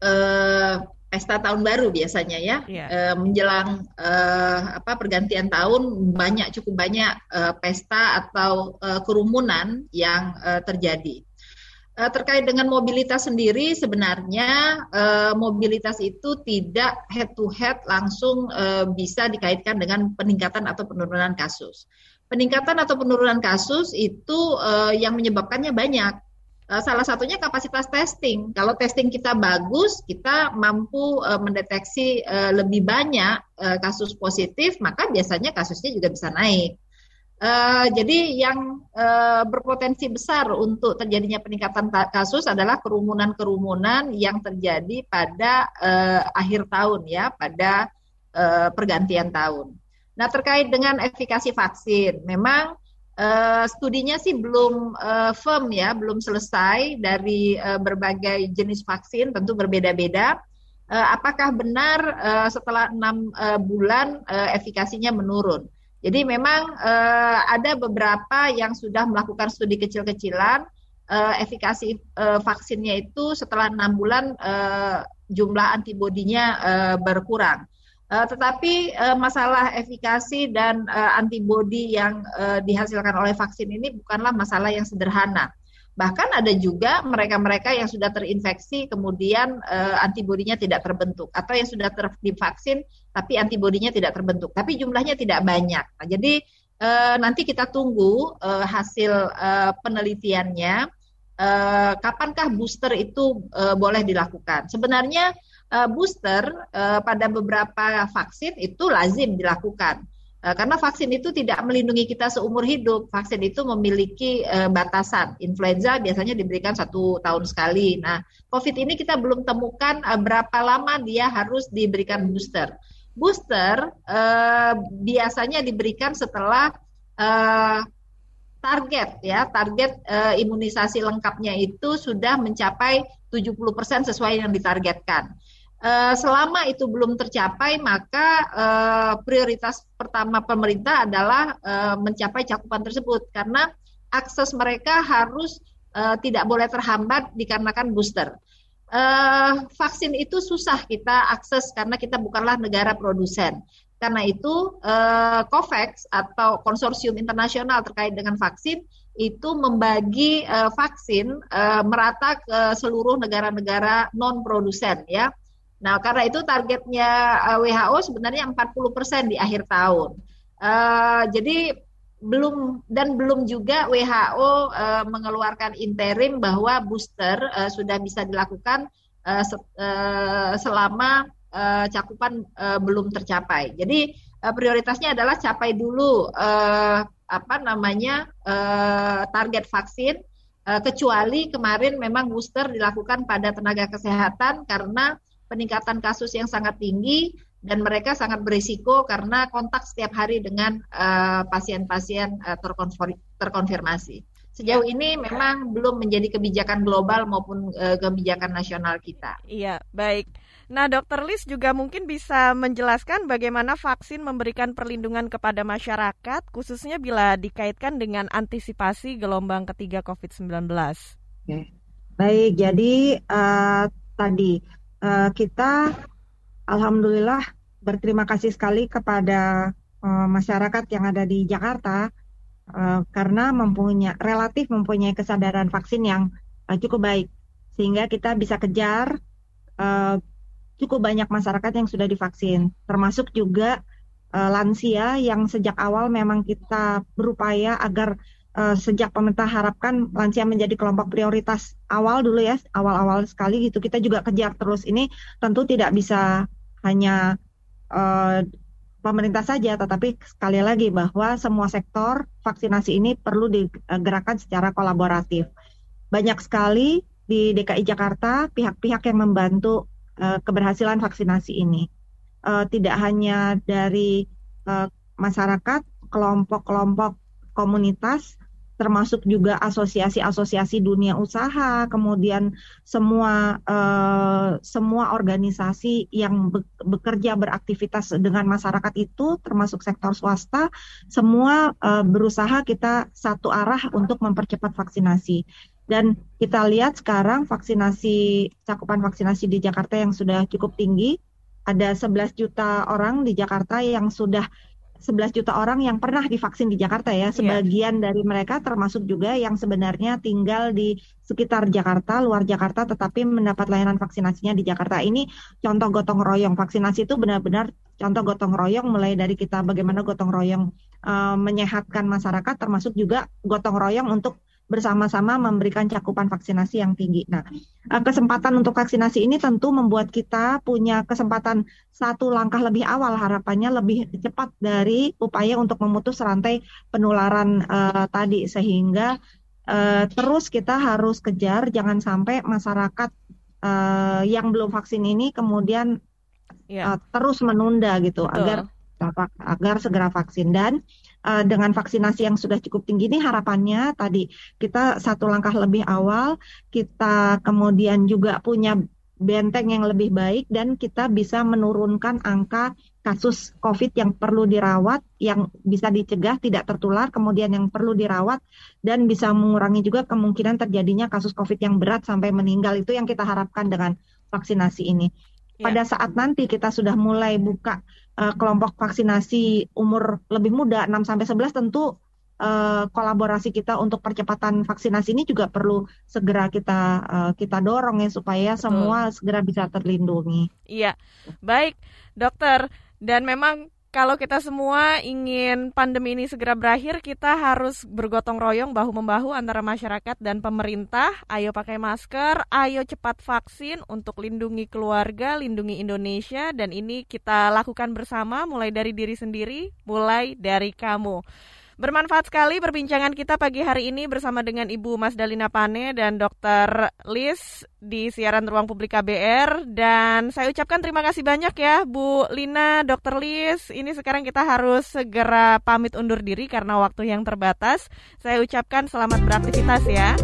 uh, 0.00 0.84
pesta 1.10 1.42
tahun 1.42 1.66
baru 1.66 1.90
biasanya 1.90 2.38
ya 2.38 2.56
yeah. 2.70 2.88
uh, 2.88 3.14
menjelang 3.18 3.82
uh, 3.98 4.78
apa 4.78 4.94
pergantian 4.94 5.50
tahun 5.50 6.14
banyak 6.14 6.54
cukup 6.54 6.86
banyak 6.86 7.12
uh, 7.34 7.52
pesta 7.58 8.22
atau 8.22 8.78
uh, 8.78 9.02
kerumunan 9.02 9.90
yang 9.90 10.38
uh, 10.38 10.62
terjadi. 10.62 11.26
Eh, 12.00 12.08
terkait 12.08 12.48
dengan 12.48 12.64
mobilitas 12.64 13.28
sendiri 13.28 13.76
sebenarnya 13.76 14.80
uh, 14.88 15.32
mobilitas 15.36 16.00
itu 16.00 16.32
tidak 16.48 16.96
head 17.12 17.36
to 17.36 17.52
head 17.52 17.76
langsung 17.84 18.48
uh, 18.48 18.88
bisa 18.88 19.28
dikaitkan 19.28 19.76
dengan 19.76 20.16
peningkatan 20.16 20.64
atau 20.64 20.88
penurunan 20.88 21.36
kasus. 21.36 21.84
Peningkatan 22.32 22.80
atau 22.80 22.96
penurunan 22.96 23.44
kasus 23.44 23.92
itu 23.92 24.56
uh, 24.56 24.96
yang 24.96 25.12
menyebabkannya 25.12 25.76
banyak. 25.76 26.16
Salah 26.70 27.02
satunya 27.02 27.34
kapasitas 27.34 27.90
testing. 27.90 28.54
Kalau 28.54 28.78
testing 28.78 29.10
kita 29.10 29.34
bagus, 29.34 30.06
kita 30.06 30.54
mampu 30.54 31.18
mendeteksi 31.18 32.22
lebih 32.54 32.86
banyak 32.86 33.42
kasus 33.82 34.14
positif, 34.14 34.78
maka 34.78 35.10
biasanya 35.10 35.50
kasusnya 35.50 35.98
juga 35.98 36.14
bisa 36.14 36.30
naik. 36.30 36.78
Uh, 37.40 37.88
jadi 37.96 38.36
yang 38.36 38.84
uh, 38.92 39.48
berpotensi 39.48 40.12
besar 40.12 40.52
untuk 40.52 41.00
terjadinya 41.00 41.40
peningkatan 41.40 41.88
kasus 42.12 42.44
adalah 42.44 42.76
kerumunan-kerumunan 42.84 44.12
yang 44.12 44.44
terjadi 44.44 45.08
pada 45.08 45.64
uh, 45.80 46.20
akhir 46.36 46.68
tahun 46.68 47.08
ya, 47.08 47.32
pada 47.32 47.88
uh, 48.36 48.68
pergantian 48.76 49.32
tahun. 49.32 49.72
Nah 50.20 50.28
terkait 50.28 50.68
dengan 50.68 51.00
efikasi 51.00 51.56
vaksin, 51.56 52.28
memang 52.28 52.76
uh, 53.16 53.64
studinya 53.72 54.20
sih 54.20 54.36
belum 54.36 55.00
uh, 55.00 55.32
firm 55.32 55.72
ya, 55.72 55.96
belum 55.96 56.20
selesai 56.20 57.00
dari 57.00 57.56
uh, 57.56 57.80
berbagai 57.80 58.52
jenis 58.52 58.84
vaksin, 58.84 59.32
tentu 59.32 59.56
berbeda-beda. 59.56 60.36
Uh, 60.92 61.06
apakah 61.16 61.56
benar 61.56 62.04
uh, 62.20 62.48
setelah 62.52 62.92
enam 62.92 63.32
uh, 63.32 63.56
bulan 63.56 64.20
uh, 64.28 64.52
efikasinya 64.52 65.08
menurun? 65.08 65.64
Jadi 66.00 66.24
memang 66.24 66.80
uh, 66.80 67.38
ada 67.44 67.76
beberapa 67.76 68.48
yang 68.48 68.72
sudah 68.72 69.04
melakukan 69.04 69.52
studi 69.52 69.76
kecil-kecilan 69.76 70.64
uh, 71.12 71.34
efikasi 71.36 72.00
uh, 72.16 72.40
vaksinnya 72.40 73.04
itu 73.04 73.36
setelah 73.36 73.68
enam 73.68 74.00
bulan 74.00 74.32
uh, 74.40 75.04
jumlah 75.28 75.76
antibodinya 75.76 76.44
uh, 76.60 76.96
berkurang. 76.96 77.68
Uh, 78.10 78.26
tetapi 78.26 78.96
uh, 78.96 79.14
masalah 79.14 79.70
efikasi 79.76 80.50
dan 80.50 80.82
uh, 80.90 81.20
antibodi 81.20 81.94
yang 81.94 82.26
uh, 82.34 82.58
dihasilkan 82.64 83.14
oleh 83.14 83.36
vaksin 83.36 83.70
ini 83.70 83.94
bukanlah 84.02 84.34
masalah 84.34 84.72
yang 84.72 84.82
sederhana. 84.88 85.52
Bahkan 85.94 86.32
ada 86.32 86.50
juga 86.56 87.04
mereka-mereka 87.04 87.76
yang 87.76 87.86
sudah 87.86 88.08
terinfeksi 88.08 88.88
kemudian 88.88 89.60
uh, 89.62 90.00
antibodinya 90.00 90.56
tidak 90.56 90.80
terbentuk 90.80 91.28
atau 91.36 91.52
yang 91.54 91.68
sudah 91.68 91.92
terdivaksin 91.92 92.82
tapi 93.10 93.36
antibodinya 93.36 93.90
tidak 93.90 94.14
terbentuk. 94.14 94.54
Tapi 94.54 94.78
jumlahnya 94.78 95.18
tidak 95.18 95.42
banyak. 95.42 95.82
Nah, 95.82 96.06
jadi 96.06 96.42
uh, 96.80 97.16
nanti 97.18 97.42
kita 97.42 97.68
tunggu 97.68 98.38
uh, 98.38 98.66
hasil 98.66 99.12
uh, 99.34 99.72
penelitiannya. 99.82 100.88
Uh, 101.40 101.96
kapankah 102.04 102.52
booster 102.52 102.92
itu 102.92 103.48
uh, 103.56 103.72
boleh 103.72 104.04
dilakukan? 104.04 104.68
Sebenarnya 104.68 105.32
uh, 105.72 105.88
booster 105.88 106.44
uh, 106.52 107.00
pada 107.00 107.32
beberapa 107.32 108.04
vaksin 108.12 108.60
itu 108.60 108.92
lazim 108.92 109.40
dilakukan. 109.40 110.04
Karena 110.40 110.80
vaksin 110.80 111.12
itu 111.12 111.36
tidak 111.36 111.60
melindungi 111.68 112.08
kita 112.08 112.32
seumur 112.32 112.64
hidup. 112.64 113.12
Vaksin 113.12 113.44
itu 113.44 113.60
memiliki 113.60 114.40
batasan. 114.72 115.36
Influenza 115.36 116.00
biasanya 116.00 116.32
diberikan 116.32 116.72
satu 116.72 117.20
tahun 117.20 117.44
sekali. 117.44 118.00
Nah, 118.00 118.24
COVID 118.48 118.72
ini 118.72 118.96
kita 118.96 119.20
belum 119.20 119.44
temukan 119.44 120.00
berapa 120.00 120.58
lama 120.64 120.96
dia 121.04 121.28
harus 121.28 121.68
diberikan 121.68 122.24
booster. 122.32 122.72
Booster 123.20 123.92
uh, 124.08 124.72
biasanya 125.04 125.60
diberikan 125.60 126.16
setelah 126.16 126.72
uh, 127.20 127.84
target 128.64 129.20
ya, 129.20 129.44
target 129.52 130.00
uh, 130.08 130.32
imunisasi 130.40 131.04
lengkapnya 131.04 131.52
itu 131.52 132.00
sudah 132.00 132.40
mencapai 132.40 133.04
70% 133.28 134.08
sesuai 134.08 134.40
yang 134.40 134.50
ditargetkan. 134.50 135.36
Selama 136.12 136.68
itu 136.68 136.84
belum 136.84 137.16
tercapai, 137.16 137.80
maka 137.80 138.44
prioritas 139.24 139.80
pertama 139.96 140.44
pemerintah 140.44 141.08
adalah 141.08 141.56
mencapai 141.96 142.44
cakupan 142.44 142.84
tersebut 142.84 143.32
karena 143.32 143.64
akses 144.12 144.52
mereka 144.52 145.00
harus 145.00 145.56
tidak 146.20 146.44
boleh 146.44 146.68
terhambat 146.68 147.32
dikarenakan 147.32 147.96
booster. 147.96 148.36
Uh, 148.90 149.70
vaksin 149.78 150.18
itu 150.18 150.42
susah 150.42 150.82
kita 150.82 151.30
akses 151.30 151.70
karena 151.70 151.94
kita 151.94 152.18
bukanlah 152.18 152.58
negara 152.58 152.98
produsen. 152.98 153.62
Karena 154.02 154.26
itu, 154.26 154.80
uh, 154.82 155.46
COVAX 155.46 156.10
atau 156.10 156.58
konsorsium 156.66 157.14
internasional 157.14 157.86
terkait 157.86 158.16
dengan 158.16 158.34
vaksin 158.34 158.82
itu 159.14 159.48
membagi 159.54 160.42
uh, 160.48 160.72
vaksin 160.74 161.38
uh, 161.52 161.82
merata 161.86 162.40
ke 162.40 162.74
seluruh 162.74 163.20
negara-negara 163.20 164.10
non 164.16 164.42
produsen 164.42 165.04
ya 165.06 165.30
Nah, 165.80 165.96
karena 166.04 166.28
itu 166.28 166.38
targetnya 166.44 167.10
eh, 167.56 167.58
WHO 167.64 167.98
sebenarnya 168.12 168.52
40% 168.52 169.32
di 169.32 169.36
akhir 169.40 169.64
tahun. 169.64 170.10
Uh, 170.60 171.24
jadi 171.32 171.72
belum 172.20 172.84
dan 172.92 173.16
belum 173.16 173.48
juga 173.48 173.88
WHO 173.88 174.36
uh, 174.36 174.68
eh, 174.70 175.04
mengeluarkan 175.08 175.72
interim 175.80 176.36
bahwa 176.36 176.84
booster 176.84 177.40
uh, 177.56 177.72
sudah 177.72 177.96
bisa 177.96 178.28
dilakukan 178.28 178.92
uh, 179.24 179.44
se 179.44 179.56
uh, 179.56 180.54
selama 180.60 181.24
uh, 181.50 181.88
cakupan 181.88 182.44
uh, 182.60 182.76
belum 182.76 183.08
tercapai. 183.08 183.72
Jadi 183.72 184.12
uh, 184.44 184.52
prioritasnya 184.52 185.16
adalah 185.16 185.40
capai 185.40 185.72
dulu 185.72 186.28
uh, 186.28 187.00
apa 187.08 187.54
namanya 187.64 188.28
uh, 188.44 189.24
target 189.32 189.64
vaksin. 189.66 190.20
Uh, 190.60 190.76
kecuali 190.84 191.48
kemarin 191.48 191.96
memang 191.96 192.28
booster 192.28 192.68
dilakukan 192.68 193.24
pada 193.24 193.48
tenaga 193.48 193.88
kesehatan 193.88 194.68
karena 194.68 195.16
peningkatan 195.48 196.04
kasus 196.04 196.36
yang 196.36 196.44
sangat 196.44 196.76
tinggi 196.76 197.32
dan 197.60 197.84
mereka 197.84 198.16
sangat 198.16 198.40
berisiko 198.40 199.04
karena 199.04 199.48
kontak 199.52 199.84
setiap 199.84 200.16
hari 200.16 200.40
dengan 200.40 200.80
uh, 200.92 201.44
pasien-pasien 201.48 202.40
uh, 202.40 202.56
terkonfirmasi. 203.36 204.24
Sejauh 204.50 204.82
ini 204.82 205.14
memang 205.14 205.70
belum 205.70 206.02
menjadi 206.02 206.36
kebijakan 206.36 206.82
global 206.82 207.24
maupun 207.28 207.70
uh, 207.76 207.96
kebijakan 208.00 208.50
nasional 208.50 208.98
kita. 208.98 209.38
Iya, 209.46 209.78
baik. 209.94 210.26
Nah, 210.70 210.90
Dokter 210.90 211.22
Lis 211.26 211.46
juga 211.46 211.70
mungkin 211.74 212.06
bisa 212.06 212.54
menjelaskan 212.54 213.26
bagaimana 213.30 213.74
vaksin 213.78 214.22
memberikan 214.22 214.74
perlindungan 214.74 215.30
kepada 215.30 215.62
masyarakat, 215.62 216.42
khususnya 216.50 216.98
bila 216.98 217.34
dikaitkan 217.38 217.98
dengan 217.98 218.26
antisipasi 218.30 219.18
gelombang 219.18 219.66
ketiga 219.70 220.02
COVID-19. 220.02 220.70
Baik, 222.20 222.50
jadi 222.54 222.94
uh, 223.32 223.84
tadi 224.14 224.60
uh, 225.02 225.30
kita 225.32 225.94
alhamdulillah 226.70 227.42
berterima 227.82 228.22
kasih 228.22 228.54
sekali 228.54 228.86
kepada 228.86 229.74
uh, 230.04 230.26
masyarakat 230.30 230.86
yang 230.94 231.04
ada 231.10 231.26
di 231.26 231.42
Jakarta 231.44 232.14
uh, 232.70 233.02
karena 233.10 233.50
mempunyai 233.50 234.14
relatif 234.20 234.70
mempunyai 234.70 235.16
kesadaran 235.16 235.66
vaksin 235.66 236.06
yang 236.06 236.22
uh, 236.70 236.78
cukup 236.78 237.02
baik. 237.02 237.26
Sehingga 237.74 238.06
kita 238.06 238.36
bisa 238.38 238.60
kejar 238.60 239.18
uh, 239.80 240.16
cukup 240.78 241.00
banyak 241.02 241.26
masyarakat 241.26 241.72
yang 241.74 241.88
sudah 241.88 242.06
divaksin. 242.06 242.70
Termasuk 242.86 243.32
juga 243.34 243.82
uh, 244.30 244.48
lansia 244.52 245.16
yang 245.18 245.48
sejak 245.50 245.74
awal 245.80 246.12
memang 246.12 246.44
kita 246.44 247.02
berupaya 247.16 247.80
agar 247.80 248.20
uh, 248.54 248.76
sejak 248.76 249.10
pemerintah 249.16 249.48
harapkan 249.48 250.12
lansia 250.12 250.44
menjadi 250.44 250.76
kelompok 250.76 251.08
prioritas 251.08 251.74
awal 251.88 252.20
dulu 252.20 252.44
ya 252.44 252.60
awal-awal 252.76 253.24
sekali 253.24 253.72
gitu. 253.72 253.80
Kita 253.80 253.96
juga 253.96 254.20
kejar 254.20 254.54
terus. 254.60 254.84
Ini 254.84 255.08
tentu 255.40 255.64
tidak 255.64 255.96
bisa 255.96 256.44
hanya 256.84 257.36
uh, 257.92 258.40
pemerintah 259.00 259.44
saja, 259.44 259.76
tetapi 259.76 260.20
sekali 260.20 260.60
lagi 260.60 260.92
bahwa 260.92 261.36
semua 261.40 261.68
sektor 261.72 262.28
vaksinasi 262.44 263.00
ini 263.00 263.16
perlu 263.16 263.48
digerakkan 263.48 264.36
secara 264.36 264.72
kolaboratif. 264.76 265.48
Banyak 266.12 266.38
sekali 266.40 267.00
di 267.24 267.54
DKI 267.56 267.86
Jakarta 267.86 268.50
pihak-pihak 268.50 269.06
yang 269.08 269.18
membantu 269.24 269.88
uh, 270.20 270.38
keberhasilan 270.42 271.00
vaksinasi 271.00 271.52
ini. 271.56 271.88
Uh, 272.40 272.64
tidak 272.68 272.96
hanya 272.96 273.60
dari 273.68 274.24
uh, 274.64 274.88
masyarakat, 275.20 275.84
kelompok-kelompok 276.08 277.20
komunitas, 277.52 278.39
termasuk 278.80 279.28
juga 279.28 279.60
asosiasi-asosiasi 279.60 280.80
dunia 280.80 281.12
usaha, 281.20 281.84
kemudian 281.92 282.56
semua 282.80 283.60
uh, 283.68 284.56
semua 284.64 285.12
organisasi 285.12 286.08
yang 286.08 286.48
be 286.48 286.64
bekerja 286.80 287.36
beraktivitas 287.36 288.16
dengan 288.16 288.48
masyarakat 288.48 288.96
itu, 288.96 289.36
termasuk 289.44 289.84
sektor 289.84 290.16
swasta, 290.16 290.72
semua 291.12 291.76
uh, 291.84 292.00
berusaha 292.00 292.64
kita 292.64 293.12
satu 293.12 293.52
arah 293.52 293.92
untuk 293.92 294.24
mempercepat 294.24 294.72
vaksinasi. 294.72 295.44
Dan 295.84 296.16
kita 296.40 296.64
lihat 296.64 296.96
sekarang 296.96 297.44
vaksinasi 297.44 298.48
cakupan 298.64 299.04
vaksinasi 299.04 299.44
di 299.44 299.60
Jakarta 299.60 300.00
yang 300.00 300.16
sudah 300.16 300.48
cukup 300.48 300.72
tinggi, 300.80 301.20
ada 301.68 301.92
11 301.92 302.32
juta 302.32 302.88
orang 302.88 303.28
di 303.28 303.36
Jakarta 303.36 303.84
yang 303.84 304.08
sudah 304.08 304.48
11 305.00 305.32
juta 305.32 305.56
orang 305.56 305.80
yang 305.80 305.96
pernah 305.96 306.22
divaksin 306.28 306.68
di 306.68 306.76
Jakarta 306.76 307.10
ya. 307.10 307.32
Iya. 307.32 307.36
Sebagian 307.40 307.98
yeah. 307.98 308.12
dari 308.12 308.22
mereka 308.22 308.60
termasuk 308.60 309.08
juga 309.08 309.32
yang 309.34 309.56
sebenarnya 309.56 310.20
tinggal 310.20 310.76
di 310.76 311.00
sekitar 311.24 311.72
Jakarta, 311.72 312.20
luar 312.20 312.44
Jakarta 312.44 312.84
tetapi 312.84 313.24
mendapat 313.24 313.72
layanan 313.72 313.96
vaksinasinya 313.96 314.52
di 314.52 314.62
Jakarta. 314.62 315.00
Ini 315.00 315.24
contoh 315.64 315.88
gotong 315.88 316.20
royong. 316.20 316.52
Vaksinasi 316.52 317.08
itu 317.08 317.16
benar-benar 317.16 317.72
contoh 317.96 318.22
gotong 318.24 318.52
royong 318.52 318.86
mulai 318.92 319.16
dari 319.16 319.36
kita 319.36 319.64
bagaimana 319.64 320.04
gotong 320.04 320.28
royong 320.28 320.72
uh, 321.04 321.36
menyehatkan 321.36 322.04
masyarakat 322.04 322.54
termasuk 322.56 322.92
juga 322.96 323.28
gotong 323.44 323.76
royong 323.76 324.08
untuk 324.08 324.40
bersama-sama 324.70 325.34
memberikan 325.34 325.90
cakupan 325.90 326.30
vaksinasi 326.30 326.78
yang 326.78 326.94
tinggi. 326.94 327.26
Nah, 327.26 327.42
eh, 327.90 328.02
kesempatan 328.06 328.54
untuk 328.54 328.78
vaksinasi 328.78 329.26
ini 329.26 329.36
tentu 329.42 329.74
membuat 329.74 330.14
kita 330.14 330.62
punya 330.62 331.02
kesempatan 331.02 331.66
satu 331.90 332.30
langkah 332.30 332.62
lebih 332.62 332.86
awal 332.86 333.18
harapannya 333.18 333.82
lebih 333.82 334.08
cepat 334.22 334.54
dari 334.62 335.10
upaya 335.18 335.58
untuk 335.58 335.82
memutus 335.82 336.22
rantai 336.22 336.64
penularan 336.88 337.60
uh, 337.68 338.08
tadi 338.08 338.48
sehingga 338.48 339.20
uh, 339.68 340.04
terus 340.08 340.48
kita 340.48 340.80
harus 340.80 341.20
kejar 341.20 341.68
jangan 341.68 342.00
sampai 342.00 342.40
masyarakat 342.40 343.10
uh, 343.60 344.24
yang 344.24 344.48
belum 344.48 344.72
vaksin 344.72 345.04
ini 345.04 345.28
kemudian 345.28 346.00
yeah. 346.72 346.96
uh, 346.96 346.98
terus 347.12 347.44
menunda 347.44 348.00
gitu 348.00 348.24
Betul. 348.24 348.38
agar 348.40 348.58
agar 349.40 349.76
segera 349.80 350.08
vaksin 350.12 350.52
dan 350.52 350.84
uh, 351.24 351.42
dengan 351.46 351.70
vaksinasi 351.74 352.26
yang 352.26 352.36
sudah 352.36 352.58
cukup 352.60 352.86
tinggi 352.88 353.10
ini 353.10 353.18
harapannya 353.20 353.96
tadi 353.96 354.28
kita 354.56 355.00
satu 355.02 355.28
langkah 355.28 355.52
lebih 355.54 355.84
awal 355.84 356.40
kita 356.72 357.40
kemudian 357.44 358.06
juga 358.08 358.38
punya 358.40 358.76
benteng 359.20 359.68
yang 359.68 359.84
lebih 359.84 360.08
baik 360.08 360.48
dan 360.48 360.80
kita 360.80 361.12
bisa 361.12 361.44
menurunkan 361.44 362.24
angka 362.24 362.72
kasus 363.04 363.52
COVID 363.60 363.92
yang 363.92 364.16
perlu 364.16 364.48
dirawat, 364.48 365.04
yang 365.20 365.52
bisa 365.60 365.92
dicegah 365.92 366.40
tidak 366.40 366.64
tertular, 366.64 367.12
kemudian 367.12 367.52
yang 367.52 367.68
perlu 367.68 367.92
dirawat 367.92 368.40
dan 368.80 369.04
bisa 369.04 369.28
mengurangi 369.36 369.84
juga 369.84 370.08
kemungkinan 370.08 370.56
terjadinya 370.56 371.12
kasus 371.12 371.36
COVID 371.36 371.60
yang 371.60 371.76
berat 371.76 372.08
sampai 372.08 372.32
meninggal 372.32 372.80
itu 372.80 372.96
yang 372.96 373.04
kita 373.04 373.24
harapkan 373.28 373.68
dengan 373.68 373.92
vaksinasi 374.32 374.88
ini. 374.88 375.12
Ya. 375.60 375.68
Pada 375.68 375.84
saat 375.84 376.16
nanti 376.16 376.48
kita 376.48 376.72
sudah 376.72 376.96
mulai 376.96 377.36
buka 377.36 377.84
uh, 378.16 378.32
kelompok 378.32 378.80
vaksinasi 378.80 379.76
umur 379.76 380.24
lebih 380.32 380.56
muda 380.56 380.88
6 380.88 381.04
sampai 381.04 381.28
11 381.28 381.52
tentu 381.52 382.00
uh, 382.40 382.88
kolaborasi 382.88 383.52
kita 383.52 383.76
untuk 383.76 384.00
percepatan 384.00 384.64
vaksinasi 384.64 385.12
ini 385.12 385.28
juga 385.28 385.52
perlu 385.52 385.84
segera 386.08 386.48
kita 386.48 386.80
uh, 387.04 387.32
kita 387.36 387.60
dorong 387.60 388.00
ya 388.00 388.08
supaya 388.08 388.56
semua 388.56 389.08
hmm. 389.08 389.14
segera 389.20 389.44
bisa 389.44 389.68
terlindungi. 389.68 390.48
Iya. 390.64 390.96
Baik, 391.44 391.76
Dokter. 392.16 392.72
Dan 393.00 393.28
memang 393.28 393.68
kalau 393.90 394.14
kita 394.14 394.38
semua 394.38 395.02
ingin 395.02 395.74
pandemi 395.74 396.14
ini 396.14 396.30
segera 396.30 396.54
berakhir, 396.54 397.02
kita 397.02 397.34
harus 397.34 397.82
bergotong 397.82 398.38
royong 398.38 398.70
bahu-membahu 398.70 399.34
antara 399.34 399.66
masyarakat 399.66 400.14
dan 400.22 400.38
pemerintah. 400.38 401.10
Ayo 401.26 401.50
pakai 401.50 401.74
masker, 401.74 402.46
ayo 402.54 402.86
cepat 402.86 403.18
vaksin 403.18 403.82
untuk 403.90 404.22
lindungi 404.22 404.70
keluarga, 404.70 405.34
lindungi 405.34 405.82
Indonesia, 405.82 406.54
dan 406.54 406.70
ini 406.70 407.02
kita 407.02 407.50
lakukan 407.50 407.90
bersama 407.90 408.46
mulai 408.46 408.70
dari 408.70 408.94
diri 408.94 409.18
sendiri, 409.18 409.74
mulai 409.82 410.38
dari 410.38 410.70
kamu. 410.70 411.26
Bermanfaat 411.80 412.28
sekali 412.28 412.60
perbincangan 412.60 413.16
kita 413.16 413.40
pagi 413.40 413.64
hari 413.64 413.88
ini 413.88 414.04
bersama 414.04 414.44
dengan 414.44 414.68
Ibu 414.68 415.00
Mas 415.00 415.16
Dalina 415.16 415.48
Pane 415.48 415.96
dan 415.96 416.20
Dr. 416.20 416.92
Lis 417.08 417.64
di 417.80 418.12
siaran 418.12 418.44
Ruang 418.44 418.68
Publik 418.68 418.92
KBR. 418.92 419.64
Dan 419.64 420.28
saya 420.28 420.52
ucapkan 420.52 420.84
terima 420.84 421.00
kasih 421.00 421.24
banyak 421.24 421.56
ya 421.56 421.88
Bu 421.88 422.28
Lina, 422.36 422.84
Dr. 422.84 423.16
Lis. 423.16 423.72
Ini 423.72 423.96
sekarang 423.96 424.28
kita 424.28 424.44
harus 424.44 424.92
segera 424.92 425.56
pamit 425.64 425.96
undur 425.96 426.20
diri 426.20 426.52
karena 426.52 426.76
waktu 426.76 427.08
yang 427.08 427.24
terbatas. 427.24 427.88
Saya 428.20 428.44
ucapkan 428.44 428.84
selamat 428.84 429.24
beraktivitas 429.24 429.80
ya. 429.88 430.20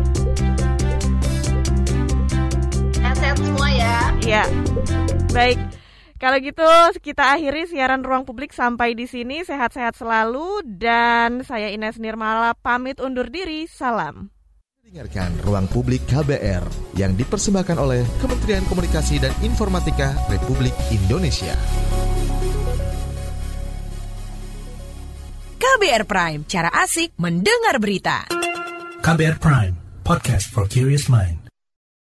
Sehat 3.16 3.40
semua 3.40 3.68
ya. 3.72 3.96
Iya. 4.20 4.44
Baik. 5.32 5.85
Kalau 6.16 6.40
gitu 6.40 6.64
kita 7.04 7.36
akhiri 7.36 7.68
siaran 7.68 8.00
ruang 8.00 8.24
publik 8.24 8.56
sampai 8.56 8.96
di 8.96 9.04
sini. 9.04 9.44
Sehat-sehat 9.44 10.00
selalu 10.00 10.64
dan 10.64 11.44
saya 11.44 11.68
Ines 11.68 12.00
Nirmala 12.00 12.56
pamit 12.56 12.96
undur 13.04 13.28
diri. 13.28 13.68
Salam. 13.68 14.32
Dengarkan 14.86 15.34
Ruang 15.42 15.66
Publik 15.66 16.06
KBR 16.06 16.62
yang 16.94 17.18
dipersembahkan 17.18 17.74
oleh 17.74 18.06
Kementerian 18.22 18.62
Komunikasi 18.70 19.18
dan 19.18 19.34
Informatika 19.42 20.14
Republik 20.30 20.70
Indonesia. 20.94 21.58
KBR 25.58 26.06
Prime, 26.06 26.40
cara 26.46 26.70
asik 26.70 27.18
mendengar 27.18 27.82
berita. 27.82 28.30
KBR 29.02 29.42
Prime, 29.42 29.74
podcast 30.06 30.54
for 30.54 30.70
curious 30.70 31.10
mind. 31.10 31.45